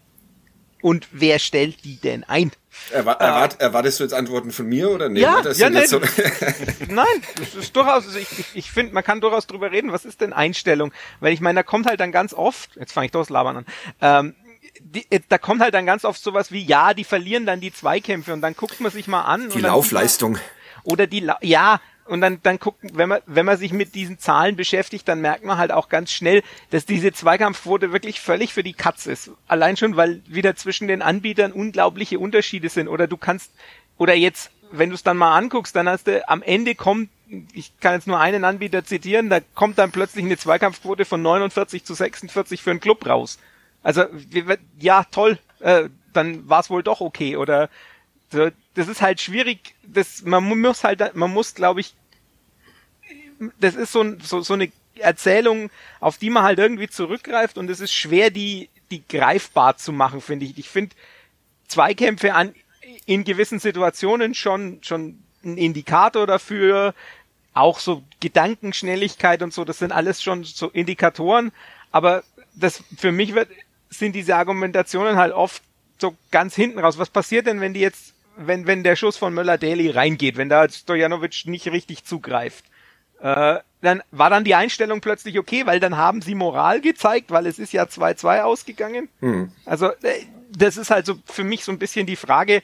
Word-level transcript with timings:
und 0.80 1.08
wer 1.12 1.38
stellt 1.38 1.84
die 1.84 1.96
denn 1.96 2.24
ein? 2.24 2.52
Erwa 2.90 3.12
erwart 3.12 3.60
erwartest 3.60 4.00
du 4.00 4.04
jetzt 4.04 4.12
Antworten 4.12 4.50
von 4.50 4.66
mir 4.66 4.90
oder 4.90 5.08
nee? 5.08 5.20
Ja, 5.20 5.40
das 5.40 5.58
ja, 5.58 5.68
jetzt 5.70 5.90
so 5.90 6.00
Nein, 6.88 7.06
das 7.36 7.54
ist 7.54 7.74
durchaus, 7.74 8.06
also 8.06 8.18
ich, 8.18 8.38
ich, 8.38 8.46
ich 8.54 8.70
finde, 8.70 8.92
man 8.92 9.02
kann 9.02 9.20
durchaus 9.20 9.46
drüber 9.46 9.72
reden, 9.72 9.92
was 9.92 10.04
ist 10.04 10.20
denn 10.20 10.32
Einstellung? 10.32 10.92
Weil 11.20 11.32
ich 11.32 11.40
meine, 11.40 11.60
da 11.60 11.62
kommt 11.62 11.86
halt 11.86 12.00
dann 12.00 12.12
ganz 12.12 12.34
oft, 12.34 12.76
jetzt 12.76 12.92
fange 12.92 13.06
ich 13.06 13.12
doch 13.12 13.20
das 13.20 13.30
Labern 13.30 13.58
an, 13.58 13.66
ähm, 14.02 14.34
die, 14.84 15.06
da 15.28 15.38
kommt 15.38 15.60
halt 15.60 15.74
dann 15.74 15.86
ganz 15.86 16.04
oft 16.04 16.22
sowas 16.22 16.52
wie, 16.52 16.62
ja, 16.62 16.94
die 16.94 17.04
verlieren 17.04 17.46
dann 17.46 17.60
die 17.60 17.72
Zweikämpfe 17.72 18.32
und 18.32 18.40
dann 18.40 18.54
guckt 18.54 18.80
man 18.80 18.92
sich 18.92 19.08
mal 19.08 19.22
an. 19.22 19.48
die 19.50 19.60
Laufleistung. 19.60 20.38
oder 20.84 21.06
die, 21.06 21.20
La 21.20 21.38
ja, 21.42 21.80
und 22.06 22.20
dann, 22.20 22.40
dann 22.42 22.60
gucken, 22.60 22.90
wenn 22.94 23.08
man, 23.08 23.20
wenn 23.26 23.46
man 23.46 23.56
sich 23.56 23.72
mit 23.72 23.94
diesen 23.94 24.18
Zahlen 24.18 24.56
beschäftigt, 24.56 25.08
dann 25.08 25.22
merkt 25.22 25.44
man 25.44 25.56
halt 25.56 25.72
auch 25.72 25.88
ganz 25.88 26.12
schnell, 26.12 26.42
dass 26.70 26.84
diese 26.84 27.12
Zweikampfquote 27.12 27.92
wirklich 27.92 28.20
völlig 28.20 28.52
für 28.52 28.62
die 28.62 28.74
Katz 28.74 29.06
ist. 29.06 29.30
Allein 29.48 29.76
schon, 29.76 29.96
weil 29.96 30.22
wieder 30.26 30.54
zwischen 30.54 30.86
den 30.86 31.00
Anbietern 31.00 31.52
unglaubliche 31.52 32.18
Unterschiede 32.18 32.68
sind. 32.68 32.88
Oder 32.88 33.06
du 33.06 33.16
kannst, 33.16 33.52
oder 33.96 34.14
jetzt, 34.14 34.50
wenn 34.70 34.90
du 34.90 34.96
es 34.96 35.02
dann 35.02 35.16
mal 35.16 35.34
anguckst, 35.34 35.74
dann 35.74 35.88
hast 35.88 36.06
du, 36.06 36.28
am 36.28 36.42
Ende 36.42 36.74
kommt, 36.74 37.08
ich 37.54 37.72
kann 37.80 37.94
jetzt 37.94 38.06
nur 38.06 38.20
einen 38.20 38.44
Anbieter 38.44 38.84
zitieren, 38.84 39.30
da 39.30 39.40
kommt 39.54 39.78
dann 39.78 39.90
plötzlich 39.90 40.26
eine 40.26 40.36
Zweikampfquote 40.36 41.06
von 41.06 41.22
49 41.22 41.84
zu 41.84 41.94
46 41.94 42.62
für 42.62 42.70
einen 42.70 42.80
Club 42.80 43.06
raus. 43.06 43.38
Also, 43.84 44.06
ja, 44.80 45.04
toll, 45.04 45.38
äh, 45.60 45.88
dann 46.12 46.48
war 46.48 46.60
es 46.60 46.70
wohl 46.70 46.82
doch 46.82 47.00
okay. 47.00 47.36
Oder 47.36 47.68
so, 48.32 48.48
das 48.74 48.88
ist 48.88 49.02
halt 49.02 49.20
schwierig. 49.20 49.74
Das, 49.84 50.22
man 50.22 50.42
mu- 50.42 50.56
muss 50.56 50.82
halt, 50.82 51.14
man 51.14 51.32
muss, 51.32 51.54
glaube 51.54 51.80
ich, 51.80 51.94
das 53.60 53.76
ist 53.76 53.92
so, 53.92 54.18
so, 54.20 54.40
so 54.40 54.54
eine 54.54 54.72
Erzählung, 54.96 55.70
auf 56.00 56.18
die 56.18 56.30
man 56.30 56.44
halt 56.44 56.58
irgendwie 56.58 56.88
zurückgreift 56.88 57.58
und 57.58 57.68
es 57.70 57.80
ist 57.80 57.92
schwer, 57.92 58.30
die, 58.30 58.68
die 58.90 59.06
greifbar 59.06 59.76
zu 59.76 59.92
machen, 59.92 60.20
finde 60.20 60.46
ich. 60.46 60.58
Ich 60.58 60.68
finde 60.68 60.94
Zweikämpfe 61.68 62.34
an, 62.34 62.54
in 63.06 63.24
gewissen 63.24 63.58
Situationen 63.58 64.34
schon, 64.34 64.78
schon 64.82 65.18
ein 65.44 65.58
Indikator 65.58 66.26
dafür, 66.26 66.94
auch 67.54 67.78
so 67.78 68.02
Gedankenschnelligkeit 68.20 69.42
und 69.42 69.52
so, 69.52 69.64
das 69.64 69.78
sind 69.78 69.92
alles 69.92 70.22
schon 70.22 70.44
so 70.44 70.68
Indikatoren, 70.70 71.52
aber 71.90 72.22
das 72.54 72.82
für 72.96 73.12
mich 73.12 73.34
wird, 73.34 73.48
sind 73.98 74.14
diese 74.14 74.36
Argumentationen 74.36 75.16
halt 75.16 75.32
oft 75.32 75.62
so 75.98 76.14
ganz 76.30 76.54
hinten 76.54 76.78
raus. 76.78 76.98
Was 76.98 77.10
passiert 77.10 77.46
denn, 77.46 77.60
wenn 77.60 77.74
die 77.74 77.80
jetzt, 77.80 78.14
wenn, 78.36 78.66
wenn 78.66 78.82
der 78.82 78.96
Schuss 78.96 79.16
von 79.16 79.32
Möller-Daly 79.34 79.90
reingeht, 79.90 80.36
wenn 80.36 80.48
da 80.48 80.68
Stojanovic 80.68 81.46
nicht 81.46 81.68
richtig 81.68 82.04
zugreift? 82.04 82.64
Äh, 83.20 83.58
dann 83.80 84.02
war 84.10 84.30
dann 84.30 84.44
die 84.44 84.54
Einstellung 84.54 85.00
plötzlich 85.00 85.38
okay, 85.38 85.66
weil 85.66 85.80
dann 85.80 85.96
haben 85.96 86.22
sie 86.22 86.34
Moral 86.34 86.80
gezeigt, 86.80 87.30
weil 87.30 87.46
es 87.46 87.58
ist 87.58 87.72
ja 87.72 87.84
2-2 87.84 88.42
ausgegangen. 88.42 89.08
Also 89.64 89.86
äh, 90.02 90.26
das 90.50 90.76
ist 90.76 90.90
halt 90.90 91.06
so 91.06 91.16
für 91.26 91.44
mich 91.44 91.64
so 91.64 91.72
ein 91.72 91.78
bisschen 91.78 92.06
die 92.06 92.16
Frage, 92.16 92.62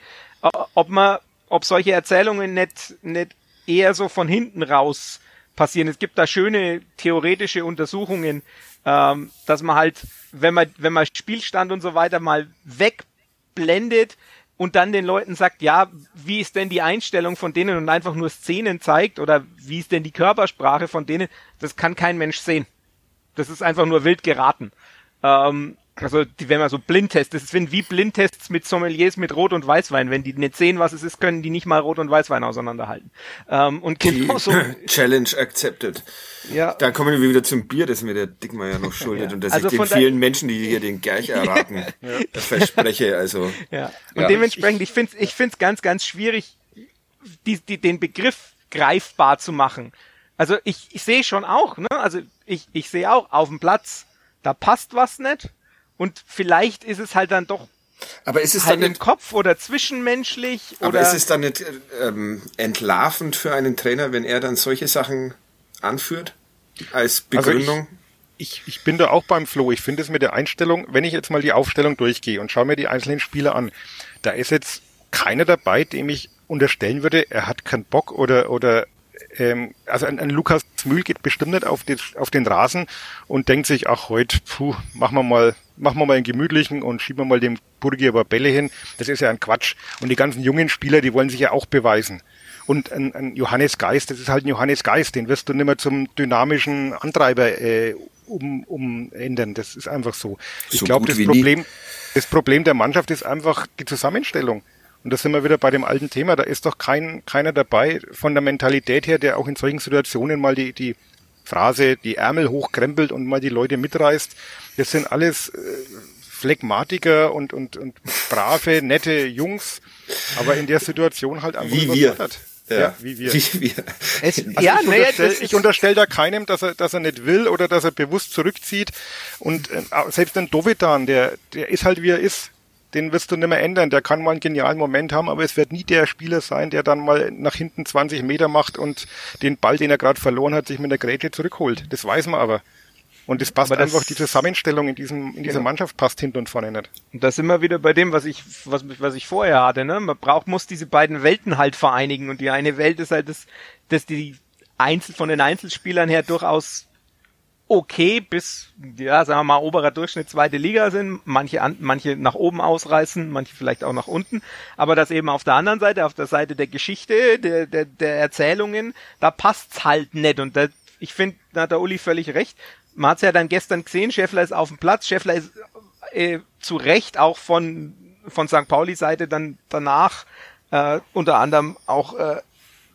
ob 0.75 0.89
man, 0.89 1.19
ob 1.49 1.65
solche 1.65 1.93
Erzählungen 1.93 2.55
nicht, 2.55 2.95
nicht 3.03 3.35
eher 3.67 3.95
so 3.95 4.09
von 4.09 4.29
hinten 4.29 4.63
raus 4.63 5.21
passieren. 5.57 5.89
Es 5.89 5.99
gibt 5.99 6.17
da 6.19 6.27
schöne 6.27 6.83
theoretische 6.97 7.65
Untersuchungen, 7.65 8.43
ähm, 8.85 9.31
dass 9.47 9.63
man 9.63 9.77
halt, 9.77 10.07
wenn 10.33 10.55
man, 10.55 10.73
wenn 10.79 10.93
man 10.93 11.07
Spielstand 11.07 11.73
und 11.73 11.81
so 11.81 11.95
weiter 11.95 12.21
mal 12.21 12.49
wegblendet 12.65 14.17
und 14.57 14.77
dann 14.77 14.93
den 14.93 15.05
Leuten 15.05 15.35
sagt, 15.35 15.63
ja, 15.63 15.91
wie 16.15 16.41
ist 16.41 16.57
denn 16.57 16.69
die 16.69 16.83
Einstellung 16.83 17.37
von 17.37 17.53
denen 17.53 17.77
und 17.77 17.89
einfach 17.89 18.15
nur 18.15 18.29
Szenen 18.29 18.81
zeigt 18.81 19.19
oder 19.19 19.45
wie 19.57 19.79
ist 19.79 19.93
denn 19.93 20.03
die 20.03 20.13
Körpersprache 20.13 20.89
von 20.89 21.07
denen, 21.07 21.29
das 21.59 21.77
kann 21.77 21.97
kein 21.97 22.19
Mensch 22.19 22.39
sehen. 22.39 22.67
Das 23.37 23.49
ist 23.49 23.63
einfach 23.63 23.87
nur 23.87 24.05
wild 24.05 24.23
geraten. 24.23 24.73
Ähm, 25.23 25.77
Also 26.01 26.25
die, 26.25 26.49
wenn 26.49 26.59
man 26.61 26.69
so 26.69 26.79
Blindtests, 26.79 27.31
das 27.31 27.49
sind 27.49 27.73
wie 27.73 27.83
Blindtests 27.83 28.49
mit 28.51 28.67
Sommeliers 28.67 29.17
mit 29.17 29.35
Rot- 29.35 29.53
und 29.53 29.67
Weißwein. 29.67 30.11
Wenn 30.11 30.23
die 30.23 30.33
nicht 30.33 30.57
sehen, 30.57 30.79
was 30.79 30.93
es 30.93 31.03
ist, 31.03 31.21
können 31.21 31.43
die 31.43 31.51
nicht 31.51 31.67
mal 31.67 31.79
Rot- 31.79 31.99
und 31.99 32.11
Weißwein 32.11 32.43
auseinanderhalten. 32.45 33.11
Ähm, 33.49 33.83
und 33.83 34.01
genauso. 34.01 34.53
Challenge 34.87 35.29
accepted. 35.39 36.03
Ja. 36.53 36.75
Da 36.75 36.91
kommen 36.91 37.21
wir 37.21 37.29
wieder 37.29 37.43
zum 37.43 37.69
Bier, 37.69 37.87
das 37.87 38.03
mir 38.03 38.15
der 38.15 38.27
Dickmeier 38.27 38.79
noch 38.79 38.93
schuldet 38.93 39.31
Ja. 39.31 39.35
und 39.35 39.45
das 39.45 39.53
Also 39.53 39.69
ich 39.69 39.77
den 39.77 39.87
vielen 39.87 40.19
Menschen, 40.19 40.49
die 40.49 40.67
hier 40.67 40.81
den 40.81 41.01
Gerch 41.01 41.29
erraten, 41.31 41.85
verspreche. 42.33 43.17
Also 43.17 43.51
Ja. 43.71 43.93
Und 44.15 44.23
Ja. 44.23 44.29
dementsprechend, 44.29 44.81
ich 44.83 44.93
finde 44.93 45.13
es 45.15 45.21
ich 45.23 45.35
find's 45.35 45.59
ganz, 45.59 45.83
ganz 45.83 46.05
schwierig, 46.05 46.57
die, 47.47 47.59
die, 47.59 47.79
den 47.79 48.01
Begriff 48.01 48.53
greifbar 48.71 49.39
zu 49.39 49.53
machen. 49.53 49.93
Also 50.37 50.57
ich, 50.65 50.89
ich 50.93 51.03
sehe 51.03 51.23
schon 51.23 51.45
auch, 51.45 51.77
ne? 51.77 51.89
Also 51.91 52.21
ich, 52.47 52.67
ich 52.73 52.89
sehe 52.89 53.13
auch 53.13 53.31
auf 53.31 53.49
dem 53.49 53.61
Platz, 53.61 54.07
da 54.43 54.55
passt 54.55 54.95
was 54.95 55.19
nicht. 55.19 55.51
Und 56.01 56.23
vielleicht 56.27 56.83
ist 56.83 56.99
es 56.99 57.15
halt 57.15 57.31
dann 57.31 57.47
doch 57.47 57.69
Aber 58.25 58.41
ist 58.41 58.55
es 58.55 58.65
halt 58.65 58.77
dann 58.77 58.85
im 58.85 58.93
nicht, 58.93 59.03
Kopf 59.03 59.35
oder 59.35 59.59
zwischenmenschlich 59.59 60.77
aber 60.81 60.89
oder 60.89 61.03
ist 61.03 61.13
es 61.13 61.27
dann 61.27 61.41
nicht 61.41 61.61
äh, 61.61 61.73
ähm, 62.01 62.41
entlarvend 62.57 63.37
für 63.37 63.53
einen 63.53 63.77
Trainer, 63.77 64.11
wenn 64.11 64.25
er 64.25 64.41
dann 64.41 64.57
solche 64.57 64.89
Sachen 64.89 65.35
anführt 65.83 66.33
als 66.93 67.27
Also 67.37 67.53
Begründung? 67.53 67.87
Ich, 68.39 68.63
ich 68.65 68.83
bin 68.83 68.97
da 68.97 69.09
auch 69.09 69.25
beim 69.25 69.47
Flo. 69.47 69.71
Ich 69.73 69.83
finde 69.83 70.01
es 70.01 70.09
mit 70.09 70.23
der 70.23 70.33
Einstellung, 70.33 70.87
wenn 70.89 71.05
ich 71.05 71.13
jetzt 71.13 71.29
mal 71.29 71.43
die 71.43 71.53
Aufstellung 71.53 71.99
durchgehe 71.99 72.41
und 72.41 72.51
schaue 72.51 72.65
mir 72.65 72.77
die 72.77 72.89
einzelnen 72.89 73.21
Spieler 73.21 73.55
an, 73.55 73.71
da 74.23 74.31
ist 74.31 74.51
jetzt 74.51 74.81
keiner 75.11 75.45
dabei, 75.45 75.85
dem 75.85 76.09
ich 76.09 76.31
unterstellen 76.47 77.03
würde, 77.03 77.31
er 77.31 77.47
hat 77.47 77.67
keinen 77.67 77.85
Bock 77.85 78.11
oder 78.11 78.49
oder 78.49 78.87
ähm, 79.37 79.75
also 79.87 80.07
ein, 80.07 80.19
ein 80.19 80.31
Lukas 80.31 80.63
Mühl 80.85 81.03
geht 81.03 81.23
bestimmt 81.23 81.53
nicht 81.53 81.67
auf, 81.67 81.85
den 81.85 81.99
auf 82.17 82.31
den 82.31 82.47
Rasen 82.47 82.87
und 83.27 83.49
denkt 83.49 83.67
sich, 83.67 83.89
ach 83.89 84.09
heute, 84.09 84.39
puh, 84.47 84.75
machen 84.95 85.15
wir 85.15 85.23
mal, 85.23 85.55
machen 85.77 85.99
wir 85.99 86.07
mal 86.07 86.15
einen 86.15 86.25
gemütlichen 86.25 86.83
und 86.83 87.03
schieben 87.03 87.21
wir 87.21 87.27
mal 87.27 87.41
dem 87.41 87.59
Burgi 87.81 88.09
aber 88.09 88.25
Bälle 88.25 88.49
hin. 88.49 88.71
Das 88.99 89.09
ist 89.09 89.21
ja 89.21 89.31
ein 89.31 89.41
Quatsch. 89.41 89.75
Und 90.01 90.09
die 90.09 90.17
ganzen 90.17 90.43
jungen 90.43 90.69
Spieler, 90.69 91.01
die 91.01 91.13
wollen 91.13 91.31
sich 91.31 91.41
ja 91.41 91.53
auch 91.53 91.67
beweisen. 91.67 92.23
Und 92.67 92.93
ein, 92.93 93.15
ein 93.15 93.37
Johannes 93.37 93.79
Geist, 93.79 94.11
das 94.11 94.21
ist 94.21 94.29
halt 94.29 94.45
ein 94.45 94.49
Johannes 94.49 94.83
Geist, 94.85 95.15
den 95.15 95.29
wirst 95.29 95.49
du 95.49 95.55
nicht 95.55 95.67
mehr 95.67 95.79
zum 95.79 96.15
dynamischen 96.17 96.93
Antreiber 96.93 97.61
äh, 97.61 97.95
um, 98.27 98.65
umändern. 98.65 99.55
Das 99.55 99.77
ist 99.77 99.89
einfach 99.89 100.15
so. 100.15 100.39
Ich 100.71 100.81
So 100.81 100.87
glaube, 100.87 101.01
gut 101.01 101.11
das 101.11 101.19
wie 101.19 101.27
nie. 101.27 101.27
Problem, 101.27 101.65
das 102.15 102.27
Problem 102.27 102.65
der 102.65 102.75
Mannschaft 102.75 103.11
ist 103.11 103.25
einfach 103.25 103.67
die 103.79 103.85
Zusammenstellung. 103.85 104.63
Und 105.03 105.13
da 105.13 105.17
sind 105.17 105.33
wir 105.33 105.45
wieder 105.45 105.59
bei 105.59 105.71
dem 105.71 105.85
alten 105.85 106.11
Thema. 106.11 106.37
Da 106.37 106.43
ist 106.43 106.67
doch 106.67 106.79
kein, 106.79 107.25
keiner 107.25 107.53
dabei 107.53 108.01
von 108.13 108.35
der 108.35 108.43
Mentalität 108.43 109.07
her, 109.07 109.19
der 109.19 109.39
auch 109.39 109.49
in 109.49 109.57
solchen 109.57 109.79
Situationen 109.79 110.41
mal 110.41 110.55
die, 110.55 110.73
die 110.73 110.95
Phrase, 111.45 111.97
die 111.97 112.17
Ärmel 112.17 112.49
hochkrempelt 112.49 113.11
und 113.11 113.27
mal 113.27 113.41
die 113.41 113.49
Leute 113.49 113.77
mitreißt. 113.77 114.37
Das 114.77 114.91
sind 114.91 115.11
alles 115.11 115.49
äh, 115.49 115.59
Phlegmatiker 116.41 117.35
und, 117.35 117.53
und, 117.53 117.77
und 117.77 117.97
brave, 118.29 118.83
nette 118.83 119.27
Jungs, 119.27 119.81
aber 120.39 120.57
in 120.57 120.67
der 120.67 120.81
Situation 120.81 121.43
halt 121.43 121.57
einfach 121.57 121.77
Wie 121.77 121.93
wir. 121.93 122.17
Ja, 122.69 122.79
Ja, 122.79 122.95
wie 123.01 123.19
wir. 123.19 123.33
Wie 123.33 123.61
wir. 123.61 123.85
es, 124.23 124.39
Also 124.39 124.61
ja, 124.61 124.79
ich 124.81 124.87
unterstelle 124.89 125.35
ich 125.41 125.55
unterstell 125.55 125.95
da 125.95 126.07
keinem, 126.07 126.47
dass 126.47 126.63
er, 126.63 126.75
dass 126.75 126.95
er 126.95 127.01
nicht 127.01 127.27
will 127.27 127.49
oder 127.49 127.69
dass 127.69 127.85
er 127.85 127.91
bewusst 127.91 128.33
zurückzieht. 128.33 128.91
Und 129.39 129.71
äh, 129.71 129.83
selbst 130.11 130.39
ein 130.39 130.51
Dovidan, 130.51 131.07
der, 131.07 131.33
der 131.53 131.69
ist 131.69 131.85
halt 131.85 132.01
wie 132.01 132.11
er 132.11 132.21
ist. 132.21 132.51
Den 132.95 133.13
wirst 133.13 133.31
du 133.31 133.37
nicht 133.37 133.49
mehr 133.49 133.63
ändern. 133.63 133.91
Der 133.91 134.03
kann 134.03 134.23
mal 134.23 134.33
einen 134.33 134.41
genialen 134.41 134.79
Moment 134.79 135.13
haben, 135.13 135.29
aber 135.29 135.45
es 135.45 135.57
wird 135.57 135.73
nie 135.73 135.85
der 135.85 136.07
Spieler 136.07 136.41
sein, 136.41 136.71
der 136.71 136.83
dann 136.83 137.01
mal 137.01 137.31
nach 137.31 137.55
hinten 137.55 137.87
20 137.87 138.23
Meter 138.23 138.49
macht 138.49 138.79
und 138.79 139.07
den 139.43 139.57
Ball, 139.57 139.77
den 139.77 139.91
er 139.91 139.99
gerade 139.99 140.21
verloren 140.21 140.55
hat, 140.55 140.67
sich 140.67 140.79
mit 140.79 140.91
der 140.91 140.99
Grätsche 140.99 141.31
zurückholt. 141.31 141.85
Das 141.93 142.05
weiß 142.05 142.27
man 142.27 142.41
aber. 142.41 142.63
Und 143.27 143.41
es 143.43 143.53
passt 143.53 143.71
das- 143.71 143.79
einfach, 143.79 144.03
die 144.03 144.17
Zusammenstellung 144.17 144.89
in, 144.89 144.97
diesem, 144.97 145.37
in 145.37 145.45
dieser 145.45 145.59
Genau. 145.59 145.65
Mannschaft 145.65 145.97
passt 145.97 146.19
hinten 146.21 146.39
und 146.39 146.49
vorne 146.49 146.73
nicht. 146.73 146.91
Und 147.13 147.23
da 147.23 147.31
sind 147.31 147.47
wir 147.47 147.61
wieder 147.61 147.79
bei 147.79 147.93
dem, 147.93 148.11
was 148.11 148.25
ich, 148.25 148.43
was, 148.65 148.85
was 148.99 149.15
ich 149.15 149.27
vorher 149.29 149.63
hatte, 149.63 149.85
ne? 149.85 150.01
Man 150.01 150.17
braucht, 150.17 150.49
muss 150.49 150.67
diese 150.67 150.87
beiden 150.87 151.23
Welten 151.23 151.57
halt 151.59 151.77
vereinigen. 151.77 152.29
Und 152.29 152.41
die 152.41 152.51
eine 152.51 152.77
Welt 152.77 152.99
ist 152.99 153.13
halt 153.13 153.29
das, 153.29 153.47
dass 153.89 154.05
die 154.05 154.37
Einzel, 154.79 155.15
von 155.15 155.29
den 155.29 155.41
Einzelspielern 155.41 156.09
her 156.09 156.25
durchaus 156.25 156.87
okay 157.71 158.21
bis, 158.21 158.73
ja, 158.97 159.25
sagen 159.25 159.41
wir 159.41 159.45
mal, 159.45 159.59
oberer 159.59 159.93
Durchschnitt 159.93 160.29
zweite 160.29 160.57
Liga 160.57 160.91
sind. 160.91 161.21
Manche 161.25 161.63
an, 161.63 161.77
manche 161.79 162.17
nach 162.17 162.35
oben 162.35 162.61
ausreißen, 162.61 163.31
manche 163.31 163.55
vielleicht 163.55 163.85
auch 163.85 163.93
nach 163.93 164.09
unten. 164.09 164.43
Aber 164.77 164.97
das 164.97 165.13
eben 165.13 165.29
auf 165.29 165.45
der 165.45 165.55
anderen 165.55 165.79
Seite, 165.79 166.05
auf 166.05 166.13
der 166.13 166.27
Seite 166.27 166.57
der 166.57 166.67
Geschichte, 166.67 167.39
der, 167.39 167.67
der, 167.67 167.85
der 167.85 168.17
Erzählungen, 168.17 168.93
da 169.21 169.31
passt's 169.31 169.85
halt 169.85 170.15
nicht. 170.15 170.41
Und 170.41 170.57
da, 170.57 170.67
ich 170.99 171.15
finde, 171.15 171.37
da 171.53 171.63
hat 171.63 171.71
der 171.71 171.81
Uli 171.81 171.99
völlig 171.99 172.35
recht. 172.35 172.59
Man 172.97 173.13
hat's 173.13 173.23
ja 173.23 173.31
dann 173.31 173.49
gestern 173.49 173.85
gesehen, 173.85 174.11
Scheffler 174.11 174.43
ist 174.43 174.53
auf 174.53 174.69
dem 174.69 174.79
Platz, 174.79 175.07
Scheffler 175.07 175.35
ist 175.35 175.53
äh, 176.11 176.41
zu 176.59 176.75
Recht 176.75 177.19
auch 177.19 177.39
von, 177.39 177.95
von 178.27 178.49
St. 178.49 178.67
Pauli-Seite 178.67 179.29
dann 179.29 179.59
danach 179.69 180.27
äh, 180.73 180.99
unter 181.13 181.39
anderem 181.39 181.77
auch 181.87 182.19
äh, 182.19 182.41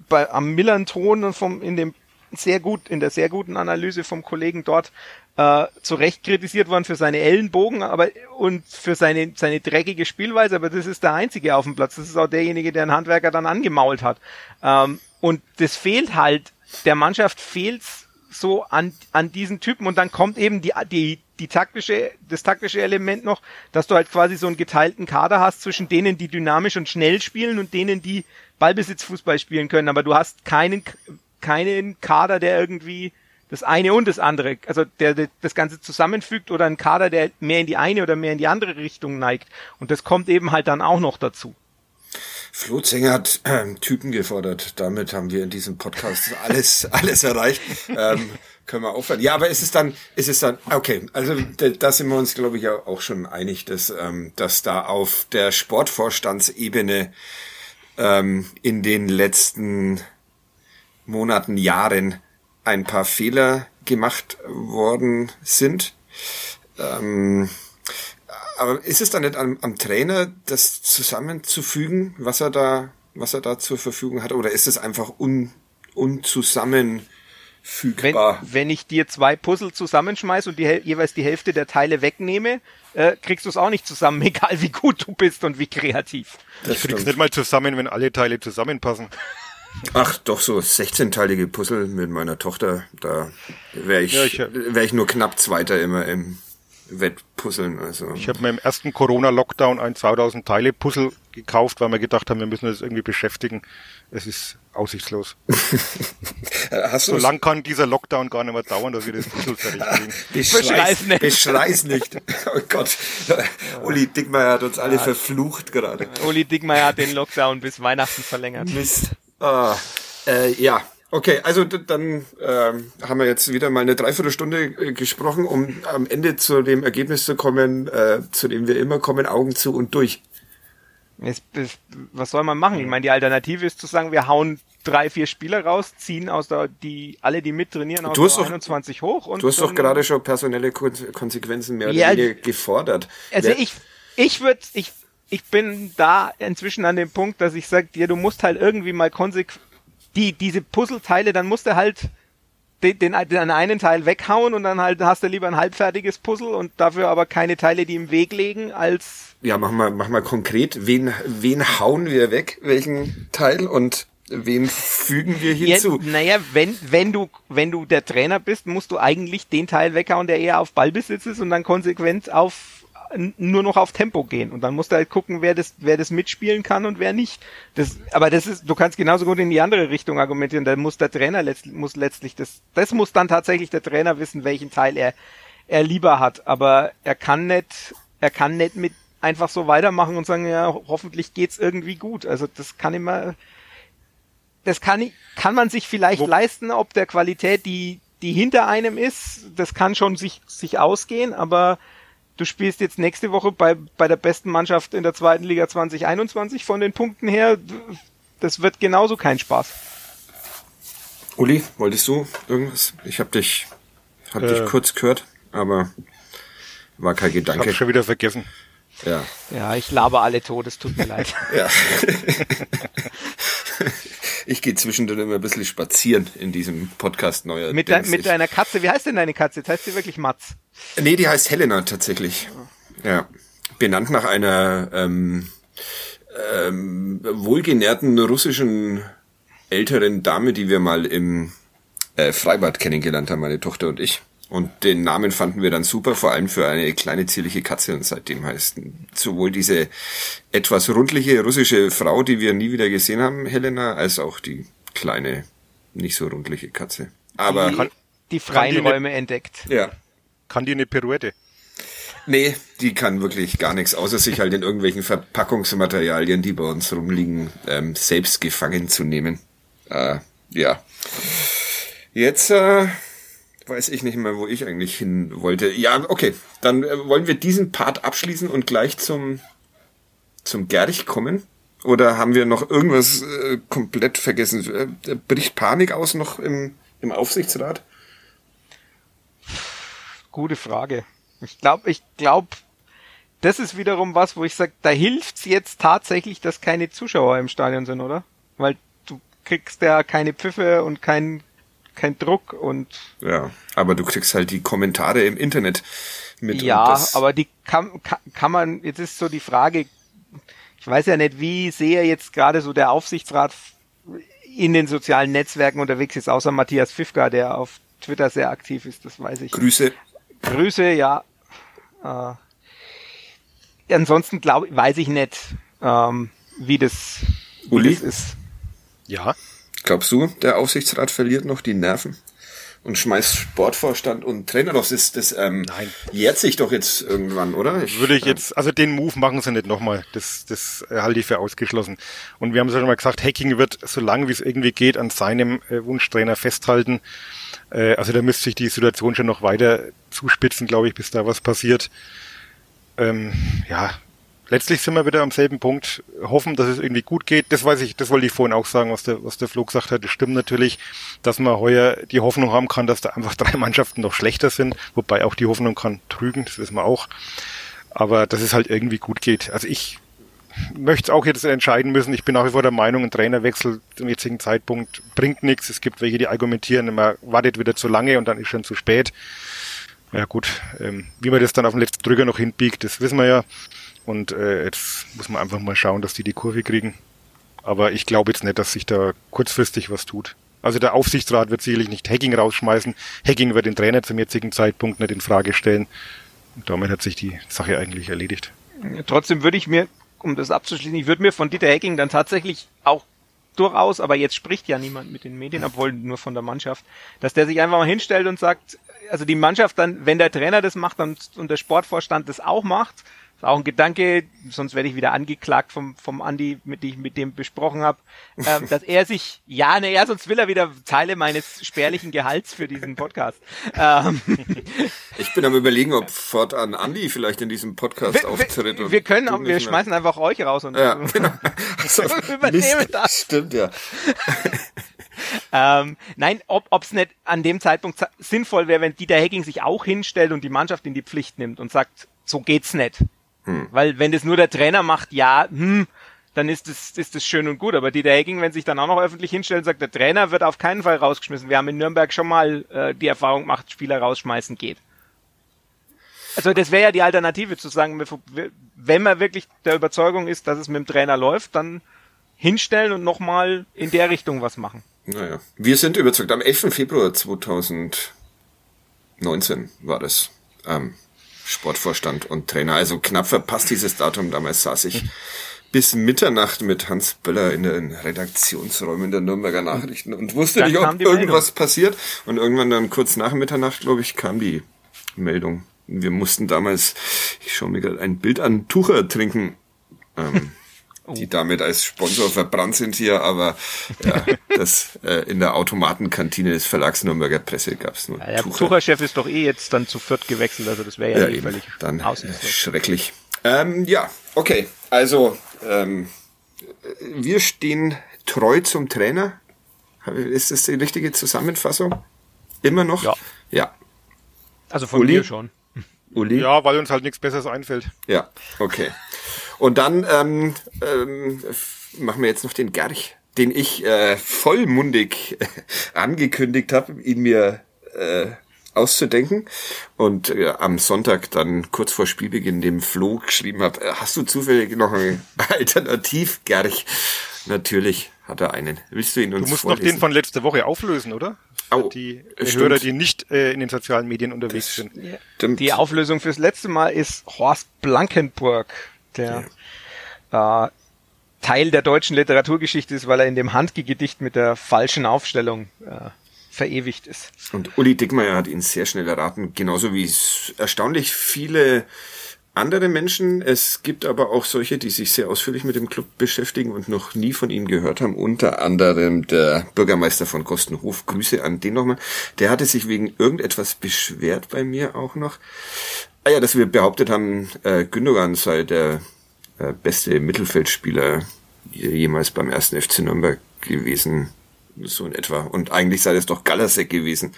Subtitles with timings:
[0.09, 1.95] bei, am Millern-Ton und vom, in dem
[2.35, 4.91] sehr gut, in der sehr guten Analyse vom Kollegen dort
[5.37, 10.55] äh, zu Recht kritisiert worden für seine Ellenbogen aber und für seine, seine dreckige Spielweise,
[10.55, 11.95] aber das ist der einzige auf dem Platz.
[11.95, 14.17] Das ist auch derjenige, der einen Handwerker dann angemault hat.
[14.63, 16.53] Ähm, und das fehlt halt,
[16.85, 21.47] der Mannschaft fehlt's so an, an diesen Typen und dann kommt eben die, die, die
[21.47, 25.87] taktische, das taktische Element noch, dass du halt quasi so einen geteilten Kader hast zwischen
[25.87, 28.25] denen, die dynamisch und schnell spielen und denen, die
[28.59, 30.83] Ballbesitzfußball spielen können, aber du hast keinen,
[31.41, 33.13] keinen Kader, der irgendwie
[33.49, 37.31] das eine und das andere, also der, der das Ganze zusammenfügt oder ein Kader, der
[37.39, 39.47] mehr in die eine oder mehr in die andere Richtung neigt.
[39.79, 41.55] Und das kommt eben halt dann auch noch dazu.
[42.51, 44.79] Flo hat ähm, Typen gefordert.
[44.79, 47.61] Damit haben wir in diesem Podcast alles, alles erreicht.
[47.89, 48.29] Ähm,
[48.65, 49.19] können wir aufhören.
[49.19, 52.57] Ja, aber ist es dann, ist es dann, okay, also da, sind wir uns, glaube
[52.57, 57.13] ich, auch schon einig, dass, ähm, dass da auf der Sportvorstandsebene
[57.97, 59.99] ähm, in den letzten
[61.05, 62.19] Monaten, Jahren
[62.63, 65.93] ein paar Fehler gemacht worden sind.
[66.79, 67.49] Ähm,
[68.57, 73.41] aber ist es dann nicht am, am Trainer, das zusammenzufügen, was er da, was er
[73.41, 75.51] da zur Verfügung hat, oder ist es einfach un,
[75.93, 78.39] Wenn, unzusammenfügbar?
[78.41, 82.61] wenn ich dir zwei Puzzle zusammenschmeiß und die, jeweils die Hälfte der Teile wegnehme,
[82.93, 86.37] äh, kriegst du es auch nicht zusammen, egal wie gut du bist und wie kreativ.
[86.63, 87.07] Das Ich krieg's stimmt.
[87.07, 89.07] nicht mal zusammen, wenn alle Teile zusammenpassen.
[89.93, 93.31] Ach, doch so 16-teilige Puzzle mit meiner Tochter, da
[93.73, 96.37] wäre ich, Ja, ich- wäre ich nur knapp Zweiter immer im
[96.89, 97.79] Wettpuzzeln.
[97.79, 102.29] Also Ich habe mir im ersten Corona-Lockdown ein 2000 Teile Puzzle gekauft, weil wir gedacht
[102.29, 103.63] haben, wir müssen uns irgendwie beschäftigen.
[104.11, 105.35] Es ist aussichtslos.
[106.71, 109.81] hast So lang kann dieser Lockdown gar nicht mehr dauern, dass wir das Puzzle fertig
[109.89, 110.13] kriegen.
[110.33, 111.19] Beschrei's nicht.
[111.21, 112.17] Beschrei's nicht.
[112.55, 112.95] Oh Gott.
[113.83, 116.07] Uli Dickmeyer hat uns alle verflucht gerade.
[116.25, 118.69] Uli Dickmeyer hat den Lockdown bis Weihnachten verlängert.
[118.69, 119.09] Mist.
[119.39, 119.75] Ah,
[120.27, 120.81] äh, ja.
[121.11, 126.07] Okay, also dann ähm, haben wir jetzt wieder mal eine Dreiviertelstunde äh, gesprochen, um am
[126.07, 129.93] Ende zu dem Ergebnis zu kommen, äh, zu dem wir immer kommen, Augen zu und
[129.95, 130.21] durch.
[131.21, 131.41] Es,
[132.11, 132.79] was soll man machen?
[132.79, 136.49] Ich meine, die Alternative ist zu sagen, wir hauen drei, vier Spieler raus, ziehen aus
[136.49, 139.25] der, die, alle, die mittrainieren, aus Du hast der doch- 21 hoch.
[139.27, 143.07] Und Du hast doch gerade schon personelle Kon- Konsequenzen mehr Ja, oder weniger gefordert.
[143.31, 143.73] Also Wer- ich,
[144.17, 144.91] ich würde, ich,
[145.29, 148.93] ich bin da inzwischen an dem Punkt, dass ich sage, dir, du musst halt irgendwie
[148.93, 149.59] mal konsequent,
[150.15, 152.09] die, diese Puzzleteile, dann musst du halt
[152.83, 156.49] den, den, den einen Teil weghauen und dann halt hast du lieber ein halbfertiges Puzzle
[156.53, 160.21] und dafür aber keine Teile, die im Weg liegen, als Ja, mach mal, mach mal
[160.21, 160.85] konkret.
[160.87, 162.59] Wen, wen hauen wir weg?
[162.61, 163.65] Welchen Teil?
[163.67, 165.99] Und wen fügen wir Ja, hinzu?
[166.03, 170.27] naja, wenn, wenn du, wenn du der Trainer bist, musst du eigentlich den Teil weghauen,
[170.27, 172.74] der eher auf Ballbesitz ist und dann konsequent auf
[173.37, 174.51] nur noch auf Tempo gehen.
[174.51, 177.41] Und dann musst du halt gucken, wer das, wer das mitspielen kann und wer nicht.
[177.75, 180.65] Das, aber das ist, du kannst genauso gut in die andere Richtung argumentieren.
[180.65, 184.43] Da muss der Trainer letzt, muss letztlich das, das muss dann tatsächlich der Trainer wissen,
[184.43, 185.13] welchen Teil er,
[185.67, 186.47] er lieber hat.
[186.47, 191.33] Aber er kann nicht, er kann nicht mit einfach so weitermachen und sagen, ja, hoffentlich
[191.33, 192.25] geht's irgendwie gut.
[192.25, 193.33] Also das kann immer,
[194.63, 198.67] das kann, ich- kann man sich vielleicht Wo- leisten, ob der Qualität, die, die hinter
[198.67, 201.77] einem ist, das kann schon sich, sich ausgehen, aber
[202.37, 206.65] du spielst jetzt nächste Woche bei, bei der besten Mannschaft in der zweiten Liga 2021
[206.65, 207.57] von den Punkten her,
[208.39, 209.69] das wird genauso kein Spaß.
[211.37, 212.93] Uli, wolltest du irgendwas?
[213.03, 213.67] Ich hab dich,
[214.33, 214.47] hab Äh.
[214.47, 215.89] dich kurz gehört, aber
[216.97, 217.73] war kein Ich habe Gedanke.
[217.73, 218.45] schon wieder vergessen.
[219.03, 219.25] Ja.
[219.49, 221.33] Ja, ich laber alle tot, es tut mir leid.
[221.53, 221.67] Ja.
[224.45, 227.73] ich gehe zwischendrin immer ein bisschen spazieren in diesem Podcast neuer.
[227.73, 229.61] mit, de, mit deiner Katze, wie heißt denn deine Katze?
[229.61, 230.55] Jetzt heißt sie wirklich Matz.
[231.01, 232.49] Nee, die heißt Helena tatsächlich.
[233.03, 233.27] Ja.
[233.79, 235.49] Benannt nach einer ähm,
[236.53, 239.03] ähm, wohlgenährten russischen
[239.69, 241.51] älteren Dame, die wir mal im
[242.15, 244.21] äh, Freibad kennengelernt haben, meine Tochter und ich.
[244.49, 248.05] Und den Namen fanden wir dann super, vor allem für eine kleine zierliche Katze und
[248.05, 248.79] seitdem heißt
[249.13, 249.87] sowohl diese
[250.51, 255.45] etwas rundliche russische Frau, die wir nie wieder gesehen haben, Helena, als auch die kleine,
[255.95, 257.11] nicht so rundliche Katze.
[257.37, 257.89] Aber die,
[258.31, 259.65] die freien die Räume entdeckt.
[259.67, 259.91] ja,
[260.47, 261.33] Kann die eine Pirouette?
[262.27, 266.91] Nee, die kann wirklich gar nichts, außer sich halt in irgendwelchen Verpackungsmaterialien, die bei uns
[266.91, 269.39] rumliegen, ähm, selbst gefangen zu nehmen.
[269.89, 270.19] Äh,
[270.49, 270.83] ja.
[272.13, 272.87] Jetzt äh,
[273.67, 275.71] weiß ich nicht mehr, wo ich eigentlich hin wollte.
[275.71, 276.33] Ja, okay.
[276.61, 279.39] Dann äh, wollen wir diesen Part abschließen und gleich zum,
[280.43, 281.43] zum Gerch kommen.
[281.83, 284.97] Oder haben wir noch irgendwas äh, komplett vergessen?
[285.07, 287.83] Äh, bricht Panik aus noch im, im Aufsichtsrat?
[290.31, 291.05] Gute Frage.
[291.41, 292.47] Ich glaube, ich glaube,
[293.41, 297.47] das ist wiederum was, wo ich sage, da hilft's jetzt tatsächlich, dass keine Zuschauer im
[297.47, 298.23] Stadion sind, oder?
[298.57, 301.43] Weil du kriegst ja keine Pfiffe und kein,
[301.95, 302.87] kein Druck und
[303.21, 305.83] Ja, aber du kriegst halt die Kommentare im Internet
[306.39, 306.61] mit.
[306.61, 309.85] und ja, das- aber die kann, kann, kann man, jetzt ist so die Frage,
[310.79, 313.53] ich weiß ja nicht, wie sehr jetzt gerade so der Aufsichtsrat
[314.55, 319.03] in den sozialen Netzwerken unterwegs ist, außer Matthias Pfiffka, der auf Twitter sehr aktiv ist,
[319.05, 319.51] das weiß ich.
[319.51, 319.91] Grüße.
[320.43, 321.23] Grüße, ja.
[322.03, 322.33] Äh,
[323.93, 325.37] ansonsten glaube weiß ich nicht,
[325.81, 326.29] ähm,
[326.59, 327.19] wie das,
[327.65, 327.93] wie Uli?
[327.95, 328.35] das ist.
[329.07, 329.35] Ja.
[329.85, 332.17] Glaubst du, der Aufsichtsrat verliert noch die Nerven
[332.83, 334.89] und schmeißt Sportvorstand und Trainer raus?
[334.89, 335.93] Das, das ähm, Nein.
[336.11, 337.81] jährt sich doch jetzt irgendwann, oder?
[337.99, 340.03] Würde ich jetzt, also den Move machen sie nicht nochmal.
[340.13, 341.97] Das, das halte ich für ausgeschlossen.
[342.39, 344.71] Und wir haben es ja schon mal gesagt, Hacking wird so lange wie es irgendwie
[344.71, 346.99] geht an seinem äh, Wunschtrainer festhalten.
[347.69, 351.27] Äh, also da müsste sich die Situation schon noch weiter zuspitzen, glaube ich, bis da
[351.27, 351.91] was passiert.
[352.97, 353.33] Ähm,
[353.69, 353.91] ja,
[354.49, 356.03] letztlich sind wir wieder am selben Punkt.
[356.21, 357.47] Hoffen, dass es irgendwie gut geht.
[357.49, 359.91] Das weiß ich, das wollte ich vorhin auch sagen, was der, was der Flo gesagt
[359.91, 360.03] hat.
[360.03, 360.79] Das stimmt natürlich,
[361.21, 364.75] dass man heuer die Hoffnung haben kann, dass da einfach drei Mannschaften noch schlechter sind.
[364.93, 367.07] Wobei auch die Hoffnung kann trügen, das wissen wir auch.
[367.91, 369.49] Aber dass es halt irgendwie gut geht.
[369.51, 369.99] Also ich
[370.77, 372.13] möchte auch jetzt entscheiden müssen.
[372.13, 375.69] Ich bin nach wie vor der Meinung, ein Trainerwechsel zum jetzigen Zeitpunkt bringt nichts.
[375.69, 378.75] Es gibt welche, die argumentieren, man wartet wieder zu lange und dann ist schon zu
[378.75, 379.11] spät.
[380.11, 383.17] Ja gut, ähm, wie man das dann auf den letzten Drücker noch hinbiegt, das wissen
[383.17, 383.43] wir ja.
[384.05, 386.93] Und äh, jetzt muss man einfach mal schauen, dass die die Kurve kriegen.
[387.63, 390.35] Aber ich glaube jetzt nicht, dass sich da kurzfristig was tut.
[390.61, 392.95] Also der Aufsichtsrat wird sicherlich nicht Hacking rausschmeißen.
[393.27, 395.87] Hacking wird den Trainer zum jetzigen Zeitpunkt nicht in Frage stellen.
[396.55, 398.51] Und damit hat sich die Sache eigentlich erledigt.
[399.07, 399.87] Trotzdem würde ich mir,
[400.19, 403.03] um das abzuschließen, ich würde mir von Dieter Hecking dann tatsächlich auch
[403.55, 406.83] durchaus, aber jetzt spricht ja niemand mit den Medien, obwohl nur von der Mannschaft,
[407.19, 408.77] dass der sich einfach mal hinstellt und sagt,
[409.09, 413.03] also die Mannschaft dann, wenn der Trainer das macht und der Sportvorstand das auch macht,
[413.45, 417.17] auch ein Gedanke, sonst werde ich wieder angeklagt vom, vom Andi, mit dem ich mit
[417.17, 417.99] dem besprochen habe,
[418.37, 422.53] ähm, dass er sich, ja, ne, ja, sonst will er wieder Teile meines spärlichen Gehalts
[422.53, 423.39] für diesen Podcast.
[423.75, 424.21] Ähm,
[425.17, 428.77] Ich bin am überlegen, ob fortan Andi vielleicht in diesem Podcast wir, auftritt.
[428.77, 429.59] wir, wir können auch, wir mehr.
[429.59, 431.31] schmeißen einfach euch raus und Ja, genau.
[431.81, 433.21] Also, übernehmen Mist, das.
[433.21, 433.69] Stimmt, ja.
[435.51, 439.85] ähm, nein, ob es nicht an dem Zeitpunkt sinnvoll wäre, wenn Dieter Hecking sich auch
[439.85, 442.99] hinstellt und die Mannschaft in die Pflicht nimmt und sagt, so geht's nicht.
[443.45, 443.67] Hm.
[443.71, 445.87] Weil wenn das nur der Trainer macht, ja, hm,
[446.33, 447.75] dann ist das, ist das schön und gut.
[447.75, 450.43] Aber Dieter Hecking, wenn sich dann auch noch öffentlich hinstellt und sagt, der Trainer wird
[450.43, 451.49] auf keinen Fall rausgeschmissen.
[451.49, 454.77] Wir haben in Nürnberg schon mal äh, die Erfahrung gemacht, Spieler rausschmeißen geht.
[456.35, 458.03] Also das wäre ja die Alternative zu sagen,
[458.75, 461.81] wenn man wirklich der Überzeugung ist, dass es mit dem Trainer läuft, dann
[462.35, 464.83] hinstellen und nochmal in der Richtung was machen.
[465.05, 466.29] Naja, wir sind überzeugt.
[466.31, 466.73] Am 11.
[466.73, 470.31] Februar 2019 war das.
[470.65, 470.95] Ähm,
[471.45, 472.73] Sportvorstand und Trainer.
[472.73, 474.31] Also knapp verpasst dieses Datum.
[474.31, 475.03] Damals saß ich
[475.71, 480.79] bis Mitternacht mit Hans Böller in den Redaktionsräumen der Nürnberger Nachrichten und wusste dann nicht,
[480.79, 481.55] ob irgendwas Meldung.
[481.55, 481.97] passiert.
[482.25, 484.63] Und irgendwann dann kurz nach Mitternacht, glaube ich, kam die
[485.15, 485.63] Meldung.
[485.87, 486.95] Wir mussten damals,
[487.45, 489.55] ich schaue mir gerade ein Bild an, Tucher trinken.
[490.17, 490.51] Ähm.
[491.13, 493.55] Die damit als Sponsor verbrannt sind hier, aber
[494.03, 494.25] ja,
[494.55, 498.19] das äh, in der Automatenkantine des Verlags Nürnberger Presse gab es nur.
[498.19, 501.27] Ja, der Tucher-Chef ist doch eh jetzt dann zu viert gewechselt, also das wäre ja,
[501.27, 502.01] ja eh völlig dann
[502.41, 503.13] schrecklich.
[503.43, 506.07] Ähm, ja, okay, also ähm,
[506.99, 507.95] wir stehen
[508.25, 509.39] treu zum Trainer.
[510.07, 512.03] Ist das die richtige Zusammenfassung?
[512.61, 513.03] Immer noch?
[513.03, 513.13] Ja.
[513.51, 513.75] Ja.
[514.69, 515.17] Also von Uli?
[515.17, 515.51] mir schon.
[516.13, 516.39] Uli?
[516.39, 517.89] Ja, weil uns halt nichts Besseres einfällt.
[518.07, 518.29] Ja,
[518.59, 518.89] okay.
[519.57, 521.43] Und dann ähm, ähm,
[521.97, 525.37] machen wir jetzt noch den Gerch, den ich äh, vollmundig
[525.93, 527.61] angekündigt habe, ihn mir
[527.93, 528.27] äh,
[528.73, 529.45] auszudenken
[529.95, 534.23] und äh, am Sonntag dann kurz vor Spielbeginn dem Flo geschrieben habe, äh, hast du
[534.23, 536.85] zufällig noch einen Alternativ, Gerch?
[537.45, 538.79] Natürlich hat er einen.
[538.89, 539.85] Willst du ihn uns Du musst vorlesen?
[539.85, 541.37] noch den von letzter Woche auflösen, oder?
[541.71, 542.63] Oh, die stimmt.
[542.63, 544.91] Hörer, die nicht äh, in den sozialen Medien unterwegs das sind.
[545.35, 545.59] Stimmt.
[545.59, 548.67] Die Auflösung fürs letzte Mal ist Horst Blankenburg,
[549.17, 549.45] der
[550.31, 550.65] ja.
[550.65, 550.69] äh,
[551.41, 556.09] Teil der deutschen Literaturgeschichte ist, weil er in dem Handgegedicht mit der falschen Aufstellung äh,
[556.49, 557.31] verewigt ist.
[557.51, 561.85] Und Uli Dickmeyer hat ihn sehr schnell erraten, genauso wie es erstaunlich viele
[562.55, 563.41] andere Menschen.
[563.41, 567.13] Es gibt aber auch solche, die sich sehr ausführlich mit dem Club beschäftigen und noch
[567.13, 568.15] nie von ihm gehört haben.
[568.15, 571.05] Unter anderem der Bürgermeister von Kostenhof.
[571.05, 571.97] Grüße an den nochmal.
[572.39, 575.37] Der hatte sich wegen irgendetwas beschwert bei mir auch noch.
[576.23, 579.01] Ah ja, dass wir behauptet haben, äh, Gündogan sei der
[579.59, 581.23] äh, beste Mittelfeldspieler
[581.71, 584.29] jemals beim ersten FC Nürnberg gewesen.
[584.81, 585.41] So in etwa.
[585.41, 587.33] Und eigentlich sei das doch Galasek gewesen.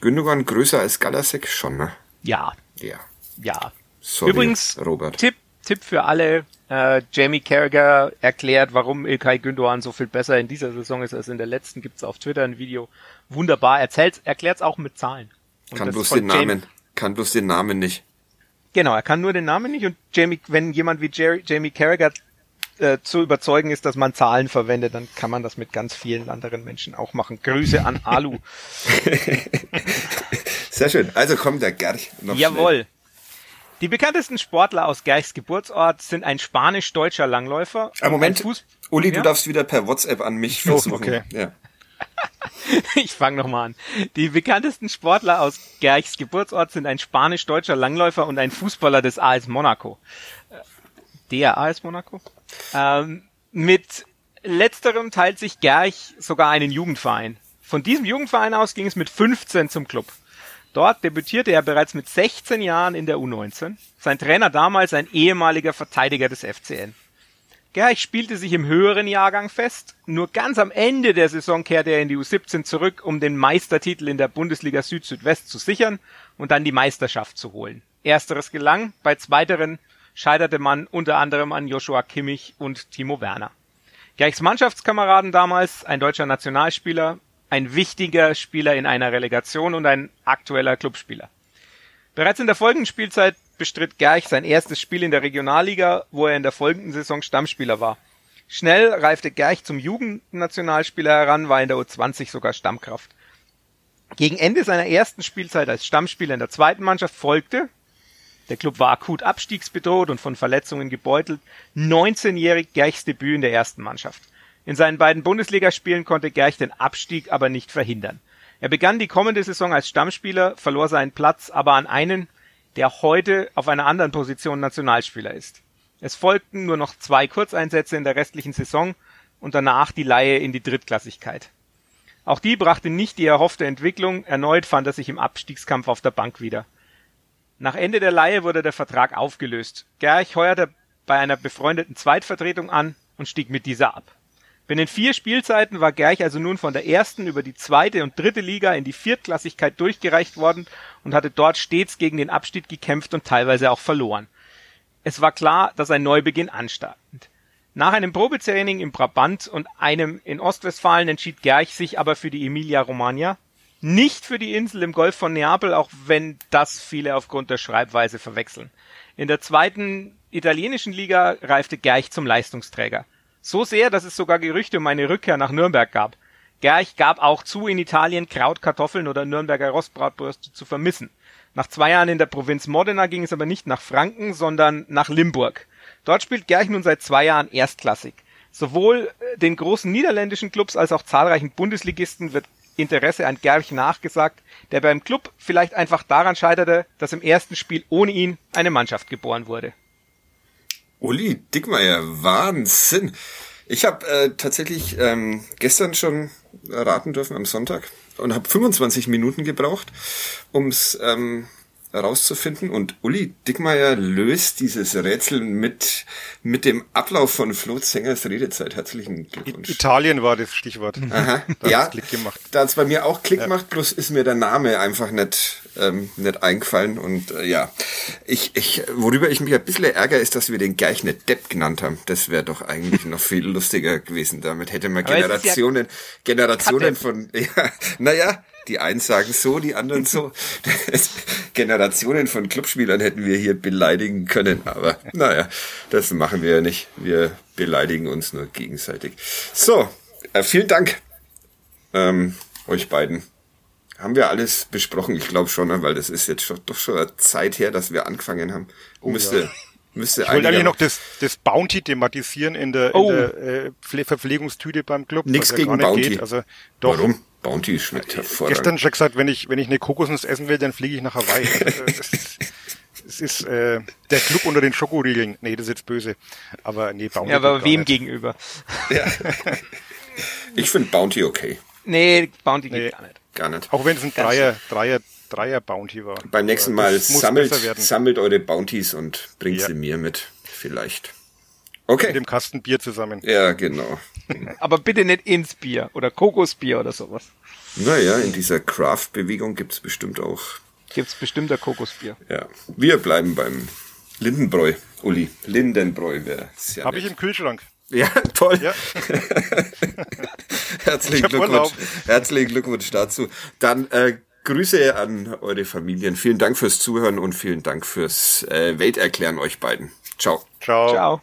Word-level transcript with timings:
Gündogan 0.00 0.44
größer 0.44 0.80
als 0.80 0.98
Galasek 0.98 1.46
schon, 1.48 1.76
ne? 1.76 1.92
Ja. 2.22 2.52
Ja. 2.80 3.00
Ja. 3.40 3.72
Sorry, 4.00 4.32
Übrigens, 4.32 4.78
Robert. 4.84 5.16
Tipp, 5.18 5.34
Tipp 5.64 5.84
für 5.84 6.04
alle. 6.04 6.44
Äh, 6.68 7.02
Jamie 7.12 7.40
Carragher 7.40 8.12
erklärt, 8.20 8.72
warum 8.72 9.06
Ilkay 9.06 9.38
Gündogan 9.38 9.82
so 9.82 9.92
viel 9.92 10.06
besser 10.06 10.38
in 10.38 10.48
dieser 10.48 10.72
Saison 10.72 11.02
ist 11.02 11.14
als 11.14 11.28
in 11.28 11.38
der 11.38 11.46
letzten. 11.46 11.82
Gibt's 11.82 12.02
auf 12.02 12.18
Twitter 12.18 12.42
ein 12.44 12.58
Video. 12.58 12.88
Wunderbar. 13.28 13.80
Erzählt, 13.80 14.20
erklärt's 14.24 14.62
auch 14.62 14.78
mit 14.78 14.98
Zahlen. 14.98 15.30
Und 15.70 15.78
kann 15.78 15.90
bloß 15.90 16.10
den 16.10 16.26
Namen. 16.26 16.48
Jamie, 16.48 16.62
kann 16.94 17.14
bloß 17.14 17.32
den 17.32 17.46
Namen 17.46 17.78
nicht. 17.78 18.02
Genau, 18.72 18.94
er 18.94 19.02
kann 19.02 19.20
nur 19.20 19.32
den 19.32 19.44
Namen 19.44 19.72
nicht 19.72 19.84
und 19.84 19.96
Jamie, 20.14 20.40
wenn 20.48 20.72
jemand 20.72 21.00
wie 21.02 21.10
Jerry, 21.12 21.42
Jamie 21.46 21.70
Carragher 21.70 22.10
äh, 22.78 22.98
zu 23.02 23.20
überzeugen 23.20 23.70
ist, 23.70 23.84
dass 23.84 23.96
man 23.96 24.14
Zahlen 24.14 24.48
verwendet, 24.48 24.94
dann 24.94 25.08
kann 25.14 25.30
man 25.30 25.42
das 25.42 25.58
mit 25.58 25.72
ganz 25.72 25.94
vielen 25.94 26.30
anderen 26.30 26.64
Menschen 26.64 26.94
auch 26.94 27.12
machen. 27.12 27.38
Grüße 27.42 27.84
an 27.84 28.00
Alu. 28.04 28.38
Sehr 30.82 31.04
schön. 31.04 31.12
Also 31.14 31.36
kommt 31.36 31.62
der 31.62 31.72
Gerch 31.72 32.10
noch 32.22 32.36
Jawohl. 32.36 32.72
Schnell. 32.72 32.86
Die 33.82 33.88
bekanntesten 33.88 34.38
Sportler 34.38 34.86
aus 34.86 35.04
Gerchs 35.04 35.34
Geburtsort 35.34 36.02
sind 36.02 36.24
ein 36.24 36.38
spanisch-deutscher 36.38 37.26
Langläufer. 37.26 37.92
Ah, 38.00 38.10
Moment. 38.10 38.40
Fuß 38.40 38.64
Uli, 38.90 39.08
ja? 39.08 39.14
du 39.14 39.22
darfst 39.22 39.46
wieder 39.46 39.64
per 39.64 39.86
WhatsApp 39.86 40.20
an 40.20 40.36
mich 40.36 40.62
versuchen. 40.62 40.92
Oh, 40.92 40.96
okay. 40.96 41.22
Ja. 41.30 41.52
ich 42.96 43.12
fange 43.12 43.36
nochmal 43.36 43.66
an. 43.66 43.74
Die 44.16 44.28
bekanntesten 44.28 44.88
Sportler 44.88 45.40
aus 45.40 45.60
Gerchs 45.80 46.16
Geburtsort 46.16 46.72
sind 46.72 46.86
ein 46.86 46.98
spanisch-deutscher 46.98 47.76
Langläufer 47.76 48.26
und 48.26 48.38
ein 48.38 48.50
Fußballer 48.50 49.02
des 49.02 49.18
AS 49.20 49.46
Monaco. 49.46 49.98
Äh, 50.50 50.56
der 51.30 51.58
AS 51.58 51.84
Monaco? 51.84 52.20
Ähm, 52.74 53.22
mit 53.52 54.04
letzterem 54.42 55.12
teilt 55.12 55.38
sich 55.38 55.60
Gerch 55.60 56.14
sogar 56.18 56.50
einen 56.50 56.72
Jugendverein. 56.72 57.36
Von 57.60 57.84
diesem 57.84 58.04
Jugendverein 58.04 58.54
aus 58.54 58.74
ging 58.74 58.86
es 58.86 58.96
mit 58.96 59.08
15 59.08 59.68
zum 59.68 59.86
Club. 59.86 60.06
Dort 60.72 61.04
debütierte 61.04 61.52
er 61.52 61.62
bereits 61.62 61.94
mit 61.94 62.08
16 62.08 62.62
Jahren 62.62 62.94
in 62.94 63.06
der 63.06 63.16
U19. 63.16 63.76
Sein 63.98 64.18
Trainer 64.18 64.48
damals 64.48 64.94
ein 64.94 65.08
ehemaliger 65.12 65.72
Verteidiger 65.72 66.28
des 66.28 66.40
FCN. 66.40 66.94
Gerch 67.74 68.00
spielte 68.00 68.36
sich 68.36 68.52
im 68.52 68.66
höheren 68.66 69.06
Jahrgang 69.06 69.48
fest. 69.48 69.94
Nur 70.04 70.28
ganz 70.28 70.58
am 70.58 70.70
Ende 70.70 71.14
der 71.14 71.28
Saison 71.28 71.64
kehrte 71.64 71.90
er 71.90 72.02
in 72.02 72.08
die 72.08 72.18
U17 72.18 72.64
zurück, 72.64 73.02
um 73.04 73.18
den 73.18 73.36
Meistertitel 73.36 74.08
in 74.08 74.18
der 74.18 74.28
Bundesliga 74.28 74.82
Süd-Südwest 74.82 75.48
zu 75.48 75.58
sichern 75.58 75.98
und 76.36 76.50
dann 76.50 76.64
die 76.64 76.72
Meisterschaft 76.72 77.38
zu 77.38 77.52
holen. 77.52 77.82
Ersteres 78.04 78.50
gelang, 78.50 78.92
bei 79.02 79.14
zweiteren 79.14 79.78
scheiterte 80.14 80.58
man 80.58 80.86
unter 80.86 81.16
anderem 81.16 81.52
an 81.52 81.68
Joshua 81.68 82.02
Kimmich 82.02 82.54
und 82.58 82.90
Timo 82.90 83.20
Werner. 83.20 83.50
Gerchs 84.18 84.42
Mannschaftskameraden 84.42 85.32
damals, 85.32 85.84
ein 85.84 86.00
deutscher 86.00 86.26
Nationalspieler, 86.26 87.18
ein 87.52 87.74
wichtiger 87.74 88.34
Spieler 88.34 88.76
in 88.76 88.86
einer 88.86 89.12
Relegation 89.12 89.74
und 89.74 89.84
ein 89.84 90.08
aktueller 90.24 90.78
Clubspieler. 90.78 91.28
Bereits 92.14 92.40
in 92.40 92.46
der 92.46 92.54
folgenden 92.54 92.86
Spielzeit 92.86 93.36
bestritt 93.58 93.98
Gerch 93.98 94.26
sein 94.26 94.44
erstes 94.44 94.80
Spiel 94.80 95.02
in 95.02 95.10
der 95.10 95.20
Regionalliga, 95.20 96.06
wo 96.12 96.26
er 96.26 96.34
in 96.34 96.42
der 96.42 96.50
folgenden 96.50 96.94
Saison 96.94 97.20
Stammspieler 97.20 97.78
war. 97.78 97.98
Schnell 98.48 98.94
reifte 98.94 99.30
Gerch 99.30 99.64
zum 99.64 99.78
Jugendnationalspieler 99.78 101.10
heran, 101.10 101.50
war 101.50 101.60
in 101.60 101.68
der 101.68 101.76
U20 101.76 102.30
sogar 102.30 102.54
Stammkraft. 102.54 103.10
Gegen 104.16 104.38
Ende 104.38 104.64
seiner 104.64 104.86
ersten 104.86 105.22
Spielzeit 105.22 105.68
als 105.68 105.84
Stammspieler 105.84 106.32
in 106.32 106.40
der 106.40 106.48
zweiten 106.48 106.82
Mannschaft 106.82 107.14
folgte, 107.14 107.68
der 108.48 108.56
Club 108.56 108.78
war 108.78 108.92
akut 108.92 109.22
abstiegsbedroht 109.22 110.08
und 110.08 110.22
von 110.22 110.36
Verletzungen 110.36 110.88
gebeutelt, 110.88 111.40
19-jährig 111.76 112.72
Gerchs 112.72 113.04
Debüt 113.04 113.34
in 113.34 113.40
der 113.42 113.52
ersten 113.52 113.82
Mannschaft. 113.82 114.22
In 114.64 114.76
seinen 114.76 114.98
beiden 114.98 115.22
Bundesligaspielen 115.22 116.04
konnte 116.04 116.30
Gerch 116.30 116.56
den 116.56 116.72
Abstieg 116.72 117.32
aber 117.32 117.48
nicht 117.48 117.72
verhindern. 117.72 118.20
Er 118.60 118.68
begann 118.68 119.00
die 119.00 119.08
kommende 119.08 119.42
Saison 119.42 119.72
als 119.72 119.88
Stammspieler, 119.88 120.56
verlor 120.56 120.88
seinen 120.88 121.10
Platz 121.10 121.50
aber 121.50 121.72
an 121.72 121.86
einen, 121.86 122.28
der 122.76 123.02
heute 123.02 123.50
auf 123.54 123.68
einer 123.68 123.86
anderen 123.86 124.12
Position 124.12 124.60
Nationalspieler 124.60 125.34
ist. 125.34 125.62
Es 126.00 126.14
folgten 126.14 126.66
nur 126.66 126.76
noch 126.76 126.96
zwei 126.96 127.26
Kurzeinsätze 127.26 127.96
in 127.96 128.04
der 128.04 128.16
restlichen 128.16 128.52
Saison 128.52 128.94
und 129.40 129.54
danach 129.54 129.90
die 129.92 130.04
Leihe 130.04 130.38
in 130.38 130.52
die 130.52 130.62
Drittklassigkeit. 130.62 131.50
Auch 132.24 132.38
die 132.38 132.56
brachte 132.56 132.88
nicht 132.88 133.18
die 133.18 133.26
erhoffte 133.26 133.66
Entwicklung, 133.66 134.24
erneut 134.24 134.64
fand 134.64 134.86
er 134.86 134.92
sich 134.92 135.08
im 135.08 135.18
Abstiegskampf 135.18 135.88
auf 135.88 136.00
der 136.00 136.12
Bank 136.12 136.40
wieder. 136.40 136.64
Nach 137.58 137.74
Ende 137.74 138.00
der 138.00 138.12
Leihe 138.12 138.44
wurde 138.44 138.62
der 138.62 138.72
Vertrag 138.72 139.16
aufgelöst. 139.16 139.86
Gerch 139.98 140.36
heuerte 140.36 140.68
bei 141.06 141.18
einer 141.18 141.36
befreundeten 141.36 141.96
Zweitvertretung 141.96 142.70
an 142.70 142.94
und 143.16 143.28
stieg 143.28 143.50
mit 143.50 143.66
dieser 143.66 143.96
ab. 143.96 144.04
Binnen 144.66 144.86
vier 144.86 145.12
Spielzeiten 145.12 145.80
war 145.80 145.92
Gerch 145.92 146.22
also 146.22 146.38
nun 146.38 146.56
von 146.56 146.72
der 146.72 146.86
ersten 146.86 147.26
über 147.26 147.42
die 147.42 147.54
zweite 147.54 148.02
und 148.02 148.18
dritte 148.18 148.40
Liga 148.40 148.72
in 148.72 148.84
die 148.84 148.92
Viertklassigkeit 148.92 149.78
durchgereicht 149.80 150.36
worden 150.36 150.66
und 151.04 151.14
hatte 151.14 151.30
dort 151.30 151.58
stets 151.58 151.98
gegen 151.98 152.16
den 152.16 152.30
Abstieg 152.30 152.68
gekämpft 152.68 153.12
und 153.12 153.24
teilweise 153.24 153.70
auch 153.70 153.80
verloren. 153.80 154.28
Es 155.04 155.20
war 155.20 155.32
klar, 155.32 155.72
dass 155.76 155.90
ein 155.90 156.04
Neubeginn 156.04 156.48
anstand. 156.48 156.96
Nach 157.74 157.92
einem 157.92 158.12
Probetraining 158.12 158.80
im 158.80 158.92
Brabant 158.92 159.48
und 159.48 159.66
einem 159.78 160.20
in 160.24 160.40
Ostwestfalen 160.40 161.08
entschied 161.08 161.42
Gerch 161.42 161.74
sich 161.74 161.98
aber 161.98 162.14
für 162.16 162.30
die 162.30 162.46
Emilia 162.46 162.82
Romagna, 162.82 163.38
nicht 163.80 164.24
für 164.24 164.38
die 164.38 164.54
Insel 164.54 164.84
im 164.84 164.92
Golf 164.92 165.16
von 165.16 165.32
Neapel, 165.32 165.74
auch 165.74 165.90
wenn 166.06 166.38
das 166.50 166.80
viele 166.80 167.16
aufgrund 167.16 167.50
der 167.50 167.58
Schreibweise 167.58 168.20
verwechseln. 168.20 168.70
In 169.16 169.26
der 169.26 169.40
zweiten 169.40 170.16
italienischen 170.30 170.92
Liga 170.92 171.36
reifte 171.42 171.78
Gerch 171.78 172.10
zum 172.12 172.26
Leistungsträger. 172.26 173.06
So 173.44 173.64
sehr, 173.64 173.90
dass 173.90 174.04
es 174.04 174.14
sogar 174.14 174.38
Gerüchte 174.38 174.78
um 174.78 174.86
eine 174.86 175.08
Rückkehr 175.08 175.36
nach 175.36 175.50
Nürnberg 175.50 175.90
gab. 175.90 176.16
Gerch 176.60 176.94
gab 176.94 177.18
auch 177.18 177.42
zu, 177.42 177.66
in 177.66 177.76
Italien 177.76 178.28
Kraut, 178.28 178.62
Kartoffeln 178.62 179.08
oder 179.08 179.24
Nürnberger 179.24 179.70
Rostbratwürste 179.70 180.52
zu 180.52 180.64
vermissen. 180.64 181.10
Nach 181.54 181.66
zwei 181.66 181.90
Jahren 181.90 182.08
in 182.08 182.18
der 182.18 182.26
Provinz 182.26 182.68
Modena 182.68 183.08
ging 183.08 183.24
es 183.24 183.32
aber 183.32 183.44
nicht 183.44 183.66
nach 183.66 183.80
Franken, 183.80 184.32
sondern 184.32 184.86
nach 184.88 185.08
Limburg. 185.08 185.66
Dort 186.04 186.22
spielt 186.22 186.46
Gerch 186.46 186.68
nun 186.68 186.84
seit 186.84 187.02
zwei 187.02 187.24
Jahren 187.24 187.50
erstklassig. 187.50 188.14
Sowohl 188.52 189.10
äh, 189.18 189.38
den 189.38 189.56
großen 189.56 189.90
niederländischen 189.90 190.52
Clubs 190.52 190.76
als 190.76 190.92
auch 190.92 191.02
zahlreichen 191.02 191.50
Bundesligisten 191.50 192.32
wird 192.32 192.44
Interesse 192.76 193.26
an 193.26 193.38
Gerch 193.42 193.72
nachgesagt, 193.72 194.40
der 194.70 194.80
beim 194.80 195.02
Club 195.02 195.32
vielleicht 195.36 195.74
einfach 195.74 196.04
daran 196.04 196.36
scheiterte, 196.36 196.86
dass 196.98 197.12
im 197.12 197.22
ersten 197.22 197.56
Spiel 197.56 197.84
ohne 197.88 198.12
ihn 198.12 198.38
eine 198.54 198.70
Mannschaft 198.70 199.10
geboren 199.10 199.48
wurde. 199.48 199.72
Uli 201.02 201.34
Dickmeier, 201.52 202.00
Wahnsinn. 202.22 203.12
Ich 203.66 203.84
habe 203.84 204.06
äh, 204.06 204.30
tatsächlich 204.36 204.96
ähm, 204.98 205.42
gestern 205.58 205.94
schon 205.94 206.30
raten 206.68 207.12
dürfen 207.12 207.36
am 207.36 207.44
Sonntag 207.44 207.90
und 208.18 208.32
habe 208.32 208.48
25 208.48 209.08
Minuten 209.08 209.42
gebraucht, 209.42 209.92
ums 210.54 210.96
ähm, 211.02 211.48
herauszufinden. 211.92 212.70
Und 212.70 212.96
Uli 213.02 213.34
Dickmeier 213.46 213.96
löst 213.96 214.60
dieses 214.60 214.94
Rätsel 214.94 215.40
mit, 215.40 216.06
mit 216.42 216.64
dem 216.64 216.84
Ablauf 216.92 217.32
von 217.32 217.54
Flo 217.54 217.78
Zengers 217.78 218.26
Redezeit. 218.26 218.76
Herzlichen 218.76 219.28
Glückwunsch. 219.28 219.68
Italien 219.68 220.22
war 220.22 220.36
das 220.36 220.54
Stichwort. 220.54 220.98
Aha. 221.10 221.42
Da 221.60 221.68
ja, 221.68 221.82
hat's 221.82 221.90
Klick 221.92 222.10
gemacht. 222.10 222.40
da 222.50 222.60
hat's 222.60 222.74
bei 222.74 222.84
mir 222.84 223.04
auch 223.04 223.22
Klick 223.22 223.40
gemacht, 223.40 223.68
bloß 223.70 223.92
ist 223.92 224.10
mir 224.10 224.24
der 224.24 224.34
Name 224.34 224.78
einfach 224.78 225.10
nicht, 225.10 225.62
ähm, 225.76 226.10
nicht 226.16 226.42
eingefallen. 226.42 226.98
Und 226.98 227.30
äh, 227.32 227.44
ja, 227.44 227.70
ich, 228.24 228.52
ich, 228.54 228.82
worüber 228.94 229.30
ich 229.30 229.40
mich 229.40 229.54
ein 229.54 229.64
bisschen 229.64 229.84
ärgere, 229.84 230.18
ist, 230.18 230.34
dass 230.34 230.50
wir 230.50 230.58
den 230.58 230.76
gleich 230.76 231.04
nicht 231.04 231.28
Depp 231.28 231.50
genannt 231.50 231.82
haben. 231.82 231.98
Das 232.06 232.28
wäre 232.28 232.42
doch 232.42 232.62
eigentlich 232.62 233.04
noch 233.04 233.20
viel 233.20 233.44
lustiger 233.46 233.98
gewesen. 233.98 234.40
Damit 234.40 234.72
hätte 234.72 234.88
man 234.88 235.04
Aber 235.04 235.14
es 235.14 235.18
ist 235.18 235.24
ja 235.24 235.28
Generationen, 235.28 235.86
Generationen 236.24 236.96
von, 236.96 237.28
ja, 237.34 237.72
naja, 237.98 238.44
die 238.68 238.78
einen 238.78 239.00
sagen 239.00 239.32
so, 239.32 239.58
die 239.58 239.74
anderen 239.74 240.04
so. 240.04 240.32
Generationen 241.54 242.26
von 242.26 242.48
Clubspielern 242.48 243.00
hätten 243.00 243.24
wir 243.24 243.36
hier 243.36 243.54
beleidigen 243.54 244.26
können, 244.26 244.62
aber 244.64 244.98
naja, 245.12 245.48
das 245.90 246.10
machen 246.12 246.42
wir 246.42 246.50
ja 246.56 246.60
nicht. 246.60 246.88
Wir 246.96 247.36
beleidigen 247.56 248.06
uns 248.06 248.32
nur 248.32 248.46
gegenseitig. 248.46 249.12
So, 249.52 249.88
äh, 250.32 250.42
vielen 250.42 250.68
Dank 250.68 251.00
ähm, 251.92 252.34
euch 252.66 252.88
beiden. 252.88 253.22
Haben 253.98 254.16
wir 254.16 254.30
alles 254.30 254.66
besprochen? 254.70 255.14
Ich 255.14 255.28
glaube 255.28 255.48
schon, 255.48 255.68
ne, 255.68 255.82
weil 255.82 255.94
das 255.94 256.10
ist 256.10 256.26
jetzt 256.26 256.42
schon, 256.42 256.58
doch 256.66 256.76
schon 256.76 256.96
eine 256.98 257.16
Zeit 257.18 257.58
her, 257.58 257.70
dass 257.70 257.92
wir 257.92 258.06
angefangen 258.06 258.52
haben. 258.52 258.66
müsste, 259.04 259.48
müsste 259.94 260.22
Ich 260.22 260.28
wollte 260.32 260.48
eigentlich 260.48 260.64
noch 260.64 260.74
das, 260.76 260.98
das 261.20 261.36
Bounty 261.36 261.82
thematisieren 261.82 262.54
in 262.54 262.72
der, 262.72 262.94
Oh. 262.94 263.10
in 263.10 263.16
der 263.16 263.36
äh, 263.66 263.70
Pfle- 263.86 264.04
Verpflegungstüte 264.06 264.82
beim 264.82 265.06
Club. 265.06 265.26
Ja 265.28 265.40
gegen 265.54 265.78
Bounty. 265.78 266.18
Also 266.18 266.42
doch. 266.80 266.96
Warum? 266.98 267.20
Bounty 267.42 267.78
schmeckt 267.78 268.16
hervorragend. 268.16 268.56
Gestern 268.58 268.78
schon 268.78 268.90
gesagt, 268.90 269.16
wenn 269.16 269.28
ich, 269.28 269.48
wenn 269.48 269.58
ich 269.58 269.66
eine 269.66 269.78
Kokosnuss 269.78 270.24
essen 270.24 270.48
will, 270.48 270.58
dann 270.58 270.72
fliege 270.72 270.96
ich 270.96 271.02
nach 271.02 271.14
Hawaii. 271.14 271.46
Also, 271.64 271.84
das 271.84 272.08
ist, 272.10 272.38
es 273.06 273.20
ist 273.20 273.42
äh, 273.46 273.80
der 274.10 274.18
Club 274.20 274.44
unter 274.44 274.60
den 274.60 274.72
Schokoriegeln. 274.72 275.36
Nee, 275.40 275.56
das 275.56 275.64
ist 275.64 275.70
jetzt 275.70 275.86
böse. 275.86 276.14
Aber 276.62 276.92
nee, 276.92 277.08
Bounty 277.08 277.30
Ja, 277.30 277.36
aber 277.38 277.56
geht 277.58 277.64
wem 277.64 277.80
nicht. 277.80 277.86
gegenüber? 277.88 278.36
Ich 280.54 280.70
finde 280.70 280.88
Bounty 280.90 281.24
okay. 281.24 281.58
Nee, 281.84 282.30
Bounty 282.44 282.68
geht 282.68 282.78
Nee. 282.82 282.90
gar 282.90 283.02
nicht. 283.02 283.20
Gar 283.34 283.48
nicht. 283.48 283.72
Auch 283.72 283.84
wenn 283.86 283.96
es 283.96 284.02
ein 284.04 284.12
Dreier, 284.14 284.56
Dreier, 284.68 285.00
Dreier 285.30 285.60
Bounty 285.62 286.04
war. 286.04 286.16
Beim 286.30 286.44
nächsten 286.46 286.74
Mal 286.74 286.98
sammelt, 286.98 287.52
sammelt 287.78 288.18
eure 288.18 288.38
Bounties 288.38 288.92
und 288.92 289.30
bringt 289.38 289.60
Ja. 289.60 289.66
sie 289.68 289.74
mir 289.74 289.96
mit. 289.96 290.28
Vielleicht. 290.44 291.14
Mit 291.88 291.94
Okay. 291.94 292.12
dem 292.12 292.24
Kasten 292.24 292.62
Bier 292.62 292.78
zusammen. 292.78 293.20
Ja, 293.24 293.52
genau. 293.52 293.98
Aber 294.60 294.78
bitte 294.78 295.04
nicht 295.04 295.26
ins 295.26 295.54
Bier 295.54 295.90
oder 295.94 296.10
Kokosbier 296.10 296.80
oder 296.80 296.92
sowas. 296.92 297.24
Naja, 297.76 298.18
in 298.18 298.32
dieser 298.32 298.60
Craft-Bewegung 298.60 299.54
gibt's 299.54 299.80
bestimmt 299.80 300.20
auch. 300.20 300.40
Gibt's 300.94 301.14
bestimmt 301.14 301.50
ein 301.50 301.60
Kokosbier. 301.60 302.16
Ja. 302.28 302.46
Wir 302.76 302.98
bleiben 302.98 303.34
beim 303.34 303.68
Lindenbräu. 304.20 304.74
Uli, 305.02 305.30
Lindenbräu 305.46 306.24
wäre 306.24 306.50
sehr 306.56 306.84
Habe 306.84 306.98
ich 306.98 307.06
im 307.06 307.16
Kühlschrank. 307.16 307.62
Ja, 307.90 308.08
toll. 308.34 308.58
Ja. 308.62 308.72
Herzlichen 310.84 311.28
Glückwunsch. 311.28 311.50
Urlaub. 311.50 311.72
Herzlichen 312.06 312.48
Glückwunsch 312.48 312.90
dazu. 312.90 313.28
Dann 313.58 313.90
äh, 313.90 314.18
Grüße 314.44 314.96
an 314.96 315.34
eure 315.40 315.64
Familien. 315.64 316.16
Vielen 316.16 316.38
Dank 316.38 316.56
fürs 316.56 316.78
Zuhören 316.78 317.18
und 317.18 317.34
vielen 317.34 317.62
Dank 317.62 317.84
fürs 317.84 318.44
äh, 318.44 318.78
Welterklären 318.78 319.38
euch 319.38 319.58
beiden. 319.58 319.92
Ciao. 320.18 320.44
Ciao. 320.60 320.90
Ciao. 320.90 321.22